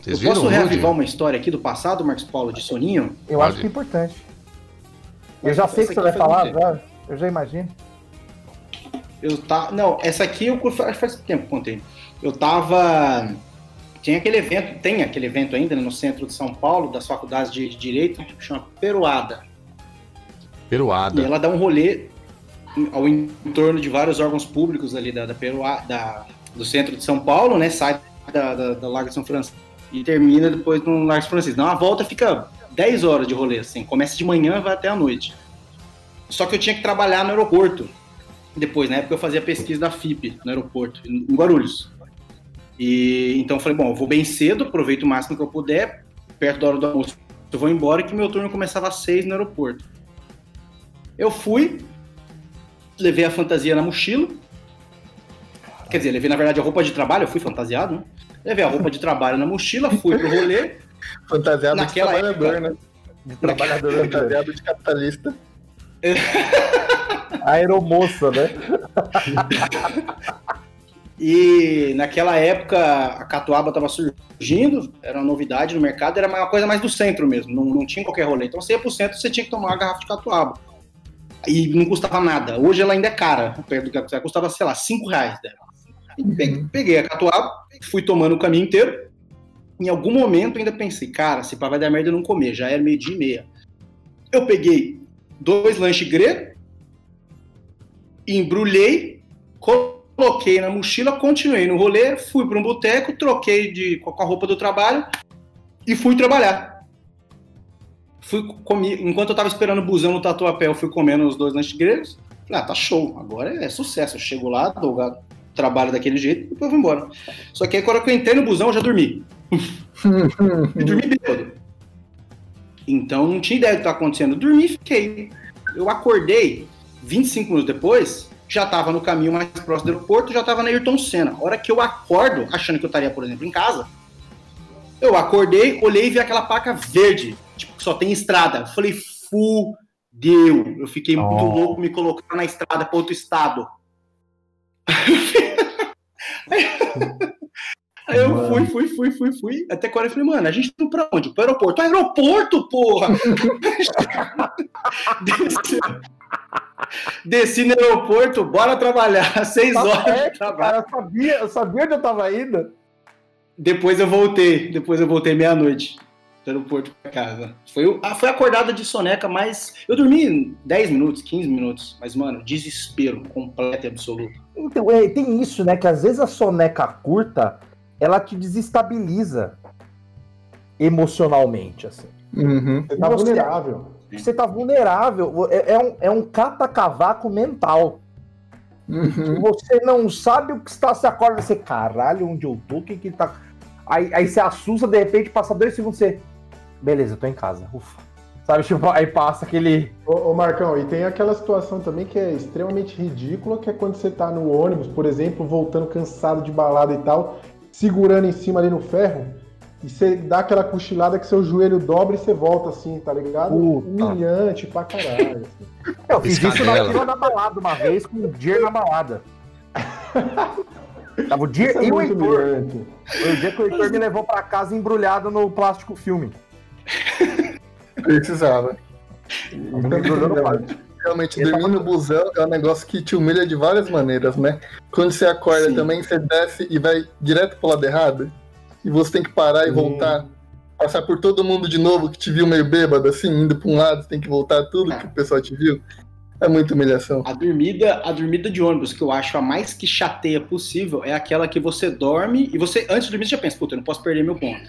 Vocês 0.03 0.16
Eu 0.16 0.20
viram 0.20 0.35
posso 0.35 0.41
o 0.43 0.45
nude? 0.51 0.57
reavivar 0.57 0.91
uma 0.91 1.03
história 1.05 1.39
aqui 1.41 1.51
do 1.51 1.59
passado, 1.59 2.05
Marcos 2.05 2.25
Paulo, 2.25 2.53
de 2.53 2.61
soninho? 2.61 3.16
Eu 3.27 3.39
Pode. 3.39 3.53
acho 3.53 3.61
que 3.61 3.66
é 3.66 3.70
importante. 3.70 4.27
Eu 5.43 5.55
já 5.55 5.64
essa 5.64 5.75
sei 5.75 5.85
o 5.85 5.89
que 5.89 5.95
você 5.95 6.01
vai 6.03 6.12
falar, 6.12 6.53
já. 6.53 6.81
Eu 7.09 7.16
já 7.16 7.27
imagino. 7.29 7.68
Eu 9.25 9.39
tá, 9.39 9.70
não, 9.72 9.97
essa 10.03 10.22
aqui 10.22 10.49
eu 10.49 10.70
faz 10.70 10.99
faz 10.99 11.16
tempo 11.16 11.45
que 11.45 11.49
contei. 11.49 11.81
Eu 12.22 12.31
tava 12.31 13.35
Tinha 14.03 14.18
aquele 14.18 14.37
evento, 14.37 14.79
tem 14.81 15.03
aquele 15.03 15.25
evento 15.25 15.57
ainda 15.57 15.75
né, 15.75 15.81
no 15.81 15.91
centro 15.91 16.27
de 16.27 16.35
São 16.35 16.55
Paulo, 16.55 16.93
das 16.93 17.07
faculdades 17.07 17.51
de 17.51 17.70
Direito, 17.70 18.22
que 18.22 18.35
chama 18.39 18.66
Peruada. 18.79 19.43
Peruada. 20.68 21.22
E 21.22 21.25
ela 21.25 21.39
dá 21.39 21.49
um 21.49 21.57
rolê 21.57 22.09
ao 22.93 23.09
entorno 23.09 23.81
de 23.81 23.89
vários 23.89 24.20
órgãos 24.20 24.45
públicos 24.45 24.95
ali 24.95 25.11
da, 25.11 25.25
da, 25.25 25.33
Perua, 25.33 25.81
da 25.89 26.27
do 26.55 26.66
centro 26.66 26.95
de 26.95 27.03
São 27.03 27.18
Paulo, 27.18 27.57
né? 27.57 27.70
Sai 27.70 27.99
da, 28.31 28.55
da, 28.55 28.75
da 28.75 28.89
Largo 28.89 29.09
de 29.09 29.14
São 29.14 29.25
Francisco 29.25 29.57
e 29.91 30.05
termina 30.05 30.51
depois 30.51 30.83
no 30.83 31.03
Largo 31.05 31.20
de 31.20 31.22
São 31.22 31.31
Francisco. 31.31 31.57
Dá 31.57 31.64
uma 31.64 31.77
volta, 31.77 32.05
fica 32.05 32.47
10 32.72 33.05
horas 33.05 33.27
de 33.27 33.33
rolê, 33.33 33.61
assim. 33.61 33.85
Começa 33.85 34.18
de 34.18 34.25
manhã 34.25 34.61
vai 34.61 34.75
até 34.75 34.89
a 34.89 34.95
noite. 34.95 35.35
Só 36.29 36.45
que 36.45 36.57
eu 36.57 36.59
tinha 36.59 36.77
que 36.77 36.83
trabalhar 36.83 37.25
no 37.25 37.31
aeroporto. 37.31 37.89
Depois, 38.57 38.89
na 38.89 38.97
época, 38.97 39.15
eu 39.15 39.19
fazia 39.19 39.41
pesquisa 39.43 39.81
da 39.81 39.91
FIP 39.91 40.39
no 40.45 40.51
aeroporto, 40.51 41.01
em 41.05 41.25
Guarulhos. 41.35 41.91
E 42.79 43.39
então 43.39 43.57
eu 43.57 43.61
falei, 43.61 43.77
bom, 43.77 43.91
eu 43.91 43.95
vou 43.95 44.07
bem 44.07 44.25
cedo, 44.25 44.65
aproveito 44.65 45.03
o 45.03 45.07
máximo 45.07 45.37
que 45.37 45.43
eu 45.43 45.47
puder, 45.49 46.05
perto 46.39 46.61
da 46.61 46.69
hora 46.69 46.79
do 46.79 46.87
almoço 46.87 47.17
eu 47.53 47.59
vou 47.59 47.69
embora, 47.69 48.03
que 48.03 48.13
meu 48.13 48.29
turno 48.29 48.51
começava 48.51 48.89
às 48.89 48.97
seis 48.97 49.25
no 49.25 49.31
aeroporto. 49.33 49.85
Eu 51.17 51.31
fui, 51.31 51.79
levei 52.99 53.25
a 53.25 53.31
fantasia 53.31 53.77
na 53.77 53.83
mochila. 53.83 54.27
Quer 55.89 55.99
dizer, 55.99 56.11
levei 56.11 56.29
na 56.29 56.35
verdade 56.35 56.59
a 56.59 56.63
roupa 56.65 56.83
de 56.83 56.91
trabalho, 56.91 57.23
eu 57.23 57.29
fui 57.29 57.41
fantasiado, 57.41 57.95
né? 57.95 58.03
Levei 58.45 58.65
a 58.65 58.69
roupa 58.69 58.91
de 58.91 58.99
trabalho 58.99 59.39
na 59.39 59.47
mochila, 59.47 59.89
fui 59.89 60.19
pro 60.19 60.29
rolê. 60.29 60.79
Fantasiado 61.31 61.77
Naquela 61.77 62.13
de 62.15 62.19
trabalhador, 62.19 62.55
época- 62.57 62.71
né? 62.71 62.77
De 63.25 63.37
trabalhador. 63.37 63.93
Fantasiado 63.93 64.53
de 64.53 64.63
capitalista. 64.63 65.35
Aeromoça, 67.45 68.31
né? 68.31 68.51
E 71.19 71.95
naquela 71.95 72.37
época 72.37 72.77
a 72.77 73.25
catuaba 73.25 73.69
estava 73.69 73.89
surgindo, 73.89 74.93
era 75.01 75.19
uma 75.19 75.25
novidade 75.25 75.75
no 75.75 75.81
mercado, 75.81 76.19
era 76.19 76.29
uma 76.29 76.49
coisa 76.49 76.67
mais 76.67 76.81
do 76.81 76.89
centro 76.89 77.27
mesmo, 77.27 77.55
não, 77.55 77.65
não 77.65 77.87
tinha 77.87 78.05
qualquer 78.05 78.25
rolê. 78.25 78.47
Então 78.47 78.61
você 78.61 78.73
ia 78.73 78.79
pro 78.79 78.91
centro, 78.91 79.17
você 79.17 79.31
tinha 79.31 79.45
que 79.45 79.51
tomar 79.51 79.69
uma 79.69 79.77
garrafa 79.77 80.01
de 80.01 80.07
catuaba. 80.07 80.55
E 81.47 81.69
não 81.69 81.85
custava 81.85 82.21
nada. 82.21 82.59
Hoje 82.59 82.83
ela 82.83 82.95
ainda 82.95 83.09
é 83.09 83.13
cara, 83.13 83.55
perto 83.69 83.91
do 83.91 83.99
ela 83.99 84.21
custava, 84.21 84.51
sei 84.51 84.67
lá, 84.67 84.75
5 84.75 85.09
reais 85.09 85.39
dela. 85.41 85.57
Pe- 86.37 86.67
peguei 86.73 86.99
a 86.99 87.09
catuaba, 87.09 87.53
fui 87.85 88.03
tomando 88.03 88.35
o 88.35 88.39
caminho 88.39 88.65
inteiro. 88.65 89.09
Em 89.81 89.89
algum 89.89 90.13
momento 90.13 90.59
ainda 90.59 90.73
pensei, 90.73 91.09
cara, 91.09 91.45
se 91.45 91.57
pá 91.57 91.69
vai 91.69 91.79
dar 91.79 91.91
merda 91.91 92.09
eu 92.09 92.13
não 92.13 92.23
comer, 92.23 92.55
já 92.55 92.69
era 92.69 92.83
meio-dia 92.83 93.15
e 93.15 93.19
meia. 93.19 93.47
Eu 94.33 94.47
peguei 94.47 95.01
dois 95.41 95.79
lanches 95.79 96.09
grego, 96.09 96.54
embrulhei, 98.27 99.22
coloquei 99.61 100.61
na 100.61 100.70
mochila, 100.70 101.12
continuei 101.12 101.66
no 101.66 101.77
rolê, 101.77 102.16
fui 102.16 102.47
para 102.47 102.59
um 102.59 102.62
boteco, 102.62 103.12
troquei 103.16 103.72
de, 103.72 103.99
com 103.99 104.22
a 104.22 104.27
roupa 104.27 104.47
do 104.47 104.57
trabalho 104.57 105.07
e 105.87 105.95
fui 105.95 106.16
trabalhar. 106.16 106.85
Fui 108.20 108.43
comi, 108.64 108.95
enquanto 108.95 109.31
eu 109.31 109.35
tava 109.37 109.49
esperando 109.49 109.81
o 109.81 109.85
busão 109.85 110.12
no 110.12 110.22
Tatuapé, 110.22 110.66
eu 110.66 110.75
fui 110.75 110.89
comendo 110.89 111.27
os 111.27 111.37
dois 111.37 111.53
lanches 111.53 111.77
gregos. 111.77 112.18
Falei, 112.47 112.62
ah, 112.62 112.66
tá 112.66 112.75
show, 112.75 113.18
agora 113.18 113.62
é 113.62 113.68
sucesso. 113.68 114.16
Eu 114.16 114.20
chego 114.20 114.49
lá, 114.49 114.70
dou 114.70 114.99
o 114.99 115.16
trabalho 115.55 115.93
daquele 115.93 116.16
jeito 116.16 116.47
e 116.47 116.49
depois 116.49 116.70
vou 116.70 116.81
embora. 116.81 117.09
Só 117.53 117.66
que 117.66 117.77
aí 117.77 117.83
quando 117.83 118.09
eu 118.09 118.14
entrei 118.14 118.35
no 118.35 118.45
busão, 118.45 118.68
eu 118.68 118.72
já 118.72 118.81
dormi. 118.81 119.22
e 119.53 120.85
dormi 120.85 121.03
bêbado. 121.07 121.53
Então 122.87 123.27
não 123.27 123.41
tinha 123.41 123.59
ideia 123.59 123.75
do 123.75 123.77
que 123.77 123.81
estava 123.83 123.97
acontecendo. 123.97 124.35
Eu 124.35 124.39
dormi 124.39 124.64
e 124.64 124.68
fiquei. 124.68 125.31
Eu 125.75 125.89
acordei 125.89 126.66
25 127.05 127.51
minutos 127.53 127.75
depois, 127.75 128.31
já 128.49 128.65
estava 128.65 128.93
no 128.93 129.01
caminho 129.01 129.33
mais 129.33 129.49
próximo 129.49 129.91
do 129.91 129.95
aeroporto, 129.97 130.33
já 130.33 130.41
estava 130.41 130.63
na 130.63 130.71
Ayrton 130.71 130.97
Senna. 130.99 131.33
A 131.33 131.43
hora 131.45 131.59
que 131.59 131.71
eu 131.71 131.81
acordo, 131.81 132.47
achando 132.53 132.79
que 132.79 132.85
eu 132.85 132.89
estaria, 132.89 133.11
por 133.11 133.25
exemplo, 133.25 133.45
em 133.45 133.51
casa, 133.51 133.87
eu 135.01 135.17
acordei, 135.17 135.81
olhei 135.83 136.07
e 136.07 136.11
vi 136.11 136.19
aquela 136.19 136.43
placa 136.43 136.73
verde, 136.73 137.37
tipo, 137.57 137.77
que 137.77 137.83
só 137.83 137.95
tem 137.95 138.13
estrada. 138.13 138.59
Eu 138.61 138.67
falei, 138.67 138.95
fudeu. 139.29 140.77
Eu 140.79 140.87
fiquei 140.87 141.17
muito 141.17 141.45
Oh. 141.45 141.55
louco 141.55 141.81
me 141.81 141.91
colocar 141.91 142.37
na 142.37 142.45
estrada 142.45 142.85
para 142.85 142.97
outro 142.97 143.13
estado. 143.13 143.67
Aí 148.07 148.19
eu 148.19 148.29
Mano. 148.29 148.49
fui, 148.49 148.67
fui, 148.67 148.89
fui, 148.89 149.11
fui, 149.11 149.33
fui. 149.41 149.67
Até 149.71 149.89
agora 149.89 150.07
eu 150.07 150.11
falei, 150.11 150.27
mano, 150.27 150.47
a 150.47 150.51
gente 150.51 150.71
tá 150.73 150.85
indo 150.85 150.91
pra 150.91 151.09
onde? 151.13 151.31
Pro 151.33 151.43
aeroporto. 151.45 151.81
Aeroporto, 151.81 152.69
porra! 152.69 153.09
Desci, 155.25 155.79
desci 157.25 157.64
no 157.64 157.75
aeroporto, 157.75 158.45
bora 158.45 158.77
trabalhar. 158.77 159.45
Seis 159.47 159.72
Tá 159.75 159.83
horas 159.83 160.05
de 160.05 160.11
certo, 160.11 160.39
trabalho. 160.39 160.59
cara, 160.59 160.77
eu 160.79 160.91
sabia, 160.91 161.39
eu 161.41 161.49
sabia 161.49 161.85
onde 161.85 161.95
eu 161.95 162.03
tava 162.03 162.33
indo. 162.33 162.72
Depois 163.57 164.01
eu 164.01 164.07
voltei. 164.07 164.70
Depois 164.70 165.01
eu 165.01 165.07
voltei 165.07 165.35
meia-noite 165.35 165.97
do 166.45 166.51
aeroporto 166.51 166.91
pra 167.03 167.11
casa. 167.11 167.55
Foi, 167.72 167.99
ah, 168.03 168.14
foi 168.14 168.29
acordada 168.29 168.72
de 168.72 168.85
soneca, 168.85 169.27
mas 169.29 169.75
eu 169.89 169.97
dormi 169.97 170.55
10 170.64 170.91
minutos, 170.91 171.22
15 171.22 171.49
minutos. 171.49 171.97
Mas, 172.01 172.14
mano, 172.14 172.45
desespero 172.45 173.22
completo 173.31 173.87
e 173.87 173.89
absoluto. 173.89 174.39
Então, 174.57 174.91
é, 174.91 175.09
tem 175.09 175.41
isso, 175.41 175.64
né? 175.64 175.77
Que 175.77 175.87
às 175.89 176.03
vezes 176.03 176.20
a 176.20 176.27
soneca 176.27 176.87
curta, 176.87 177.59
ela 177.99 178.20
te 178.20 178.37
desestabiliza 178.37 179.57
emocionalmente, 180.79 181.87
assim. 181.87 182.09
Uhum. 182.37 182.85
Você 182.89 182.97
tá 182.97 183.09
Você- 183.09 183.25
vulnerável. 183.25 183.87
Você 184.21 184.33
tá 184.33 184.47
vulnerável, 184.47 185.49
é, 185.51 185.73
é 185.73 185.79
um, 185.79 185.97
é 186.01 186.11
um 186.11 186.23
catacavaco 186.23 187.29
mental. 187.29 188.01
Uhum. 188.89 189.41
Você 189.41 189.81
não 189.81 190.11
sabe 190.11 190.53
o 190.53 190.61
que 190.61 190.71
está, 190.71 190.95
você 190.95 191.07
acorda, 191.07 191.41
você, 191.41 191.57
caralho, 191.57 192.29
onde 192.29 192.47
eu 192.47 192.61
tô, 192.69 192.79
o 192.79 192.83
que 192.83 192.97
que 192.97 193.11
tá... 193.11 193.35
Aí, 193.87 194.11
aí 194.15 194.29
você 194.29 194.41
assusta, 194.41 194.87
de 194.87 194.99
repente, 194.99 195.31
passa 195.31 195.55
dois 195.55 195.75
segundos, 195.75 195.99
você... 195.99 196.21
Beleza, 196.81 197.15
eu 197.15 197.19
tô 197.19 197.27
em 197.27 197.33
casa, 197.33 197.69
ufa. 197.73 198.03
Sabe, 198.45 198.62
tipo, 198.62 198.91
aí 198.91 199.07
passa 199.07 199.47
aquele... 199.47 199.91
Ô, 200.07 200.31
ô, 200.31 200.35
Marcão, 200.35 200.77
e 200.77 200.85
tem 200.85 201.05
aquela 201.05 201.35
situação 201.35 201.81
também 201.81 202.05
que 202.05 202.19
é 202.19 202.33
extremamente 202.33 202.95
ridícula, 202.95 203.59
que 203.59 203.71
é 203.71 203.73
quando 203.73 203.95
você 203.95 204.11
tá 204.11 204.31
no 204.31 204.53
ônibus, 204.53 204.87
por 204.87 205.07
exemplo, 205.07 205.47
voltando 205.47 205.87
cansado 205.87 206.43
de 206.43 206.53
balada 206.53 206.93
e 206.93 206.99
tal, 206.99 207.39
segurando 207.73 208.27
em 208.27 208.33
cima 208.33 208.61
ali 208.61 208.69
no 208.69 208.81
ferro, 208.81 209.27
e 209.85 209.89
você 209.89 210.16
dá 210.16 210.39
aquela 210.39 210.64
cochilada 210.64 211.18
que 211.18 211.26
seu 211.26 211.45
joelho 211.45 211.78
dobra 211.78 212.16
e 212.16 212.18
você 212.18 212.32
volta 212.32 212.70
assim, 212.70 212.99
tá 213.01 213.12
ligado? 213.12 213.51
Puta. 213.51 214.05
Humilhante 214.05 214.66
pra 214.66 214.82
caralho. 214.85 215.43
assim. 215.43 215.95
Eu 216.09 216.20
fiz 216.22 216.43
isso 216.43 216.64
na 216.64 216.87
fila 216.87 217.05
da 217.05 217.14
balada 217.14 217.61
uma 217.61 217.74
vez, 217.74 218.07
com 218.07 218.16
o 218.16 218.28
Dier 218.32 218.62
na 218.62 218.70
balada. 218.70 219.20
Tava 221.28 221.43
o 221.43 221.47
Dier 221.47 221.76
é 221.76 221.85
e 221.85 221.93
o 221.93 222.01
Heitor. 222.01 222.16
humilhante. 222.16 222.87
Foi 223.05 223.32
o 223.32 223.37
dia 223.37 223.53
que 223.53 223.62
o 223.62 223.66
Heitor 223.66 223.91
me 223.91 223.99
levou 223.99 224.24
pra 224.24 224.43
casa 224.43 224.74
embrulhado 224.74 225.30
no 225.30 225.51
plástico 225.51 225.95
filme. 225.95 226.32
Precisava. 228.03 228.78
Plástico. 229.51 230.80
Realmente, 231.05 231.39
Ele 231.39 231.51
dormir 231.51 231.68
no 231.68 231.80
busão 231.80 232.30
é 232.35 232.47
um 232.47 232.49
negócio 232.49 232.87
que 232.87 233.03
te 233.03 233.14
humilha 233.14 233.47
de 233.47 233.55
várias 233.55 233.91
maneiras, 233.91 234.37
né? 234.37 234.59
Quando 234.91 235.12
você 235.12 235.26
acorda 235.26 235.68
Sim. 235.68 235.74
também, 235.74 236.03
você 236.03 236.18
desce 236.18 236.66
e 236.70 236.78
vai 236.78 237.05
direto 237.20 237.59
pro 237.59 237.68
lado 237.68 237.85
errado. 237.85 238.32
E 238.85 238.91
você 238.91 239.12
tem 239.12 239.22
que 239.22 239.32
parar 239.32 239.64
e 239.64 239.68
Sim. 239.68 239.74
voltar. 239.74 240.26
Passar 240.78 241.03
por 241.03 241.20
todo 241.20 241.43
mundo 241.45 241.68
de 241.68 241.78
novo 241.78 242.11
que 242.11 242.18
te 242.18 242.30
viu 242.30 242.47
meio 242.47 242.68
bêbado, 242.68 243.09
assim, 243.09 243.28
indo 243.28 243.57
pra 243.57 243.70
um 243.70 243.76
lado, 243.76 244.03
você 244.03 244.09
tem 244.09 244.20
que 244.20 244.28
voltar 244.28 244.64
tudo 244.64 244.97
que 244.99 245.07
o 245.07 245.11
pessoal 245.11 245.41
te 245.41 245.55
viu. 245.55 245.80
É 246.41 246.49
muita 246.49 246.74
humilhação. 246.74 247.22
A 247.24 247.32
dormida, 247.32 248.03
a 248.05 248.12
dormida 248.12 248.51
de 248.51 248.61
ônibus, 248.61 248.93
que 248.93 249.01
eu 249.01 249.11
acho 249.12 249.39
a 249.39 249.43
mais 249.43 249.72
que 249.72 249.87
chateia 249.87 250.41
possível, 250.41 251.05
é 251.05 251.14
aquela 251.14 251.47
que 251.47 251.61
você 251.61 251.91
dorme 251.91 252.51
e 252.53 252.59
você, 252.59 252.87
antes 252.91 253.05
de 253.05 253.12
dormir, 253.12 253.26
você 253.26 253.37
já 253.37 253.39
pensa, 253.39 253.57
puta, 253.57 253.74
eu 253.74 253.76
não 253.76 253.85
posso 253.85 254.03
perder 254.03 254.24
meu 254.24 254.35
ponto. 254.35 254.68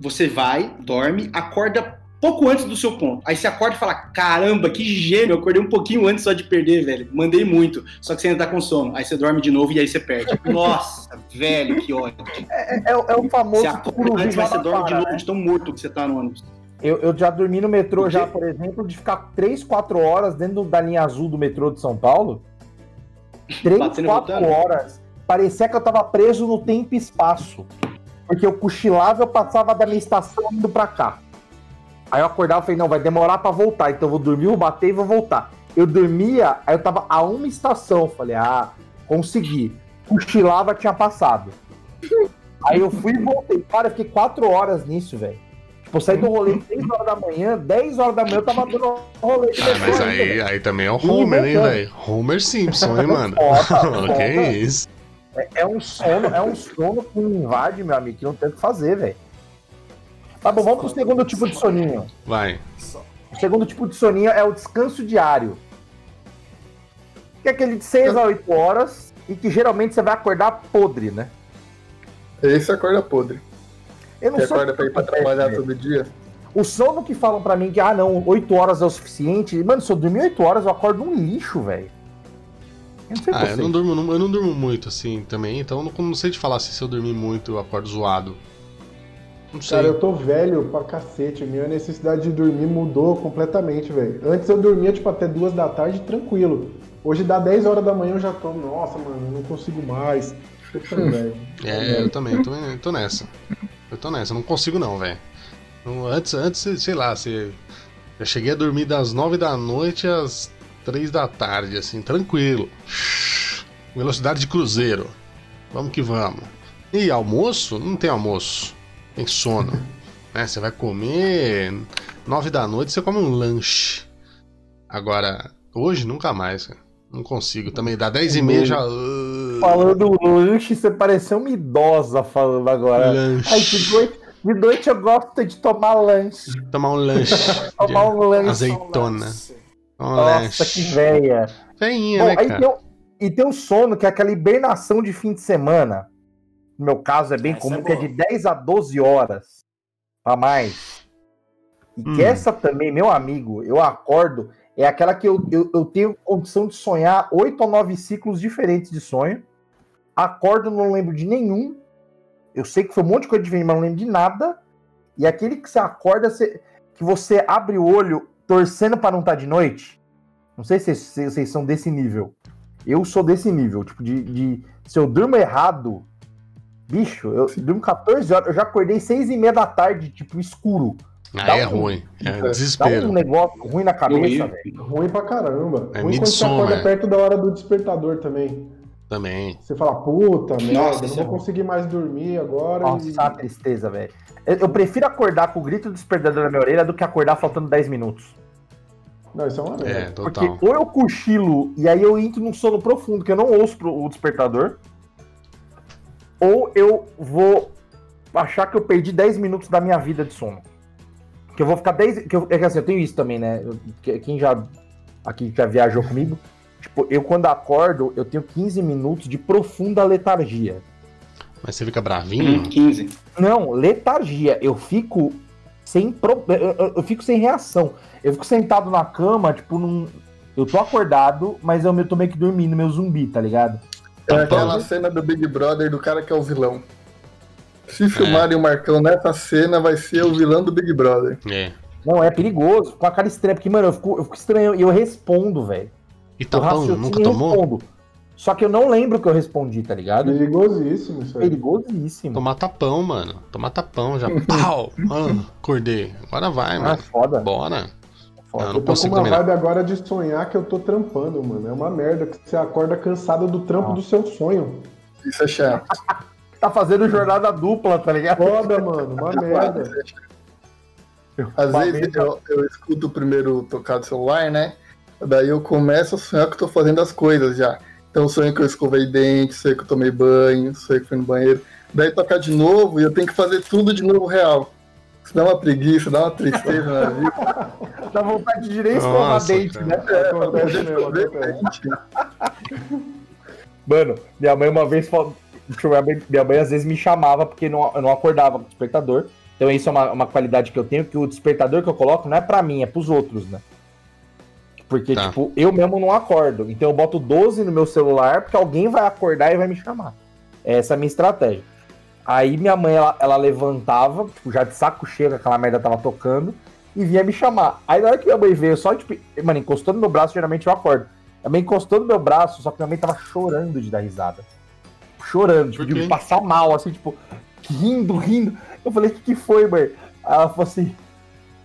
Você 0.00 0.26
vai, 0.26 0.74
dorme, 0.80 1.30
acorda 1.32 2.00
pouco 2.24 2.48
antes 2.48 2.64
do 2.64 2.74
seu 2.74 2.96
ponto. 2.96 3.22
Aí 3.26 3.36
você 3.36 3.46
acorda 3.46 3.76
e 3.76 3.78
fala, 3.78 3.94
caramba, 3.94 4.70
que 4.70 4.82
gênio, 4.82 5.34
eu 5.34 5.38
acordei 5.38 5.60
um 5.60 5.68
pouquinho 5.68 6.06
antes 6.06 6.24
só 6.24 6.32
de 6.32 6.42
perder, 6.44 6.82
velho. 6.82 7.06
Mandei 7.12 7.44
muito, 7.44 7.84
só 8.00 8.14
que 8.14 8.22
você 8.22 8.28
ainda 8.28 8.46
tá 8.46 8.50
com 8.50 8.60
sono. 8.62 8.96
Aí 8.96 9.04
você 9.04 9.14
dorme 9.16 9.42
de 9.42 9.50
novo 9.50 9.72
e 9.72 9.78
aí 9.78 9.86
você 9.86 10.00
perde. 10.00 10.38
Nossa, 10.50 11.18
velho, 11.34 11.76
que 11.82 11.92
ódio. 11.92 12.16
É, 12.50 12.92
é 12.92 12.96
o- 12.96 13.04
é 13.08 13.14
o 13.16 13.28
famoso 13.28 13.60
Você 13.60 13.66
acorda 13.66 14.22
antes, 14.22 14.36
mas 14.36 14.48
você 14.48 14.58
dorme 14.58 14.62
de 14.62 14.68
Guanabara, 14.70 14.96
novo 15.00 15.10
né? 15.10 15.16
de 15.16 15.24
tão 15.26 15.34
morto 15.34 15.72
que 15.74 15.80
você 15.80 15.88
tá 15.90 16.08
no 16.08 16.18
ônibus. 16.18 16.42
Eu, 16.82 16.96
eu 16.98 17.16
já 17.16 17.28
dormi 17.30 17.60
no 17.60 17.68
metrô 17.68 18.08
já, 18.08 18.26
por 18.26 18.42
exemplo, 18.48 18.86
de 18.86 18.96
ficar 18.96 19.30
3, 19.36 19.62
4 19.62 19.98
horas 19.98 20.34
dentro 20.34 20.64
da 20.64 20.80
linha 20.80 21.02
azul 21.02 21.28
do 21.28 21.36
metrô 21.36 21.70
de 21.70 21.80
São 21.80 21.94
Paulo. 21.96 22.40
3, 23.62 23.78
Batendo 23.78 24.06
e 24.06 24.08
4 24.08 24.34
voltando? 24.34 24.50
horas. 24.52 25.00
Parecia 25.26 25.68
que 25.68 25.76
eu 25.76 25.80
tava 25.80 26.02
preso 26.04 26.46
no 26.46 26.58
tempo 26.58 26.94
e 26.94 26.96
espaço. 26.96 27.66
Porque 28.26 28.44
eu 28.46 28.54
cochilava, 28.54 29.22
eu 29.22 29.26
passava 29.26 29.74
da 29.74 29.84
minha 29.84 29.98
estação 29.98 30.44
indo 30.52 30.68
pra 30.68 30.86
cá. 30.86 31.18
Aí 32.14 32.20
eu 32.20 32.26
acordava 32.26 32.60
e 32.60 32.66
falei, 32.66 32.76
não, 32.76 32.86
vai 32.88 33.00
demorar 33.00 33.38
pra 33.38 33.50
voltar, 33.50 33.90
então 33.90 34.06
eu 34.06 34.10
vou 34.10 34.20
dormir, 34.20 34.46
vou 34.46 34.56
bater 34.56 34.90
e 34.90 34.92
vou 34.92 35.04
voltar. 35.04 35.50
Eu 35.76 35.84
dormia, 35.84 36.58
aí 36.64 36.76
eu 36.76 36.78
tava 36.78 37.06
a 37.08 37.20
uma 37.24 37.48
estação, 37.48 38.08
falei, 38.08 38.36
ah, 38.36 38.68
consegui. 39.08 39.74
Cochilava, 40.06 40.76
tinha 40.76 40.92
passado. 40.92 41.50
Aí 42.66 42.78
eu 42.78 42.88
fui 42.88 43.14
e 43.14 43.18
voltei. 43.18 43.58
Cara, 43.68 43.88
eu 43.88 43.90
fiquei 43.90 44.04
4 44.04 44.48
horas 44.48 44.86
nisso, 44.86 45.18
velho. 45.18 45.40
Tipo, 45.82 45.96
eu 45.96 46.00
saí 46.00 46.16
do 46.16 46.28
rolê 46.28 46.60
6 46.68 46.88
horas 46.88 47.04
da 47.04 47.16
manhã, 47.16 47.58
10 47.58 47.98
horas 47.98 48.14
da 48.14 48.22
manhã 48.22 48.36
eu 48.36 48.42
tava 48.44 48.64
dando 48.64 48.94
rolê 49.20 49.50
Ah, 49.60 49.78
mas 49.80 50.00
aí, 50.00 50.16
velho. 50.16 50.46
aí 50.46 50.60
também 50.60 50.86
é 50.86 50.92
o 50.92 51.04
Homer, 51.04 51.44
hein, 51.44 51.60
velho? 51.60 51.92
Homer 52.06 52.40
Simpson, 52.40 52.96
hein, 52.96 53.08
mano? 53.08 53.34
Foda, 53.34 54.14
que 54.14 54.34
foda. 54.34 54.52
isso? 54.52 54.88
É, 55.34 55.48
é 55.56 55.66
um 55.66 55.80
sono, 55.80 56.28
é 56.28 56.40
um 56.40 56.54
sono 56.54 57.02
que 57.02 57.18
invade, 57.18 57.82
meu 57.82 57.96
amigo, 57.96 58.18
que 58.18 58.24
não 58.24 58.34
tem 58.34 58.50
o 58.50 58.52
que 58.52 58.60
fazer, 58.60 58.96
velho. 58.96 59.16
Tá 60.44 60.52
bom, 60.52 60.62
vamos 60.62 60.80
pro 60.80 60.88
segundo 60.90 61.24
tipo 61.24 61.48
de 61.48 61.56
soninho. 61.56 62.06
Vai. 62.26 62.60
O 63.32 63.36
segundo 63.40 63.64
tipo 63.64 63.88
de 63.88 63.96
soninho 63.96 64.28
é 64.28 64.44
o 64.44 64.52
descanso 64.52 65.02
diário. 65.02 65.56
Que 67.42 67.48
é 67.48 67.52
aquele 67.52 67.76
de 67.78 67.84
6 67.84 68.14
a 68.14 68.24
8 68.24 68.52
horas 68.52 69.14
e 69.26 69.34
que 69.34 69.50
geralmente 69.50 69.94
você 69.94 70.02
vai 70.02 70.12
acordar 70.12 70.62
podre, 70.70 71.10
né? 71.10 71.30
Esse 72.42 72.70
acorda 72.70 73.00
podre. 73.00 73.40
Eu 74.20 74.32
não 74.32 74.38
Você 74.38 74.52
acorda 74.52 74.74
pra 74.74 74.84
ir 74.84 74.92
pra 74.92 75.02
trabalhar 75.02 75.46
velho. 75.46 75.62
todo 75.62 75.74
dia? 75.74 76.06
O 76.54 76.62
sono 76.62 77.02
que 77.02 77.14
falam 77.14 77.42
pra 77.42 77.56
mim 77.56 77.72
que, 77.72 77.80
ah, 77.80 77.94
não, 77.94 78.22
8 78.28 78.54
horas 78.54 78.82
é 78.82 78.84
o 78.84 78.90
suficiente. 78.90 79.56
Mano, 79.64 79.80
se 79.80 79.90
eu 79.90 79.96
dormir 79.96 80.20
8 80.24 80.42
horas, 80.42 80.64
eu 80.66 80.70
acordo 80.70 81.02
um 81.02 81.14
lixo, 81.14 81.62
velho. 81.62 81.90
Eu 83.08 83.16
não 83.16 83.24
sei 83.24 83.32
Ah, 83.34 83.46
eu 83.46 83.56
não 83.56 83.70
durmo, 83.70 84.12
eu 84.12 84.18
não 84.18 84.30
durmo 84.30 84.52
muito 84.54 84.90
assim 84.90 85.24
também, 85.26 85.58
então 85.60 85.78
eu 85.78 85.84
não, 85.84 86.06
não 86.06 86.14
sei 86.14 86.30
te 86.30 86.38
falar 86.38 86.58
se, 86.58 86.72
se 86.72 86.82
eu 86.82 86.88
dormir 86.88 87.14
muito 87.14 87.52
eu 87.52 87.58
acordo 87.58 87.88
zoado. 87.88 88.36
Não 89.54 89.62
sei. 89.62 89.78
Cara, 89.78 89.88
eu 89.88 90.00
tô 90.00 90.12
velho 90.12 90.64
pra 90.64 90.82
cacete. 90.82 91.44
Minha 91.44 91.68
necessidade 91.68 92.22
de 92.22 92.30
dormir 92.30 92.66
mudou 92.66 93.16
completamente, 93.16 93.92
velho. 93.92 94.20
Antes 94.24 94.48
eu 94.48 94.60
dormia, 94.60 94.92
tipo, 94.92 95.08
até 95.08 95.28
duas 95.28 95.52
da 95.52 95.68
tarde, 95.68 96.00
tranquilo. 96.00 96.72
Hoje 97.04 97.22
dá 97.22 97.38
10 97.38 97.64
horas 97.64 97.84
da 97.84 97.94
manhã 97.94 98.14
eu 98.14 98.20
já 98.20 98.32
tô, 98.32 98.52
nossa, 98.52 98.98
mano, 98.98 99.16
eu 99.26 99.32
não 99.32 99.42
consigo 99.44 99.80
mais. 99.86 100.34
Ficando 100.72 101.08
velho. 101.12 101.36
É, 101.64 102.02
eu 102.02 102.10
também, 102.10 102.34
eu 102.34 102.42
tô, 102.42 102.52
eu 102.52 102.78
tô 102.78 102.90
nessa. 102.90 103.28
Eu 103.90 103.96
tô 103.96 104.10
nessa, 104.10 104.32
eu 104.32 104.34
não 104.34 104.42
consigo 104.42 104.78
não, 104.78 104.98
velho. 104.98 105.18
Antes, 106.10 106.34
antes, 106.34 106.82
sei 106.82 106.94
lá, 106.94 107.14
você. 107.14 107.52
Eu 108.18 108.26
cheguei 108.26 108.50
a 108.50 108.56
dormir 108.56 108.86
das 108.86 109.12
9 109.12 109.36
da 109.36 109.56
noite 109.56 110.08
às 110.08 110.50
3 110.84 111.10
da 111.12 111.28
tarde, 111.28 111.76
assim, 111.76 112.02
tranquilo. 112.02 112.68
Velocidade 113.94 114.40
de 114.40 114.46
cruzeiro. 114.48 115.06
Vamos 115.72 115.92
que 115.92 116.02
vamos. 116.02 116.42
E 116.92 117.10
almoço? 117.10 117.78
Não 117.78 117.94
tem 117.94 118.10
almoço. 118.10 118.74
Tem 119.14 119.26
sono. 119.26 119.72
né? 120.34 120.46
Você 120.46 120.60
vai 120.60 120.70
comer 120.72 121.72
9 122.26 122.50
da 122.50 122.66
noite, 122.66 122.92
você 122.92 123.00
come 123.02 123.18
um 123.18 123.30
lanche. 123.30 124.02
Agora, 124.88 125.50
hoje 125.74 126.06
nunca 126.06 126.32
mais, 126.32 126.66
cara. 126.66 126.80
Não 127.12 127.22
consigo. 127.22 127.70
Também 127.70 127.96
dá 127.96 128.10
10 128.10 128.36
e 128.36 128.42
meia 128.42 128.64
já. 128.66 128.84
uh, 128.84 129.60
Falando 129.60 130.10
lanche, 130.22 130.74
você 130.74 130.90
pareceu 130.90 131.38
uma 131.38 131.48
idosa 131.50 132.24
falando 132.24 132.68
agora. 132.68 133.12
Lanche. 133.12 133.54
Ai, 133.54 133.60
de 133.60 133.92
noite, 133.92 134.20
de 134.44 134.54
noite 134.54 134.88
eu 134.88 135.00
gosto 135.00 135.44
de 135.44 135.56
tomar 135.58 135.94
lanche. 135.94 136.50
Tomar 136.72 136.90
um 136.90 136.96
lanche. 136.96 137.34
Tomar 137.78 138.08
um 138.08 138.18
lanche. 138.18 138.50
Azeitona. 138.50 139.26
Um 140.00 140.04
Nossa, 140.10 140.24
lanche. 140.40 140.64
que 140.72 140.82
velha. 140.92 141.46
Feinha, 141.78 142.18
Bom, 142.18 142.28
né, 142.30 142.36
cara? 142.36 142.58
tem, 142.60 143.26
e 143.28 143.30
tem 143.30 143.46
o 143.48 143.52
sono, 143.52 143.96
que 143.96 144.06
é 144.06 144.08
aquela 144.08 144.32
hibernação 144.32 145.00
de 145.00 145.12
fim 145.12 145.32
de 145.34 145.40
semana. 145.40 146.08
No 146.78 146.86
meu 146.86 146.98
caso, 146.98 147.34
é 147.34 147.38
bem 147.38 147.52
Essa 147.52 147.60
comum, 147.60 147.76
é 147.78 147.82
que 147.82 147.92
é 147.92 147.96
de 147.96 148.08
10 148.08 148.46
a 148.46 148.54
12 148.54 149.00
horas 149.00 149.64
a 150.24 150.36
mais. 150.36 151.06
E 151.96 152.00
Hum. 152.08 152.16
que 152.16 152.22
essa 152.22 152.52
também, 152.52 152.90
meu 152.90 153.08
amigo, 153.10 153.62
eu 153.62 153.80
acordo, 153.80 154.50
é 154.76 154.84
aquela 154.86 155.14
que 155.14 155.28
eu, 155.28 155.46
eu, 155.52 155.70
eu 155.72 155.84
tenho 155.84 156.16
condição 156.24 156.66
de 156.66 156.74
sonhar 156.74 157.28
8 157.32 157.60
ou 157.62 157.70
9 157.70 157.96
ciclos 157.96 158.40
diferentes 158.40 158.90
de 158.90 159.00
sonho. 159.00 159.42
Acordo, 160.16 160.70
não 160.70 160.92
lembro 160.92 161.14
de 161.14 161.26
nenhum. 161.26 161.76
Eu 162.54 162.64
sei 162.64 162.84
que 162.84 162.94
foi 162.94 163.02
um 163.02 163.06
monte 163.06 163.22
de 163.22 163.28
coisa 163.28 163.42
diferente, 163.44 163.66
mas 163.66 163.76
não 163.76 163.82
lembro 163.82 163.98
de 163.98 164.04
nada. 164.06 164.58
E 165.16 165.26
aquele 165.26 165.56
que 165.56 165.68
você 165.70 165.78
acorda, 165.78 166.30
você- 166.30 166.60
que 166.94 167.04
você 167.04 167.44
abre 167.46 167.78
o 167.78 167.84
olho 167.84 168.28
torcendo 168.46 168.96
para 168.96 169.12
não 169.12 169.20
estar 169.20 169.34
de 169.36 169.46
noite. 169.46 170.00
Não 170.56 170.62
sei 170.64 170.78
se 170.78 170.86
vocês- 170.86 170.98
se 170.98 171.30
vocês 171.30 171.48
são 171.48 171.64
desse 171.64 171.90
nível. 171.90 172.34
Eu 172.86 173.04
sou 173.04 173.22
desse 173.22 173.50
nível. 173.50 173.82
Tipo, 173.84 174.02
de. 174.02 174.22
de- 174.22 174.64
se 174.86 174.98
eu 174.98 175.06
durmo 175.06 175.34
errado, 175.36 176.04
bicho, 176.88 177.28
eu 177.28 177.46
durmo 177.58 177.80
14 177.80 178.32
horas. 178.32 178.48
Eu 178.48 178.54
já 178.54 178.62
acordei 178.62 179.00
6 179.00 179.30
e 179.30 179.36
meia 179.36 179.52
da 179.52 179.66
tarde, 179.66 180.10
tipo, 180.10 180.38
escuro. 180.40 180.96
Aí 181.36 181.46
dá 181.46 181.56
é 181.58 181.66
um- 181.66 181.70
ruim. 181.80 182.02
É 182.20 182.30
Dá 182.32 182.40
Dá 182.42 182.48
desespero. 182.50 183.08
um 183.08 183.12
negócio 183.12 183.60
ruim 183.66 183.82
na 183.84 183.92
cabeça, 183.92 184.46
velho. 184.46 184.82
Ruim 184.84 185.08
pra 185.08 185.22
caramba. 185.22 185.90
É 185.94 186.00
Ruim 186.00 186.16
quando 186.18 186.26
você 186.26 186.44
acorda 186.44 186.82
perto 186.82 187.06
da 187.06 187.16
hora 187.18 187.36
do 187.36 187.50
despertador 187.50 188.18
também. 188.18 188.68
Também. 189.08 189.58
Você 189.60 189.74
fala, 189.74 189.96
puta 189.96 190.56
merda, 190.62 190.72
não 190.74 190.88
é 191.04 191.08
vou 191.08 191.24
conseguir 191.26 191.62
mais 191.62 191.86
dormir 191.86 192.38
agora. 192.38 192.84
Nossa, 192.84 193.08
e- 193.08 193.14
a 193.18 193.30
tristeza, 193.30 193.90
velho. 193.90 194.10
Eu, 194.46 194.56
eu 194.58 194.68
prefiro 194.68 195.06
acordar 195.06 195.52
com 195.52 195.60
o 195.60 195.62
grito 195.62 195.88
do 195.88 195.94
despertador 195.94 196.44
na 196.44 196.50
minha 196.50 196.60
orelha 196.62 196.84
do 196.84 196.94
que 196.94 197.02
acordar 197.04 197.36
faltando 197.36 197.68
10 197.68 197.88
minutos. 197.88 198.34
Não, 199.34 199.46
isso 199.48 199.60
é 199.60 199.64
uma 199.64 199.76
É, 199.80 199.84
merda. 199.84 200.12
total. 200.12 200.48
Porque 200.48 200.66
ou 200.66 200.72
eu 200.74 200.86
cochilo 200.86 201.72
e 201.76 201.88
aí 201.88 202.00
eu 202.02 202.16
entro 202.16 202.40
num 202.42 202.52
sono 202.54 202.80
profundo, 202.80 203.24
que 203.24 203.32
eu 203.32 203.36
não 203.36 203.50
ouço 203.50 203.76
pro- 203.76 204.04
o 204.04 204.08
despertador, 204.08 204.76
ou 206.44 206.70
eu 206.74 207.06
vou 207.18 207.70
achar 208.34 208.66
que 208.66 208.76
eu 208.76 208.80
perdi 208.80 209.12
10 209.12 209.38
minutos 209.38 209.68
da 209.68 209.80
minha 209.80 209.98
vida 209.98 210.24
de 210.24 210.32
sono. 210.32 210.60
Que 211.56 211.62
eu 211.62 211.66
vou 211.66 211.76
ficar 211.76 211.92
10. 211.92 212.26
Que 212.26 212.34
eu, 212.36 212.46
é 212.50 212.58
que 212.58 212.64
assim, 212.64 212.78
eu 212.78 212.84
tenho 212.84 212.98
isso 212.98 213.14
também, 213.14 213.38
né? 213.38 213.62
Eu- 213.64 213.76
que- 214.02 214.18
quem 214.18 214.38
já 214.38 214.62
aqui 215.24 215.52
já 215.56 215.66
viajou 215.66 216.02
comigo, 216.08 216.38
tipo, 216.80 217.06
eu 217.08 217.22
quando 217.22 217.46
acordo, 217.46 218.12
eu 218.16 218.24
tenho 218.24 218.42
15 218.42 218.82
minutos 218.82 219.28
de 219.28 219.38
profunda 219.38 220.04
letargia. 220.04 220.82
Mas 221.62 221.76
você 221.76 221.84
fica 221.84 222.00
Hum, 222.00 222.02
bravinho? 222.02 222.62
15. 222.64 223.08
Não, 223.38 223.70
letargia. 223.70 224.58
Eu 224.60 224.74
fico 224.74 225.32
sem 225.84 226.10
pro... 226.12 226.42
eu, 226.48 226.54
eu- 226.86 226.92
eu 226.96 227.02
fico 227.02 227.22
sem 227.22 227.38
reação. 227.38 227.92
Eu 228.22 228.32
fico 228.32 228.44
sentado 228.44 228.90
na 228.90 229.04
cama, 229.04 229.52
tipo, 229.52 229.78
num. 229.78 230.06
Eu 230.56 230.64
tô 230.66 230.78
acordado, 230.78 231.56
mas 231.62 231.84
eu 231.84 231.92
me- 231.92 232.04
tô 232.04 232.14
meio 232.16 232.30
que 232.30 232.38
dormindo, 232.38 232.76
meu 232.76 232.88
zumbi, 232.90 233.26
tá 233.26 233.40
ligado? 233.40 233.78
É 234.26 234.34
aquela 234.34 234.80
cena 234.80 235.10
do 235.10 235.22
Big 235.22 235.46
Brother 235.46 235.90
do 235.90 235.98
cara 235.98 236.22
que 236.22 236.32
é 236.32 236.36
o 236.36 236.42
vilão. 236.42 236.82
Se 237.86 238.08
filmarem 238.08 238.56
o 238.56 238.60
Marcão 238.60 239.00
nessa 239.00 239.32
cena, 239.32 239.78
vai 239.78 239.96
ser 239.96 240.24
o 240.24 240.34
vilão 240.34 240.64
do 240.64 240.72
Big 240.72 240.92
Brother. 240.92 241.38
É. 241.50 241.70
Não, 242.04 242.22
é 242.24 242.30
perigoso. 242.30 242.92
Com 242.92 243.06
a 243.06 243.10
cara 243.10 243.28
estranha, 243.28 243.54
porque, 243.54 243.68
mano, 243.70 243.88
eu 243.88 243.92
fico, 243.92 244.18
eu 244.18 244.24
fico 244.24 244.36
estranho 244.36 244.74
e 244.74 244.80
eu 244.82 244.90
respondo, 244.90 245.64
velho. 245.66 245.90
E 246.38 246.44
tapão? 246.44 246.68
raciocino 246.80 246.96
Nunca 246.98 247.22
tomou? 247.22 247.50
respondo. 247.50 247.82
Só 248.36 248.54
que 248.54 248.64
eu 248.64 248.68
não 248.68 248.88
lembro 248.88 249.20
que 249.20 249.28
eu 249.28 249.32
respondi, 249.32 249.82
tá 249.82 249.94
ligado? 249.94 250.32
Perigosíssimo 250.32 251.22
isso 251.22 251.38
aí. 251.38 251.44
Perigosíssimo. 251.48 252.34
Tomar 252.34 252.56
tapão, 252.56 253.02
mano. 253.02 253.36
Tomar 253.52 253.70
tapão 253.70 254.18
já. 254.18 254.28
Pau! 254.46 254.92
Mano, 254.98 255.46
acordei. 255.62 256.12
Agora 256.26 256.50
vai, 256.50 256.76
Ah, 256.76 256.80
mano. 256.80 256.98
foda. 256.98 257.38
Bora. 257.40 257.86
Foda. 258.54 258.64
Não, 258.64 258.70
Eu 258.70 258.74
não 258.74 258.80
tô 258.82 258.94
com 258.94 259.06
uma 259.08 259.22
vibe 259.28 259.50
agora 259.50 259.82
de 259.84 260.06
sonhar 260.06 260.48
que 260.48 260.56
eu 260.56 260.64
tô 260.64 260.78
trampando, 260.78 261.42
mano. 261.42 261.68
É 261.68 261.72
uma 261.72 261.90
merda 261.90 262.26
que 262.26 262.38
você 262.44 262.56
acorda 262.56 262.96
cansado 262.96 263.46
do 263.46 263.60
trampo 263.60 263.90
Ah. 263.92 263.94
do 263.94 264.02
seu 264.02 264.24
sonho. 264.26 264.82
Isso 265.24 265.42
é 265.42 265.48
chato. 265.48 265.86
Tá 266.60 266.70
fazendo 266.70 267.06
jornada 267.10 267.52
dupla, 267.52 267.98
tá 267.98 268.10
ligado? 268.10 268.38
Foda, 268.38 268.80
mano. 268.80 269.14
Uma 269.16 269.32
merda. 269.38 269.82
Às 271.56 271.70
vezes 271.92 272.14
eu, 272.14 272.40
eu 272.48 272.64
escuto 272.64 273.06
o 273.06 273.10
primeiro 273.10 273.64
tocar 273.64 273.98
do 273.98 274.06
celular, 274.06 274.50
né? 274.50 274.72
Daí 275.20 275.48
eu 275.50 275.60
começo 275.60 276.14
a 276.14 276.18
sonhar 276.18 276.46
que 276.46 276.54
eu 276.54 276.58
tô 276.58 276.68
fazendo 276.68 277.02
as 277.02 277.12
coisas 277.12 277.58
já. 277.58 277.78
Então 278.10 278.26
sonho 278.30 278.54
que 278.54 278.62
eu 278.62 278.66
escovei 278.66 279.04
dente, 279.04 279.52
sonho 279.52 279.76
que 279.76 279.82
eu 279.82 279.86
tomei 279.86 280.10
banho, 280.10 280.74
sonho 280.74 281.02
que 281.02 281.06
fui 281.08 281.18
no 281.18 281.24
banheiro. 281.24 281.60
Daí 281.92 282.10
tocar 282.10 282.38
de 282.38 282.50
novo 282.50 282.98
e 282.98 283.02
eu 283.02 283.12
tenho 283.12 283.26
que 283.26 283.34
fazer 283.34 283.60
tudo 283.60 283.92
de 283.92 284.02
novo 284.02 284.24
real. 284.24 284.72
Isso 285.24 285.34
dá 285.34 285.44
uma 285.44 285.58
preguiça, 285.58 286.10
dá 286.10 286.20
uma 286.20 286.30
tristeza 286.30 286.82
na 287.00 287.10
vida. 287.10 287.32
Dá 288.12 288.22
vontade 288.22 288.68
de 288.68 288.80
nem 288.80 288.96
escovar 288.96 289.28
Nossa, 289.30 289.52
dente, 289.52 289.74
cara. 289.76 289.86
né? 289.86 289.96
Acontece 290.30 290.82
mesmo, 290.84 291.08
acontece. 291.08 291.80
Mano, 293.86 294.14
minha 294.38 294.56
mãe 294.56 294.68
uma 294.68 294.86
vez 294.86 295.08
falou. 295.08 295.34
Deixa 295.68 295.86
eu 295.86 295.90
ver, 295.90 296.02
minha 296.02 296.16
mãe- 296.16 296.26
Minha 296.30 296.44
mãe 296.44 296.58
às 296.58 296.70
vezes 296.70 296.86
me 296.86 296.96
chamava 296.96 297.44
porque 297.46 297.68
não, 297.68 297.90
eu 297.94 298.02
não 298.02 298.10
acordava 298.12 298.58
com 298.58 298.64
o 298.64 298.68
despertador. 298.68 299.26
Então 299.56 299.70
isso 299.70 299.88
é 299.88 299.92
uma, 299.92 300.12
uma 300.12 300.26
qualidade 300.26 300.70
que 300.72 300.78
eu 300.78 300.84
tenho, 300.84 301.04
que 301.04 301.16
o 301.18 301.26
despertador 301.26 301.82
que 301.82 301.88
eu 301.88 301.94
coloco 301.94 302.28
não 302.28 302.36
é 302.36 302.40
pra 302.40 302.62
mim, 302.62 302.82
é 302.82 302.86
pros 302.86 303.08
outros, 303.08 303.48
né? 303.48 303.60
Porque, 304.88 305.14
Tá. 305.14 305.28
tipo, 305.28 305.50
eu 305.56 305.72
mesmo 305.72 305.98
não 305.98 306.12
acordo. 306.12 306.70
Então 306.70 306.88
eu 306.90 306.94
boto 306.94 307.18
12 307.18 307.64
no 307.64 307.72
meu 307.72 307.86
celular, 307.86 308.42
porque 308.42 308.56
alguém 308.56 308.88
vai 308.88 309.06
acordar 309.06 309.52
e 309.52 309.56
vai 309.56 309.66
me 309.66 309.76
chamar. 309.76 310.14
Essa 310.64 310.92
é 310.92 310.94
a 310.94 310.98
minha 310.98 311.06
estratégia. 311.08 311.62
Aí 312.26 312.56
minha 312.56 312.76
mãe, 312.76 312.94
ela, 312.94 313.16
ela 313.18 313.36
levantava, 313.36 314.24
tipo, 314.26 314.50
já 314.50 314.64
de 314.64 314.74
saco 314.74 315.06
cheio, 315.06 315.30
que 315.30 315.36
aquela 315.36 315.58
merda 315.58 315.78
tava 315.78 315.98
tocando, 315.98 316.54
e 316.96 317.04
vinha 317.04 317.22
me 317.22 317.32
chamar. 317.32 317.82
Aí 317.86 318.00
na 318.00 318.08
hora 318.08 318.18
que 318.18 318.24
minha 318.24 318.38
mãe 318.38 318.54
veio, 318.54 318.76
só, 318.76 318.94
tipo, 318.94 319.14
mano, 319.42 319.58
encostou 319.58 319.92
no 319.92 320.00
meu 320.00 320.08
braço, 320.08 320.34
geralmente 320.34 320.66
eu 320.66 320.72
acordo. 320.72 321.06
A 321.42 321.48
mãe 321.48 321.60
encostou 321.60 322.00
no 322.00 322.06
meu 322.06 322.18
braço, 322.18 322.62
só 322.62 322.70
que 322.70 322.78
minha 322.78 322.88
mãe 322.88 322.96
tava 322.96 323.16
chorando 323.18 323.80
de 323.80 323.90
dar 323.90 324.00
risada. 324.00 324.42
Chorando, 325.22 325.72
tipo, 325.72 325.84
de 325.84 326.06
passar 326.06 326.40
mal, 326.40 326.74
assim, 326.74 326.92
tipo, 326.92 327.14
rindo, 327.68 328.16
rindo. 328.16 328.56
Eu 328.84 328.90
falei, 328.90 329.10
o 329.10 329.14
que, 329.14 329.20
que 329.20 329.34
foi, 329.34 329.66
mãe? 329.66 329.82
Aí 329.82 330.34
ela 330.34 330.48
falou 330.48 330.64
assim. 330.64 330.94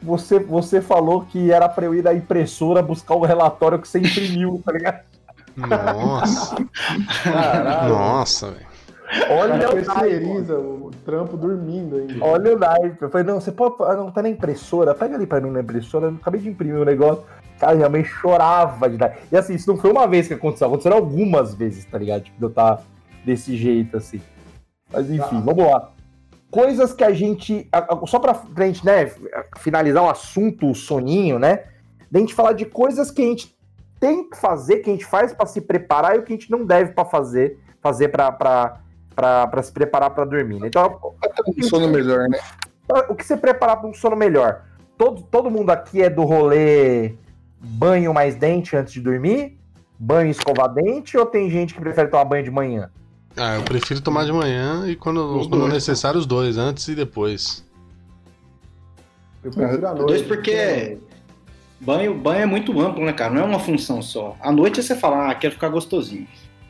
Você, 0.01 0.39
você 0.39 0.80
falou 0.80 1.26
que 1.26 1.51
era 1.51 1.68
pra 1.68 1.86
eu 1.86 1.93
ir 1.93 2.01
na 2.01 2.14
impressora 2.14 2.82
buscar 2.82 3.16
o 3.16 3.26
relatório 3.26 3.80
que 3.80 3.88
você 3.88 3.99
imprimiu, 3.99 4.62
tá 4.66 4.72
ligado? 4.72 5.01
Nossa. 5.57 6.55
Caralho. 7.22 7.89
Nossa, 7.89 8.51
velho. 8.51 8.69
Olha 9.30 9.70
o 9.70 9.72
terceiriza 9.74 10.57
o 10.60 10.91
trampo 11.05 11.36
dormindo 11.36 11.95
ainda. 11.97 12.24
Olha 12.24 12.55
o 12.55 12.60
naipe. 12.60 13.01
Eu 13.01 13.10
falei, 13.10 13.26
não, 13.26 13.39
você 13.41 13.51
pode. 13.51 13.76
ah, 13.82 13.95
Não, 13.95 14.12
tá 14.12 14.22
na 14.22 14.30
impressora. 14.30 14.93
Pega 14.93 15.16
ali 15.16 15.26
pra 15.26 15.41
mim 15.41 15.49
na 15.49 15.62
impressora. 15.62 16.07
Eu 16.07 16.16
acabei 16.16 16.39
de 16.41 16.49
imprimir 16.49 16.80
o 16.80 16.86
negócio. 16.86 17.24
Cara, 17.60 17.76
minha 17.76 17.89
mãe 17.89 18.03
chorava 18.03 18.89
de 18.89 18.97
dar. 18.97 19.18
E 19.32 19.36
assim, 19.36 19.55
isso 19.55 19.70
não 19.70 19.78
foi 19.78 19.91
uma 19.91 20.07
vez 20.07 20.28
que 20.28 20.34
aconteceu. 20.34 20.68
Aconteceram 20.68 20.97
algumas 20.97 21.53
vezes, 21.53 21.84
tá 21.86 21.97
ligado? 21.97 22.24
Tipo, 22.24 22.38
de 22.38 22.43
eu 22.43 22.49
tá 22.49 22.80
desse 23.26 23.57
jeito, 23.57 23.97
assim. 23.97 24.22
Mas 24.91 25.10
enfim, 25.10 25.41
vamos 25.41 25.66
lá. 25.66 25.91
Coisas 26.51 26.93
que 26.93 27.03
a 27.03 27.12
gente. 27.12 27.68
a- 27.72 27.93
a- 27.95 28.07
Só 28.07 28.18
pra, 28.20 28.34
pra 28.34 28.66
gente, 28.66 28.86
né, 28.86 29.12
finalizar 29.57 30.03
o 30.03 30.10
assunto, 30.10 30.70
o 30.70 30.76
soninho, 30.76 31.38
né? 31.38 31.64
Da 32.12 32.20
gente 32.20 32.34
falar 32.34 32.53
de 32.53 32.66
coisas 32.66 33.12
que 33.12 33.22
a 33.22 33.26
gente 33.26 33.55
tem 33.99 34.30
que 34.30 34.38
fazer, 34.38 34.78
que 34.78 34.89
a 34.89 34.93
gente 34.93 35.05
faz 35.05 35.34
pra 35.34 35.45
se 35.45 35.60
preparar 35.62 36.16
e 36.16 36.20
o 36.20 36.24
que 36.24 36.34
a 36.34 36.36
gente 36.36 36.49
não 36.49 36.66
deve 36.66 36.93
pra 36.93 37.03
fazer, 37.05 37.60
fazer 37.82 38.07
pra, 38.07 38.32
pra 39.20 39.62
se 39.64 39.72
preparar 39.72 40.10
pra 40.12 40.26
dormir. 40.26 40.60
né? 40.60 40.68
Então, 40.68 41.00
Um 41.58 41.64
sono 41.64 41.88
melhor, 41.88 42.28
né? 42.30 42.40
o 43.08 43.16
que 43.16 43.24
você 43.26 43.38
preparar 43.38 43.78
para 43.78 43.90
um 43.90 43.94
sono 43.94 44.16
melhor? 44.16 44.64
Todo, 44.98 45.22
todo 45.22 45.50
mundo 45.50 45.70
aqui 45.70 46.02
é 46.02 46.10
do 46.10 46.24
rolê 46.24 47.14
banho 47.62 48.14
mais 48.14 48.36
dente 48.36 48.76
antes 48.76 48.94
de 48.94 49.02
dormir? 49.02 49.58
Banho 49.98 50.28
e 50.28 50.32
escovar 50.32 50.70
dente? 50.74 51.18
Ou 51.18 51.26
tem 51.26 51.50
gente 51.50 51.74
que 51.74 51.80
prefere 51.80 52.10
tomar 52.10 52.26
banho 52.26 52.44
de 52.44 52.52
manhã? 52.52 52.90
Ah, 53.38 53.56
eu 53.56 53.64
prefiro 53.64 54.02
tomar 54.02 54.26
de 54.26 54.32
manhã 54.32 54.88
e 54.88 54.96
quando, 54.96 55.48
quando 55.48 55.68
necessário 55.68 56.20
os 56.20 56.26
dois, 56.26 56.58
antes 56.58 56.88
e 56.88 56.96
depois. 56.96 57.64
Eu 59.44 59.52
prefiro 59.52 59.88
à 59.88 59.94
noite. 59.94 60.08
Dois 60.08 60.22
porque 60.24 60.98
banho, 61.80 62.14
banho 62.16 62.42
é 62.42 62.46
muito 62.46 62.80
amplo, 62.82 63.06
né, 63.06 63.14
cara? 63.14 63.34
Não 63.34 63.42
é 63.42 63.46
uma 63.46 63.60
função 63.60 64.02
só. 64.02 64.36
À 64.42 64.52
noite 64.52 64.82
você 64.82 64.96
fala, 64.96 65.30
ah, 65.30 65.36
quero 65.36 65.54
ficar 65.54 65.70
gostosinho. 65.70 66.28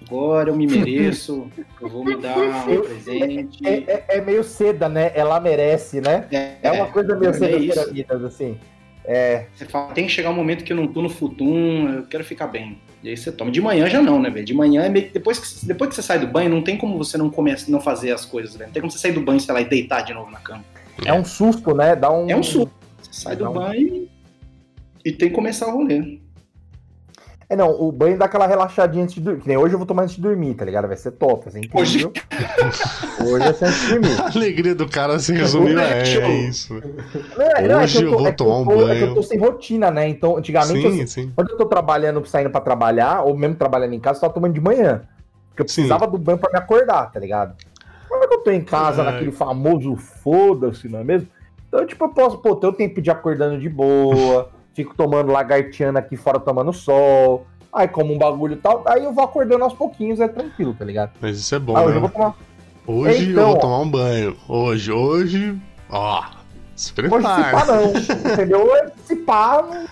Agora 0.10 0.50
eu 0.50 0.56
me 0.56 0.66
mereço, 0.66 1.48
eu 1.80 1.88
vou 1.88 2.04
me 2.04 2.16
dar 2.18 2.36
um 2.68 2.82
presente. 2.82 3.60
É, 3.66 3.74
é- 3.88 4.06
é 4.18 4.22
meio 4.22 4.44
seda, 4.44 4.90
né? 4.90 5.12
Ela 5.14 5.40
merece, 5.40 6.02
né? 6.02 6.26
É 6.64 6.72
uma 6.72 6.88
coisa 6.88 7.16
meio 7.16 7.30
é 7.30 7.34
seda 7.34 7.58
pirâmidas, 7.60 8.24
assim. 8.24 8.58
É, 9.06 9.46
Você 9.56 9.66
fala, 9.66 9.92
tem 9.94 10.06
que 10.06 10.12
chegar 10.12 10.30
um 10.30 10.36
momento 10.36 10.64
que 10.64 10.72
eu 10.74 10.78
não 10.78 10.88
tô 10.88 11.02
no 11.02 11.10
futum, 11.10 11.88
eu 11.90 12.04
quero 12.04 12.24
ficar 12.24 12.48
bem. 12.48 12.80
E 13.04 13.10
aí 13.10 13.16
você 13.18 13.32
toma. 13.32 13.50
De 13.52 13.62
manhã 13.62 13.88
já 13.88 14.02
não, 14.02 14.20
né, 14.22 14.30
velho? 14.30 14.46
De 14.46 14.54
manhã 14.54 14.84
é 14.84 14.90
meio 14.90 15.10
depois 15.12 15.40
que, 15.40 15.66
depois 15.66 15.90
que 15.90 15.96
você 15.96 16.02
sai 16.02 16.20
do 16.20 16.28
banho, 16.28 16.50
não 16.50 16.62
tem 16.64 16.76
como 16.78 16.98
você 16.98 17.18
não 17.18 17.30
começar, 17.30 17.72
não 17.72 17.80
fazer 17.80 18.12
as 18.12 18.26
coisas, 18.26 18.56
velho. 18.56 18.68
Não 18.68 18.74
tem 18.74 18.82
como 18.82 18.92
você 18.92 18.98
sair 19.00 19.12
do 19.14 19.22
banho, 19.22 19.40
sei 19.40 19.54
lá, 19.54 19.62
e 19.62 19.66
deitar 19.66 20.02
de 20.02 20.14
novo 20.14 20.30
na 20.32 20.40
cama. 20.40 20.64
é 21.06 21.14
um 21.14 21.24
susto, 21.24 21.74
né? 21.74 21.96
Dá 21.96 22.12
um. 22.12 22.30
É 22.30 22.36
um 22.36 22.44
susto. 22.44 22.72
Você 23.02 23.22
sai 23.22 23.36
do 23.36 23.46
Não. 23.46 23.54
banho 23.54 24.08
e 25.06 25.12
tem 25.12 25.30
que 25.30 25.36
começar 25.36 25.68
o 25.68 25.72
rolê. 25.72 26.20
É, 27.52 27.56
não, 27.56 27.72
o 27.72 27.92
banho 27.92 28.16
dá 28.16 28.26
aquela 28.26 28.46
relaxadinha 28.46 29.04
antes 29.04 29.16
de 29.16 29.22
dormir. 29.22 29.42
Que 29.42 29.48
nem 29.48 29.58
hoje 29.58 29.74
eu 29.74 29.80
vou 29.80 29.88
tomar 29.88 30.04
antes 30.04 30.16
de 30.16 30.22
dormir, 30.22 30.54
tá 30.54 30.64
ligado? 30.64 30.88
Vai 30.88 30.96
ser 30.96 31.10
top, 31.12 31.50
ser 31.52 31.58
incrível. 31.66 32.12
Hoje 33.26 33.44
é 33.44 33.48
antes 33.50 33.82
de 33.82 33.90
dormir. 33.90 34.22
A 34.22 34.26
alegria 34.36 34.76
do 34.76 34.88
cara 34.88 35.18
se 35.18 35.34
resumiu 35.34 35.80
é 35.80 36.06
Show. 36.06 36.30
isso. 36.30 36.74
Não, 37.36 37.46
é- 37.46 37.68
não, 37.68 37.80
é 37.80 37.84
Hoje 37.84 37.98
que 37.98 38.04
eu 38.06 38.12
vou 38.12 38.28
é 38.28 38.32
tomar 38.32 38.58
um 38.60 38.66
tô- 38.66 38.72
é 38.74 38.76
que 38.78 38.86
banho. 38.86 39.06
eu 39.08 39.16
tô 39.16 39.24
sem 39.24 39.40
rotina, 39.40 39.90
né? 39.90 40.08
Então, 40.08 40.38
antigamente, 40.38 40.86
eu- 40.86 40.92
Sim, 40.92 41.08
sim. 41.08 41.32
quando 41.36 41.50
eu 41.50 41.58
tô 41.58 41.66
trabalhando, 41.66 42.24
saindo 42.28 42.52
pra 42.52 42.62
trabalhar, 42.62 43.24
ou 43.24 43.36
mesmo 43.36 43.56
trabalhando 43.56 43.94
em 43.94 44.00
casa, 44.00 44.18
eu 44.18 44.22
tava 44.22 44.34
tomando 44.36 44.54
de 44.54 44.62
manhã. 44.62 45.02
Porque 45.50 45.64
eu 45.64 45.68
Sim. 45.68 45.82
precisava 45.82 46.06
do 46.06 46.20
banho 46.20 46.38
pra 46.38 46.52
me 46.52 46.58
acordar, 46.60 47.12
tá 47.12 47.20
ligado? 47.20 47.56
Que 47.58 48.36
eu 48.36 48.40
tô 48.44 48.52
em 48.52 48.62
casa, 48.62 49.02
Ai. 49.02 49.12
naquele 49.12 49.32
famoso 49.32 49.96
foda-se, 49.96 50.88
não 50.88 51.00
é 51.00 51.04
mesmo? 51.04 51.28
Então, 51.68 51.86
tipo, 51.86 52.06
eu 52.06 52.10
posso, 52.10 52.38
pô, 52.38 52.56
ter 52.56 52.68
o 52.68 52.74
tempo 52.74 53.02
de 53.02 53.10
acordando 53.10 53.60
de 53.60 53.68
boa, 53.70 54.50
fico 54.80 54.96
tomando 54.96 55.30
lagartiana 55.30 56.00
aqui 56.00 56.16
fora 56.16 56.40
tomando 56.40 56.72
sol, 56.72 57.46
aí 57.72 57.86
como 57.86 58.14
um 58.14 58.18
bagulho 58.18 58.54
e 58.54 58.58
tal, 58.58 58.82
aí 58.88 59.04
eu 59.04 59.12
vou 59.12 59.26
acordando 59.26 59.66
aos 59.66 59.74
pouquinhos, 59.74 60.22
é 60.22 60.28
tranquilo, 60.30 60.74
tá 60.74 60.86
ligado? 60.86 61.12
Mas 61.20 61.38
isso 61.38 61.54
é 61.54 61.60
bom, 61.60 61.76
ah, 61.76 61.82
hoje 61.82 61.90
eu 61.90 61.96
né? 61.96 62.00
vou 62.00 62.10
tomar. 62.10 62.36
Hoje 62.88 63.32
Então, 63.32 63.44
eu 63.44 63.48
vou 63.50 63.56
ó. 63.58 63.60
tomar 63.60 63.80
um 63.82 63.90
banho. 63.92 64.38
Hoje, 64.48 64.90
hoje. 64.92 65.62
Ó. 65.90 66.24
Se 66.78 66.94
Hoje 66.98 67.10
se 67.10 67.22
pá 67.22 67.36
prepara. 67.36 67.66
não, 67.66 68.32
entendeu? 68.34 68.66
Hoje 68.66 68.94
se 69.04 69.16
pá 69.18 69.62
não. 69.62 69.84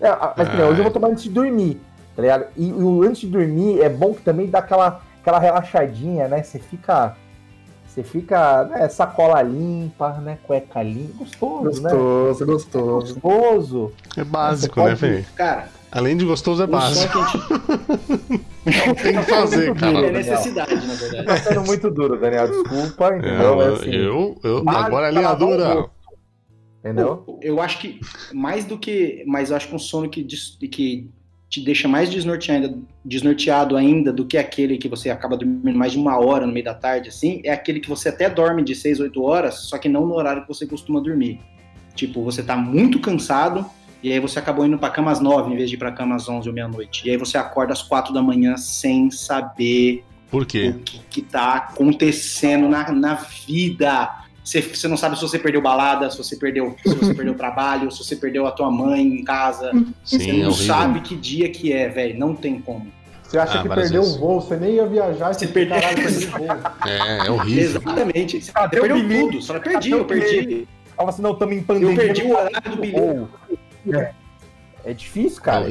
É, 0.00 0.08
ah, 0.08 0.34
mas 0.36 0.48
que 0.48 0.56
nem, 0.56 0.66
hoje 0.66 0.80
eu 0.80 0.82
vou 0.82 0.92
tomar 0.92 1.08
antes 1.08 1.22
de 1.22 1.30
dormir, 1.30 1.80
tá 2.16 2.22
ligado? 2.22 2.46
E, 2.56 2.68
e 2.68 2.72
o 2.72 3.02
antes 3.04 3.20
de 3.20 3.28
dormir 3.28 3.80
é 3.80 3.88
bom 3.88 4.12
que 4.12 4.22
também 4.22 4.50
dá 4.50 4.58
aquela, 4.58 5.00
aquela 5.20 5.38
relaxadinha, 5.38 6.26
né? 6.26 6.42
Você 6.42 6.58
fica. 6.58 7.14
Você 7.96 8.02
fica, 8.02 8.64
né, 8.64 8.90
sacola 8.90 9.40
limpa, 9.40 10.12
né? 10.18 10.36
Cueca 10.42 10.82
limpa. 10.82 11.20
Gostoso, 11.20 11.82
né? 11.82 11.90
Gostoso, 11.90 12.46
gostoso. 12.46 13.20
Gostoso. 13.20 13.92
É 14.18 14.22
básico, 14.22 14.82
né, 14.82 14.94
velho? 14.94 15.24
Cara, 15.34 15.70
Além 15.90 16.14
de 16.14 16.26
gostoso, 16.26 16.62
é 16.62 16.66
o 16.66 16.68
som 16.68 16.72
básico. 16.72 17.12
que 17.14 17.18
a 18.68 18.70
gente 18.70 19.02
Tem 19.02 19.16
que 19.16 19.22
fazer, 19.22 19.70
é 19.70 19.74
cara. 19.74 20.10
necessidade, 20.12 20.74
na 20.74 20.92
verdade. 20.94 21.24
Tá 21.24 21.36
sendo 21.38 21.62
muito 21.62 21.90
duro, 21.90 22.20
Daniel. 22.20 22.48
Desculpa, 22.48 23.16
entendeu? 23.16 23.62
É 23.62 23.66
Eu, 23.68 23.74
assim, 23.74 23.90
eu, 23.94 24.38
eu 24.44 24.68
agora 24.68 25.08
é 25.08 25.10
linha 25.12 25.32
dura. 25.32 25.88
Entendeu? 26.80 27.38
Eu 27.40 27.62
acho 27.62 27.78
que 27.78 27.98
mais 28.34 28.66
do 28.66 28.76
que. 28.76 29.24
Mas 29.26 29.48
eu 29.48 29.56
acho 29.56 29.68
que 29.68 29.74
um 29.74 29.78
sono 29.78 30.06
que, 30.10 30.22
que 30.22 31.08
te 31.56 31.60
deixa 31.62 31.88
mais 31.88 32.10
desnorteado, 32.10 32.84
desnorteado 33.02 33.76
ainda 33.76 34.12
do 34.12 34.26
que 34.26 34.36
aquele 34.36 34.76
que 34.76 34.88
você 34.88 35.08
acaba 35.08 35.38
dormindo 35.38 35.78
mais 35.78 35.92
de 35.92 35.98
uma 35.98 36.18
hora 36.18 36.46
no 36.46 36.52
meio 36.52 36.64
da 36.64 36.74
tarde, 36.74 37.08
assim, 37.08 37.40
é 37.44 37.50
aquele 37.50 37.80
que 37.80 37.88
você 37.88 38.10
até 38.10 38.28
dorme 38.28 38.62
de 38.62 38.74
6, 38.74 39.00
8 39.00 39.22
horas, 39.22 39.60
só 39.60 39.78
que 39.78 39.88
não 39.88 40.06
no 40.06 40.14
horário 40.14 40.42
que 40.42 40.48
você 40.48 40.66
costuma 40.66 41.00
dormir. 41.00 41.40
Tipo, 41.94 42.22
você 42.22 42.42
tá 42.42 42.56
muito 42.56 43.00
cansado, 43.00 43.64
e 44.02 44.12
aí 44.12 44.20
você 44.20 44.38
acabou 44.38 44.66
indo 44.66 44.78
pra 44.78 44.90
cama 44.90 45.10
às 45.10 45.18
9 45.18 45.54
em 45.54 45.56
vez 45.56 45.70
de 45.70 45.76
ir 45.76 45.78
pra 45.78 45.90
cama 45.90 46.14
às 46.14 46.28
11 46.28 46.46
ou 46.46 46.54
meia-noite. 46.54 47.08
E 47.08 47.10
aí 47.10 47.16
você 47.16 47.38
acorda 47.38 47.72
às 47.72 47.82
4 47.82 48.12
da 48.12 48.20
manhã 48.20 48.58
sem 48.58 49.10
saber 49.10 50.04
Por 50.30 50.44
quê? 50.44 50.74
o 50.76 50.80
que, 50.80 51.00
que 51.08 51.22
tá 51.22 51.54
acontecendo 51.54 52.68
na, 52.68 52.92
na 52.92 53.14
vida. 53.14 54.25
Você, 54.46 54.62
você 54.62 54.86
não 54.86 54.96
sabe 54.96 55.16
se 55.16 55.22
você 55.22 55.40
perdeu 55.40 55.60
balada, 55.60 56.08
se 56.08 56.16
você 56.16 56.36
perdeu, 56.36 56.76
se 56.86 56.94
você 56.94 57.12
perdeu 57.12 57.34
trabalho, 57.36 57.90
se 57.90 57.98
você 58.04 58.14
perdeu 58.14 58.46
a 58.46 58.52
tua 58.52 58.70
mãe 58.70 59.00
em 59.02 59.24
casa. 59.24 59.72
você 60.04 60.20
Sim, 60.20 60.30
é 60.30 60.32
não 60.44 60.50
horrível. 60.50 60.66
sabe 60.66 61.00
que 61.00 61.16
dia 61.16 61.48
que 61.50 61.72
é, 61.72 61.88
velho. 61.88 62.16
Não 62.16 62.32
tem 62.34 62.60
como. 62.60 62.86
Você 63.24 63.38
acha 63.38 63.58
Ah, 63.58 63.62
que 63.62 63.68
perdeu 63.68 64.02
vezes. 64.02 64.16
um 64.16 64.20
voo, 64.20 64.40
você 64.40 64.56
nem 64.56 64.74
ia 64.74 64.86
viajar, 64.86 65.34
Você 65.34 65.46
você 65.48 65.52
perdeu- 65.52 65.74
caralho, 65.80 65.96
perdi 65.96 66.26
o 66.28 66.30
voo. 66.30 66.46
É, 66.86 67.26
é 67.26 67.30
horrível. 67.32 67.64
Exatamente. 67.64 68.40
Você 68.40 68.50
o 68.52 68.70
perdeu 68.70 68.96
bilhete? 69.00 69.24
tudo. 69.32 69.42
Só 69.42 69.58
perdi, 69.58 69.90
eu 69.90 70.00
o 70.02 70.04
perdi. 70.04 70.40
bilhete? 70.46 70.68
Fala 70.96 71.08
assim, 71.10 71.22
não, 71.22 71.32
estamos 71.32 71.56
em 71.56 71.62
pandemia. 71.64 71.90
Eu 71.90 71.96
perdi 71.96 72.22
o 72.22 72.30
horário 72.30 72.70
do 72.70 72.76
bilhete. 72.76 73.26
É. 73.92 74.12
É 74.84 74.92
difícil, 74.94 75.40
É 75.40 75.42
cara. 75.44 75.68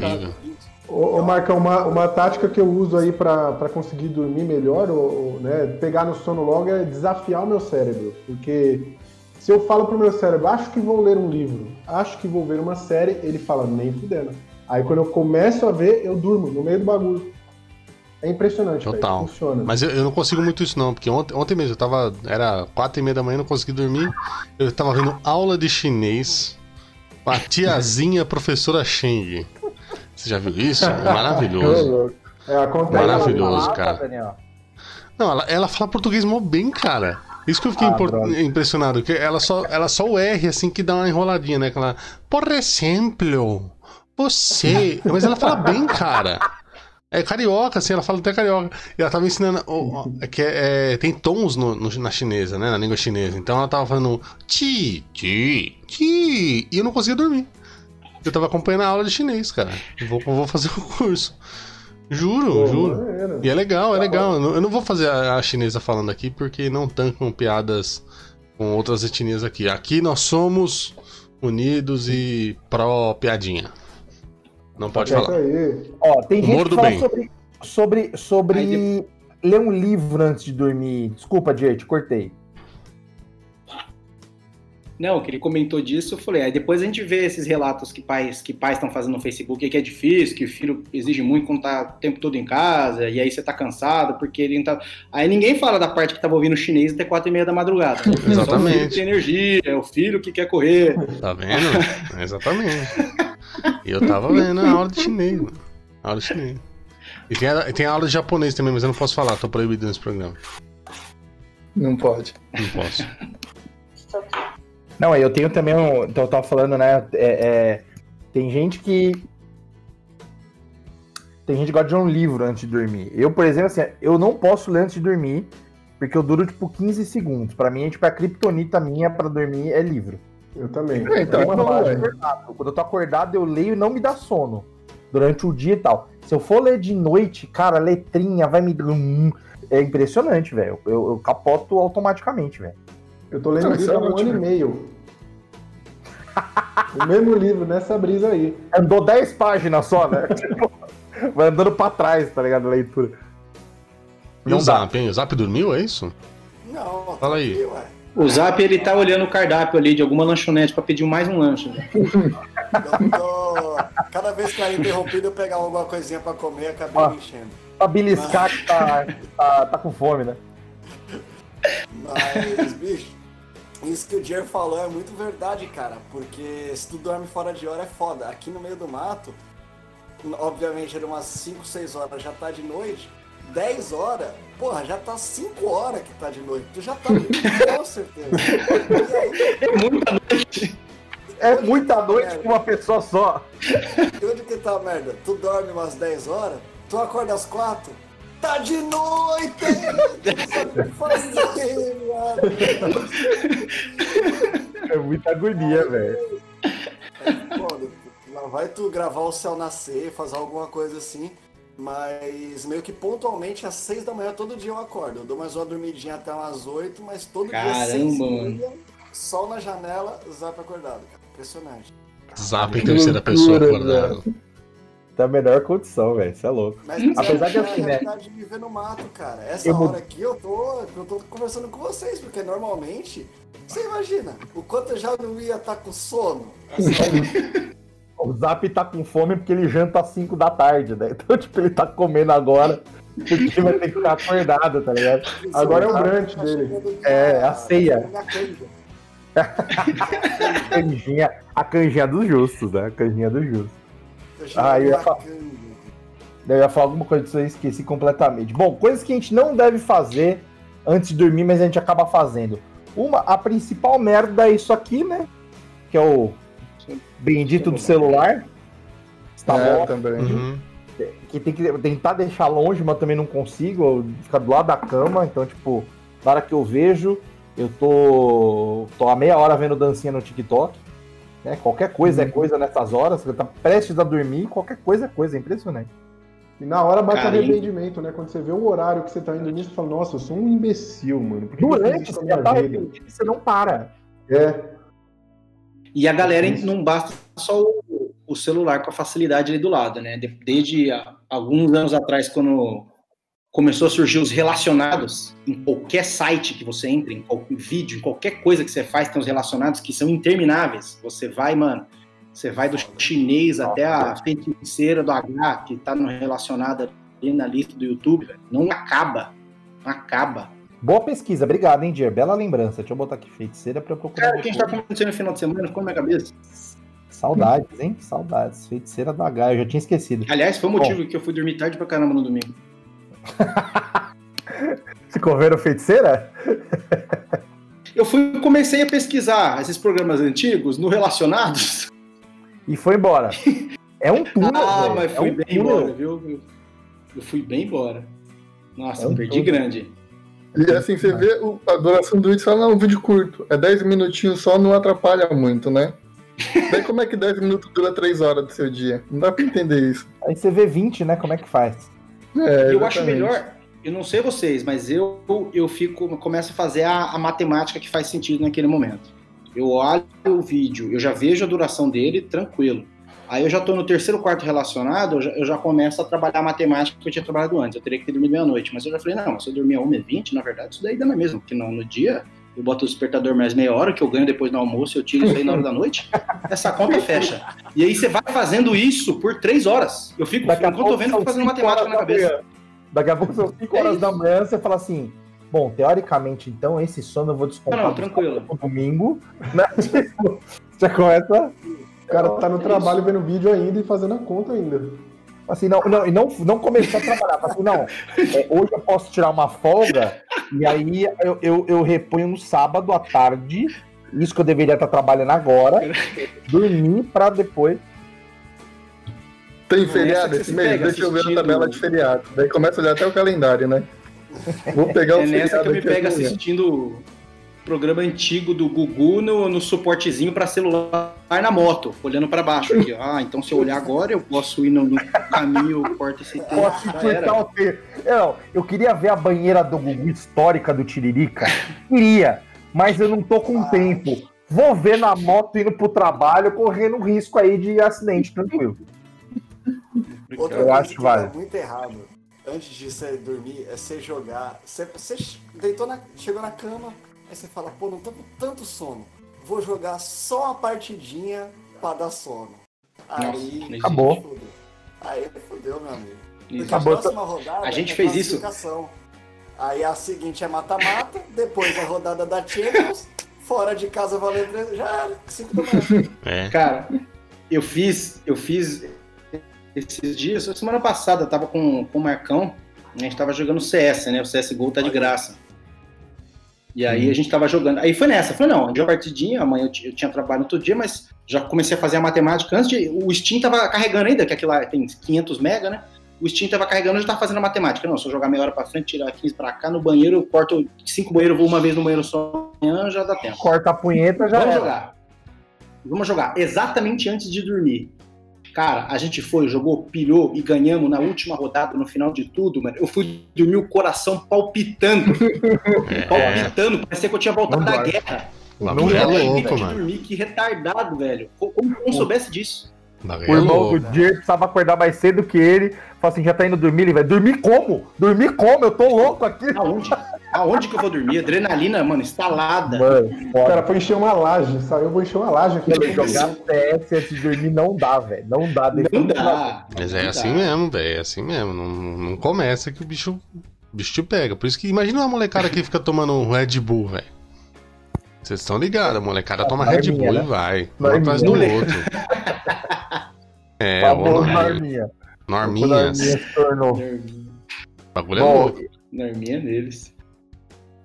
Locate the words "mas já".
490.75-491.39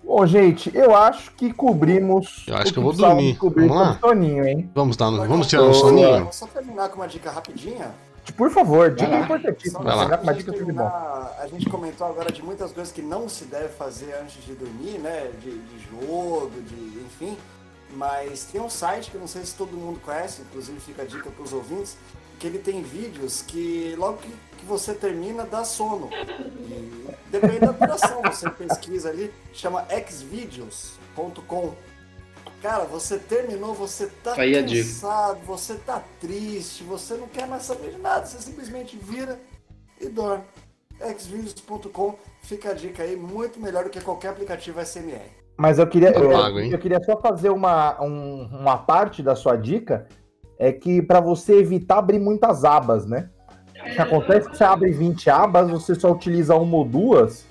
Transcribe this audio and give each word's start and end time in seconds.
Bom, 0.05 0.27
gente, 0.27 0.74
eu 0.77 0.94
acho 0.97 1.31
que 1.32 1.52
cobrimos. 1.52 2.44
Eu 2.47 2.56
acho 2.56 2.70
o 2.70 2.72
que 2.72 2.78
eu 2.78 2.82
vou 2.82 2.93
dormir. 2.93 3.36
Cobrir 3.36 3.68
Vamos 3.68 3.82
lá? 3.86 3.94
com 4.01 4.09
soninho, 4.09 4.44
hein? 4.47 4.70
Vamos, 4.74 4.97
dar, 4.97 5.06
Agora, 5.06 5.28
vamos 5.28 5.47
tirar 5.47 5.62
um 5.62 5.72
soninho? 5.74 6.24
Vou 6.24 6.32
só 6.32 6.47
terminar 6.47 6.89
com 6.89 6.97
uma 6.97 7.06
dica 7.09 7.31
rapidinha. 7.31 7.90
Por 8.36 8.51
favor, 8.51 8.90
dica 8.90 9.09
Vai 9.09 9.18
lá. 9.18 9.24
importantíssima. 9.24 9.82
Vai 9.82 9.97
lá. 9.97 10.20
Uma 10.22 10.32
de 10.32 10.39
dica 10.40 10.52
tudo 10.52 10.64
bom. 10.66 10.72
terminar, 10.74 11.36
A 11.40 11.47
gente 11.47 11.68
comentou 11.68 12.06
agora 12.06 12.32
de 12.32 12.43
muitas 12.43 12.72
coisas 12.72 12.93
que 12.93 13.02
não 13.02 13.28
se 13.28 13.44
deve 13.44 13.68
fazer 13.68 14.14
antes 14.20 14.44
de 14.44 14.52
dormir, 14.55 14.98
né? 14.98 15.31
De, 15.40 15.51
de 15.59 15.78
jogo, 15.90 16.51
de 16.62 17.01
enfim. 17.01 17.36
Mas 17.97 18.44
tem 18.44 18.60
um 18.60 18.68
site 18.70 19.10
que 19.10 19.16
eu 19.16 19.20
não 19.20 19.27
sei 19.28 19.44
se 19.44 19.55
todo 19.55 19.72
mundo 19.77 20.01
conhece, 20.01 20.43
inclusive 20.43 20.78
fica 20.81 21.02
a 21.02 21.05
dica 21.05 21.28
para 21.31 21.43
os 21.43 21.52
ouvintes, 21.52 21.97
que 22.41 22.47
ele 22.47 22.59
tem 22.59 22.83
vídeos 22.83 23.43
que 23.43 23.95
logo 23.99 24.17
que, 24.17 24.29
que 24.59 24.65
você 24.65 24.95
termina 24.95 25.45
dá 25.45 25.62
sono. 25.62 26.09
E 26.11 27.07
depende 27.31 27.61
da 27.61 27.71
duração, 27.73 28.23
você 28.23 28.49
pesquisa 28.51 29.11
ali, 29.11 29.33
chama 29.53 29.87
xvideos.com. 30.09 31.75
Cara, 32.62 32.85
você 32.85 33.19
terminou, 33.19 33.75
você 33.75 34.07
tá 34.23 34.35
Aí 34.37 34.62
dica. 34.62 34.83
cansado, 34.87 35.39
você 35.47 35.75
tá 35.77 36.03
triste, 36.21 36.83
você 36.83 37.15
não 37.15 37.27
quer 37.29 37.47
mais 37.47 37.62
saber 37.62 37.91
de 37.93 37.99
nada, 37.99 38.27
você 38.27 38.39
simplesmente 38.39 38.97
vira 38.97 39.39
e 40.01 40.09
dorme. 40.09 40.45
xvideos.com 41.19 42.15
fica 42.43 42.71
a 42.71 42.75
dica 42.75 43.03
aí, 43.03 43.17
muito 43.17 43.61
melhor 43.61 43.85
do 43.85 43.91
que 43.91 44.01
qualquer 44.01 44.29
aplicativo 44.29 44.81
SMR. 44.81 45.31
Mas 45.57 45.79
eu 45.79 45.87
queria, 45.87 46.11
eu, 46.11 46.31
pago, 46.31 46.59
hein? 46.59 46.71
eu 46.73 46.79
queria 46.79 47.03
só 47.05 47.19
fazer 47.21 47.51
uma, 47.51 48.01
um- 48.03 48.47
uma 48.51 48.79
parte 48.79 49.23
da 49.23 49.37
sua 49.37 49.57
dica, 49.57 50.07
é 50.61 50.70
que 50.70 51.01
para 51.01 51.20
você 51.20 51.55
evitar 51.55 51.99
abrir 51.99 52.19
muitas 52.19 52.65
abas, 52.66 53.07
né? 53.07 53.31
O 53.81 53.95
que 53.95 54.01
acontece 54.03 54.47
é 54.47 54.51
que 54.51 54.57
você 54.59 54.65
abre 54.65 54.91
20 54.93 55.31
abas, 55.31 55.70
você 55.70 55.95
só 55.95 56.12
utiliza 56.12 56.55
uma 56.55 56.77
ou 56.77 56.85
duas, 56.85 57.47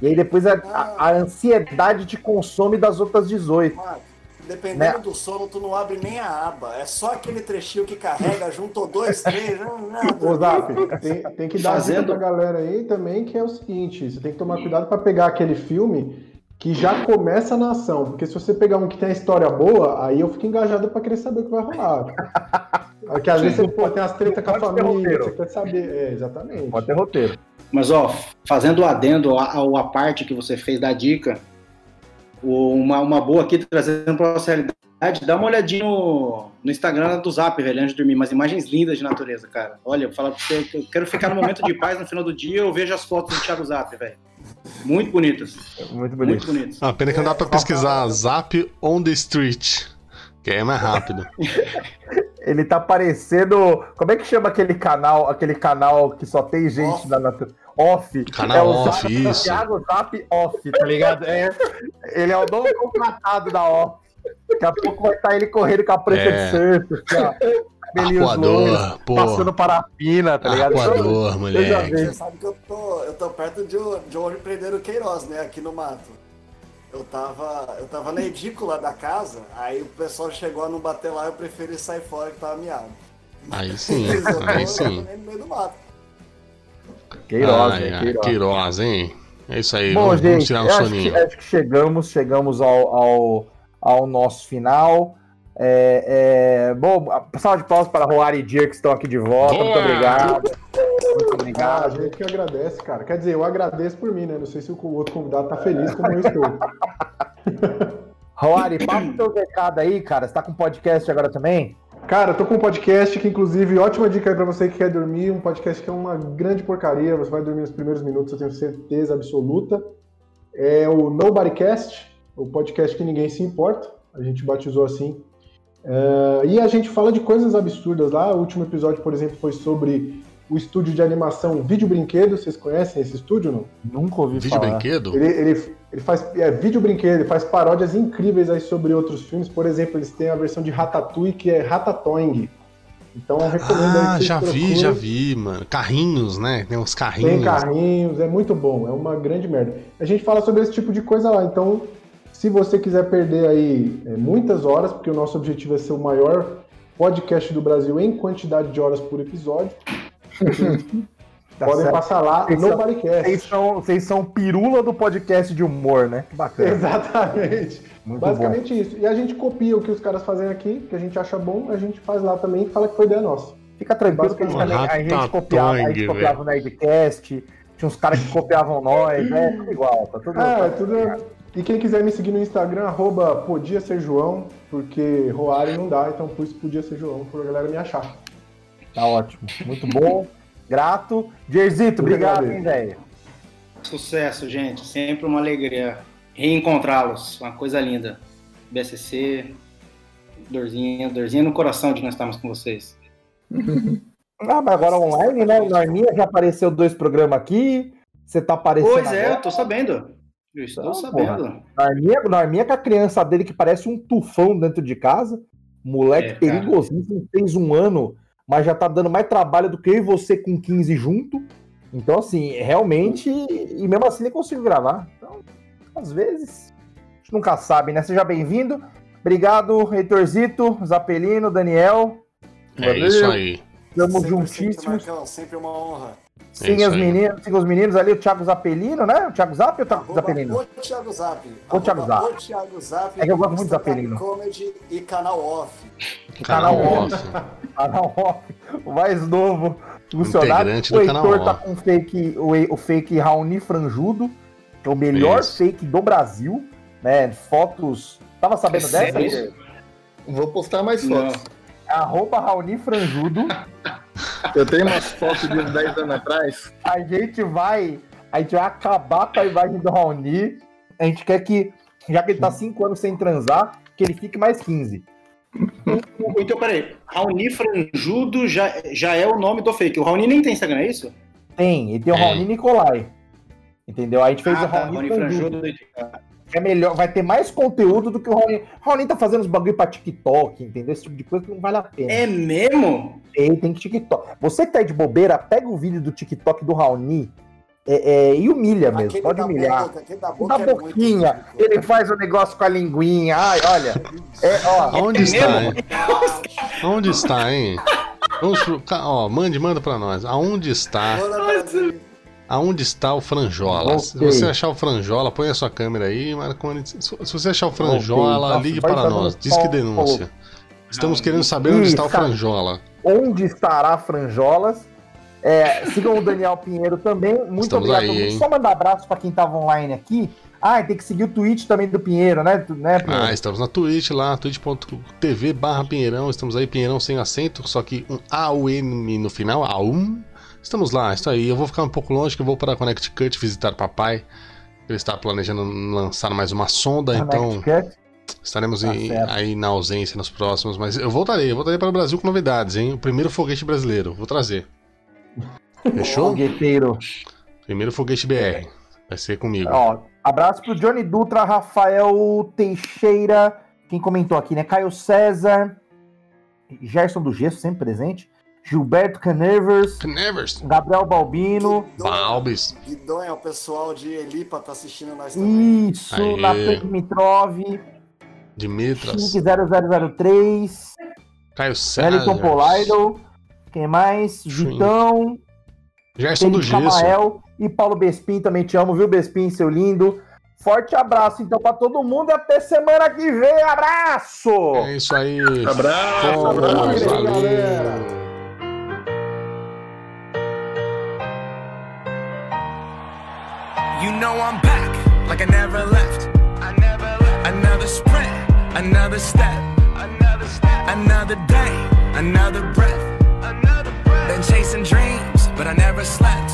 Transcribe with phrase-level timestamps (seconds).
[0.00, 3.76] e aí depois a, a- a ansiedade te consome das outras 18.
[3.76, 4.00] Marco,
[4.48, 4.98] dependendo Né?
[4.98, 6.74] do sono, tu não abre nem a aba.
[6.76, 10.26] É só aquele trechinho que carrega, juntou dois, três, não, nada.
[10.26, 10.72] Ô, Zap,
[11.02, 14.20] tem, tem que dar Fazendo- dica pra galera aí também, que é o seguinte, você
[14.20, 18.34] tem que tomar cuidado pra pegar aquele filme que já começa na ação, porque se
[18.34, 21.40] você pegar um que tem a história boa, aí eu fico engajado pra querer saber
[21.40, 22.06] o que vai rolar.
[23.06, 25.24] Porque às vezes você pô, tem as tretas com a família, roteiro.
[25.24, 25.94] você quer saber.
[25.94, 26.70] É, exatamente.
[26.70, 27.38] Pode ter roteiro.
[27.70, 28.14] Mas, ó,
[28.46, 31.38] fazendo o adendo ao a parte que você fez da dica,
[32.42, 37.30] uma, uma boa aqui, trazendo pra nossa realidade, dá uma olhadinha no, no Instagram do
[37.30, 38.14] Zap, velho, antes de dormir.
[38.14, 39.78] Umas imagens lindas de natureza, cara.
[39.84, 42.32] Olha, vou falar pra você eu quero ficar no momento de paz no final do
[42.32, 44.16] dia, eu vejo as fotos do Thiago Zap, velho.
[44.84, 45.54] Muito bonitas.
[45.90, 46.46] Muito Muito bonito.
[46.46, 46.78] bonitas.
[46.80, 49.82] Ah, pena que não dá pra pesquisar Zap on the street.
[50.42, 51.26] Que aí é mais rápido.
[52.40, 53.82] Ele tá parecendo.
[53.96, 57.54] Como é que chama aquele canal, aquele canal que só tem gente da natureza?
[57.76, 58.24] Off.
[58.26, 59.44] Canal é o off, Zap, isso.
[59.44, 61.24] Thiago Zap Off, tá ligado?
[61.24, 61.50] É,
[62.12, 63.96] ele é o novo contratado da Off.
[64.48, 66.44] Daqui a pouco vai estar ele correndo com a prancha É.
[66.44, 67.34] de surf, assim, ó.
[68.02, 69.14] Arcoador, pô.
[69.14, 70.78] passando parafina, tá ligado?
[70.78, 71.90] Arcoador, Eu já moleque.
[71.94, 72.06] vi.
[72.06, 75.28] Você sabe que eu tô, eu tô perto de, um- de onde prenderam o Queiroz,
[75.28, 75.40] né?
[75.40, 76.10] Aqui no mato.
[76.92, 81.10] Eu tava, eu tava na edícula da casa, aí o pessoal chegou a não bater
[81.10, 82.86] lá, eu preferi sair fora que tava miado.
[83.50, 84.06] Aí sim,
[84.46, 85.00] aí eu sim.
[85.02, 85.74] no meio do mato.
[87.28, 88.26] Queiroz, Ai, ai, Queiroz.
[88.26, 89.14] Queiroz, hein?
[89.48, 91.12] É isso aí, Bom, vamos, vamos gente, tirar um eu acho soninho.
[91.12, 93.46] que, acho que chegamos, chegamos ao, ao,
[93.80, 95.16] ao nosso final.
[95.56, 99.18] É, é, bom, a salva de palmas para Roari e Dir que estão aqui de
[99.18, 99.54] volta.
[99.54, 99.84] Muito Boa!
[99.84, 100.32] obrigado.
[100.32, 102.02] Muito Ah, a obrigado.
[102.02, 103.04] gente que agradece, cara.
[103.04, 104.36] Quer dizer, eu agradeço por mim, né?
[104.38, 106.42] Não sei se o outro convidado tá feliz como eu estou.
[108.34, 110.26] Roari, passa o teu recado aí, cara.
[110.26, 111.76] Você tá com podcast agora também?
[112.08, 114.90] Cara, eu tô com um podcast que, inclusive, ótima dica aí pra você que quer
[114.90, 115.30] dormir.
[115.30, 117.16] Um podcast que é uma grande porcaria.
[117.16, 119.82] Você vai dormir nos primeiros minutos, eu tenho certeza absoluta.
[120.54, 123.88] É o Nobodycast, o podcast que ninguém se importa.
[124.14, 125.22] A gente batizou assim.
[125.84, 128.34] É, e a gente fala de coisas absurdas lá.
[128.34, 132.36] O último episódio, por exemplo, foi sobre o estúdio de animação Vídeo Brinquedo.
[132.36, 133.64] Vocês conhecem esse estúdio, não?
[134.02, 134.70] Nunca ouvi Vídeo falar.
[134.70, 135.14] brinquedo?
[135.14, 139.48] Ele, ele, ele faz é, vídeo brinquedo, ele faz paródias incríveis aí sobre outros filmes.
[139.48, 142.48] Por exemplo, eles têm a versão de Ratatouille que é Ratatouille.
[143.16, 144.76] Então eu recomendo aí Ah, que vocês já vi, procurem.
[144.76, 145.64] já vi, mano.
[145.70, 146.66] Carrinhos, né?
[146.68, 147.30] Tem uns carrinhos.
[147.30, 149.76] Tem carrinhos, é muito bom, é uma grande merda.
[150.00, 151.82] A gente fala sobre esse tipo de coisa lá, então
[152.34, 155.98] se você quiser perder aí é, muitas horas, porque o nosso objetivo é ser o
[155.98, 156.44] maior
[156.98, 159.70] podcast do Brasil em quantidade de horas por episódio,
[161.56, 161.94] Tá podem certo.
[161.94, 163.22] passar lá Vocês no são- Bodycast.
[163.24, 166.24] Vocês são, vocês são pirula do podcast de humor, né?
[166.28, 166.68] Que bacana.
[166.68, 167.80] Exatamente.
[168.04, 168.98] Muito Basicamente isso.
[168.98, 171.66] E a gente copia o que os caras fazem aqui, que a gente acha bom,
[171.70, 173.52] a gente faz lá também e fala que foi ideia nossa.
[173.52, 173.58] bom.
[173.78, 177.44] Fica tranquilo que a gente, também, a gente copiava, a gente copiava o Nerdcast,
[177.76, 180.94] tinha uns caras que copiavam nós, é tudo igual, tá tudo Ah, tá é tudo.
[181.56, 186.10] E quem quiser me seguir no Instagram, arroba podia ser João, porque Roari não dá,
[186.12, 188.16] então por isso podia ser João, pra galera me achar.
[188.92, 189.42] Tá ótimo.
[189.64, 190.26] Muito bom.
[190.68, 191.32] Grato.
[191.48, 192.96] Jerzito, Eu obrigado, hein, velho.
[193.82, 194.84] Sucesso, gente.
[194.84, 195.98] Sempre uma alegria
[196.32, 197.40] reencontrá-los.
[197.40, 198.18] Uma coisa linda.
[198.70, 199.54] BSC,
[200.50, 202.98] dorzinha, dorzinha no coração de nós estarmos com vocês.
[204.40, 205.60] Ah, mas agora online, né?
[205.60, 207.94] O Norminha já apareceu dois programas aqui.
[208.26, 208.92] Você tá aparecendo.
[208.92, 209.38] Pois é, agora.
[209.38, 210.10] eu tô sabendo.
[210.54, 211.62] Eu estou Então, sabendo.
[211.76, 215.40] Norminha, Norminha com a criança dele que parece um tufão dentro de casa.
[215.84, 218.14] Moleque É, perigosíssimo, fez um ano,
[218.46, 221.42] mas já tá dando mais trabalho do que eu e você com 15 junto.
[221.92, 223.28] Então, assim, realmente.
[223.30, 225.08] E mesmo assim nem consigo gravar.
[225.16, 225.40] Então,
[225.94, 228.02] às vezes, a gente nunca sabe, né?
[228.02, 228.82] Seja bem-vindo.
[229.20, 232.24] Obrigado, Heitorzito, Zapelino, Daniel.
[232.78, 233.60] É isso aí.
[233.90, 234.74] Estamos Sempre, juntíssimos.
[234.74, 236.23] Sempre, Marcão, sempre uma honra.
[236.54, 239.26] É Siga isso os meninos, siga os meninos ali, o Thiago Zapelino, né?
[239.26, 240.56] O Thiago Zap ou o Thiago Zapelino?
[240.56, 241.48] O Thiago Zap.
[241.72, 242.24] O Thiago Zap.
[242.24, 243.20] O Thiago Zap.
[243.20, 244.16] É que eu gosto muito do Zapelino.
[244.16, 245.72] Comedy e canal off.
[246.44, 247.24] Canal Canal off.
[247.76, 248.54] Canal off,
[248.84, 249.76] o mais novo
[250.12, 250.70] funcionário.
[250.70, 254.30] O do Heitor canal tá com o fake, o, o fake Raoni Franjudo,
[254.80, 255.56] que é o melhor Isso.
[255.56, 256.64] fake do Brasil,
[257.02, 257.32] né?
[257.32, 258.20] Fotos.
[258.40, 259.52] Tava sabendo É dessa?
[260.28, 261.32] Vou postar mais Não.
[261.88, 263.46] Arroba Raoni Franjudo.
[264.54, 266.72] Eu tenho umas fotos de uns 10 anos atrás.
[266.84, 267.98] A gente vai.
[268.30, 270.58] A gente vai acabar com a imagem do Raoni.
[270.98, 271.72] A gente quer que,
[272.08, 275.04] já que ele tá 5 anos sem transar, que ele fique mais 15.
[276.38, 276.96] Então, peraí.
[277.06, 280.00] Raoni Franjudo já, já é o nome do fake.
[280.00, 281.12] O Raoni nem tem Instagram, é isso?
[281.56, 282.20] Tem, ele tem o É.
[282.20, 283.06] Raoni Nicolai.
[283.86, 284.22] Entendeu?
[284.22, 284.78] Aí a gente fez ah, o tá.
[284.84, 285.60] Raoni Raoni Franjudo.
[285.60, 286.33] Franjudo.
[286.58, 288.56] É melhor, vai ter mais conteúdo do que o Raoni.
[288.56, 290.92] O Raoni tá fazendo uns bagulho pra TikTok, entendeu?
[290.92, 292.12] Esse tipo de coisa que não vale a pena.
[292.12, 293.20] É mesmo?
[293.32, 294.36] Tem, tem TikTok.
[294.40, 297.30] Você que tá aí de bobeira, pega o vídeo do TikTok do Raoni
[297.86, 299.82] é, é, e humilha mesmo, Aquele pode da humilhar.
[299.84, 303.36] boca, aquele da boca Da é muito boquinha, ele faz o negócio com a linguinha.
[303.36, 303.94] Ai, olha.
[304.42, 305.74] É, ó, Aonde está, hein?
[306.82, 307.76] Aonde está, hein?
[308.40, 308.60] Vamos
[308.90, 310.24] Ó, mande, manda pra nós.
[310.24, 311.16] Aonde está?
[311.16, 311.94] Bora, Brasil.
[312.48, 313.98] Aonde está o Franjola?
[313.98, 314.30] Se Ok.
[314.30, 316.82] você achar o Franjola, põe a sua câmera aí, Marconi.
[316.84, 319.34] Se se você achar o Franjola, Nossa, ligue vai para nós.
[319.34, 320.30] um Diz que denúncia.
[320.90, 322.08] Estamos querendo saber onde está o.
[322.08, 322.80] Franjola.
[323.02, 324.86] onde estará Franjolas?
[325.42, 327.34] É, sigam o Daniel Pinheiro também.
[327.34, 328.16] Muito Estamos obrigado.
[328.16, 328.38] aí?
[328.38, 330.30] Só mandar abraço pra quem tava online aqui.
[330.60, 332.64] Ah, tem que seguir o Twitch também do Pinheiro, né?
[332.70, 333.24] Né Pinheiro?
[333.24, 336.30] Ah, estamos na Twitch lá, twitch.tv barra Pinheirão.
[336.30, 340.24] Estamos aí, Pinheirão sem acento, só que um A-U-M no final, A-U-M.
[340.64, 341.46] Estamos lá, isso aí.
[341.46, 344.24] Eu vou ficar um pouco longe, que eu vou para a Connect Cut visitar papai.
[344.88, 347.62] Ele está planejando lançar mais uma sonda, então
[348.42, 350.78] estaremos Tá em- aí na ausência nos próximos.
[350.78, 352.94] Mas eu voltarei, eu voltarei para o Brasil com novidades, hein?
[352.94, 354.66] O primeiro foguete brasileiro, vou trazer.
[355.84, 356.30] Fechou?
[356.30, 356.98] Fogueteiro.
[357.66, 358.66] Primeiro foguete BR.
[359.08, 359.68] Vai ser comigo.
[359.70, 363.60] Ó, abraço pro Johnny Dutra, Rafael Teixeira,
[363.90, 364.64] quem comentou aqui, né?
[364.64, 365.76] Caio César,
[366.80, 368.30] Gerson do Gesso, sempre presente.
[368.64, 371.86] Gilberto Canevers, Nevers, Gabriel Balbino.
[371.98, 375.90] Balbis, Guidonha, o pessoal de Elipa tá assistindo nós também.
[375.90, 376.40] Isso, Aê.
[376.40, 377.60] Natan Dimitrov,
[378.56, 379.44] Dimitras, Chique
[380.16, 380.94] 0003,
[381.54, 382.08] Caio César.
[382.10, 383.20] Wellington Polaido,
[383.70, 384.32] quem mais?
[384.40, 384.48] Sim.
[384.48, 385.38] Vitão,
[386.16, 386.96] Gerson do Felipe Gesso.
[386.96, 390.22] Camael e Paulo Bespin, também te amo, viu, Bespin, seu lindo?
[390.62, 393.62] Forte abraço, então, pra todo mundo e até semana que vem.
[393.64, 394.48] Abraço!
[394.76, 395.38] É isso aí.
[395.66, 397.04] Abraço, Fomos, abraço.
[397.04, 397.24] valeu.
[397.24, 398.23] galera.
[404.04, 404.92] You know I'm back,
[405.28, 406.28] like I never left.
[406.60, 407.46] I never left.
[407.46, 409.58] Another sprint, another step,
[409.96, 411.74] another step, another day,
[412.12, 413.02] another breath.
[413.42, 414.28] Another breath.
[414.28, 416.50] Been chasing dreams, but I never slept.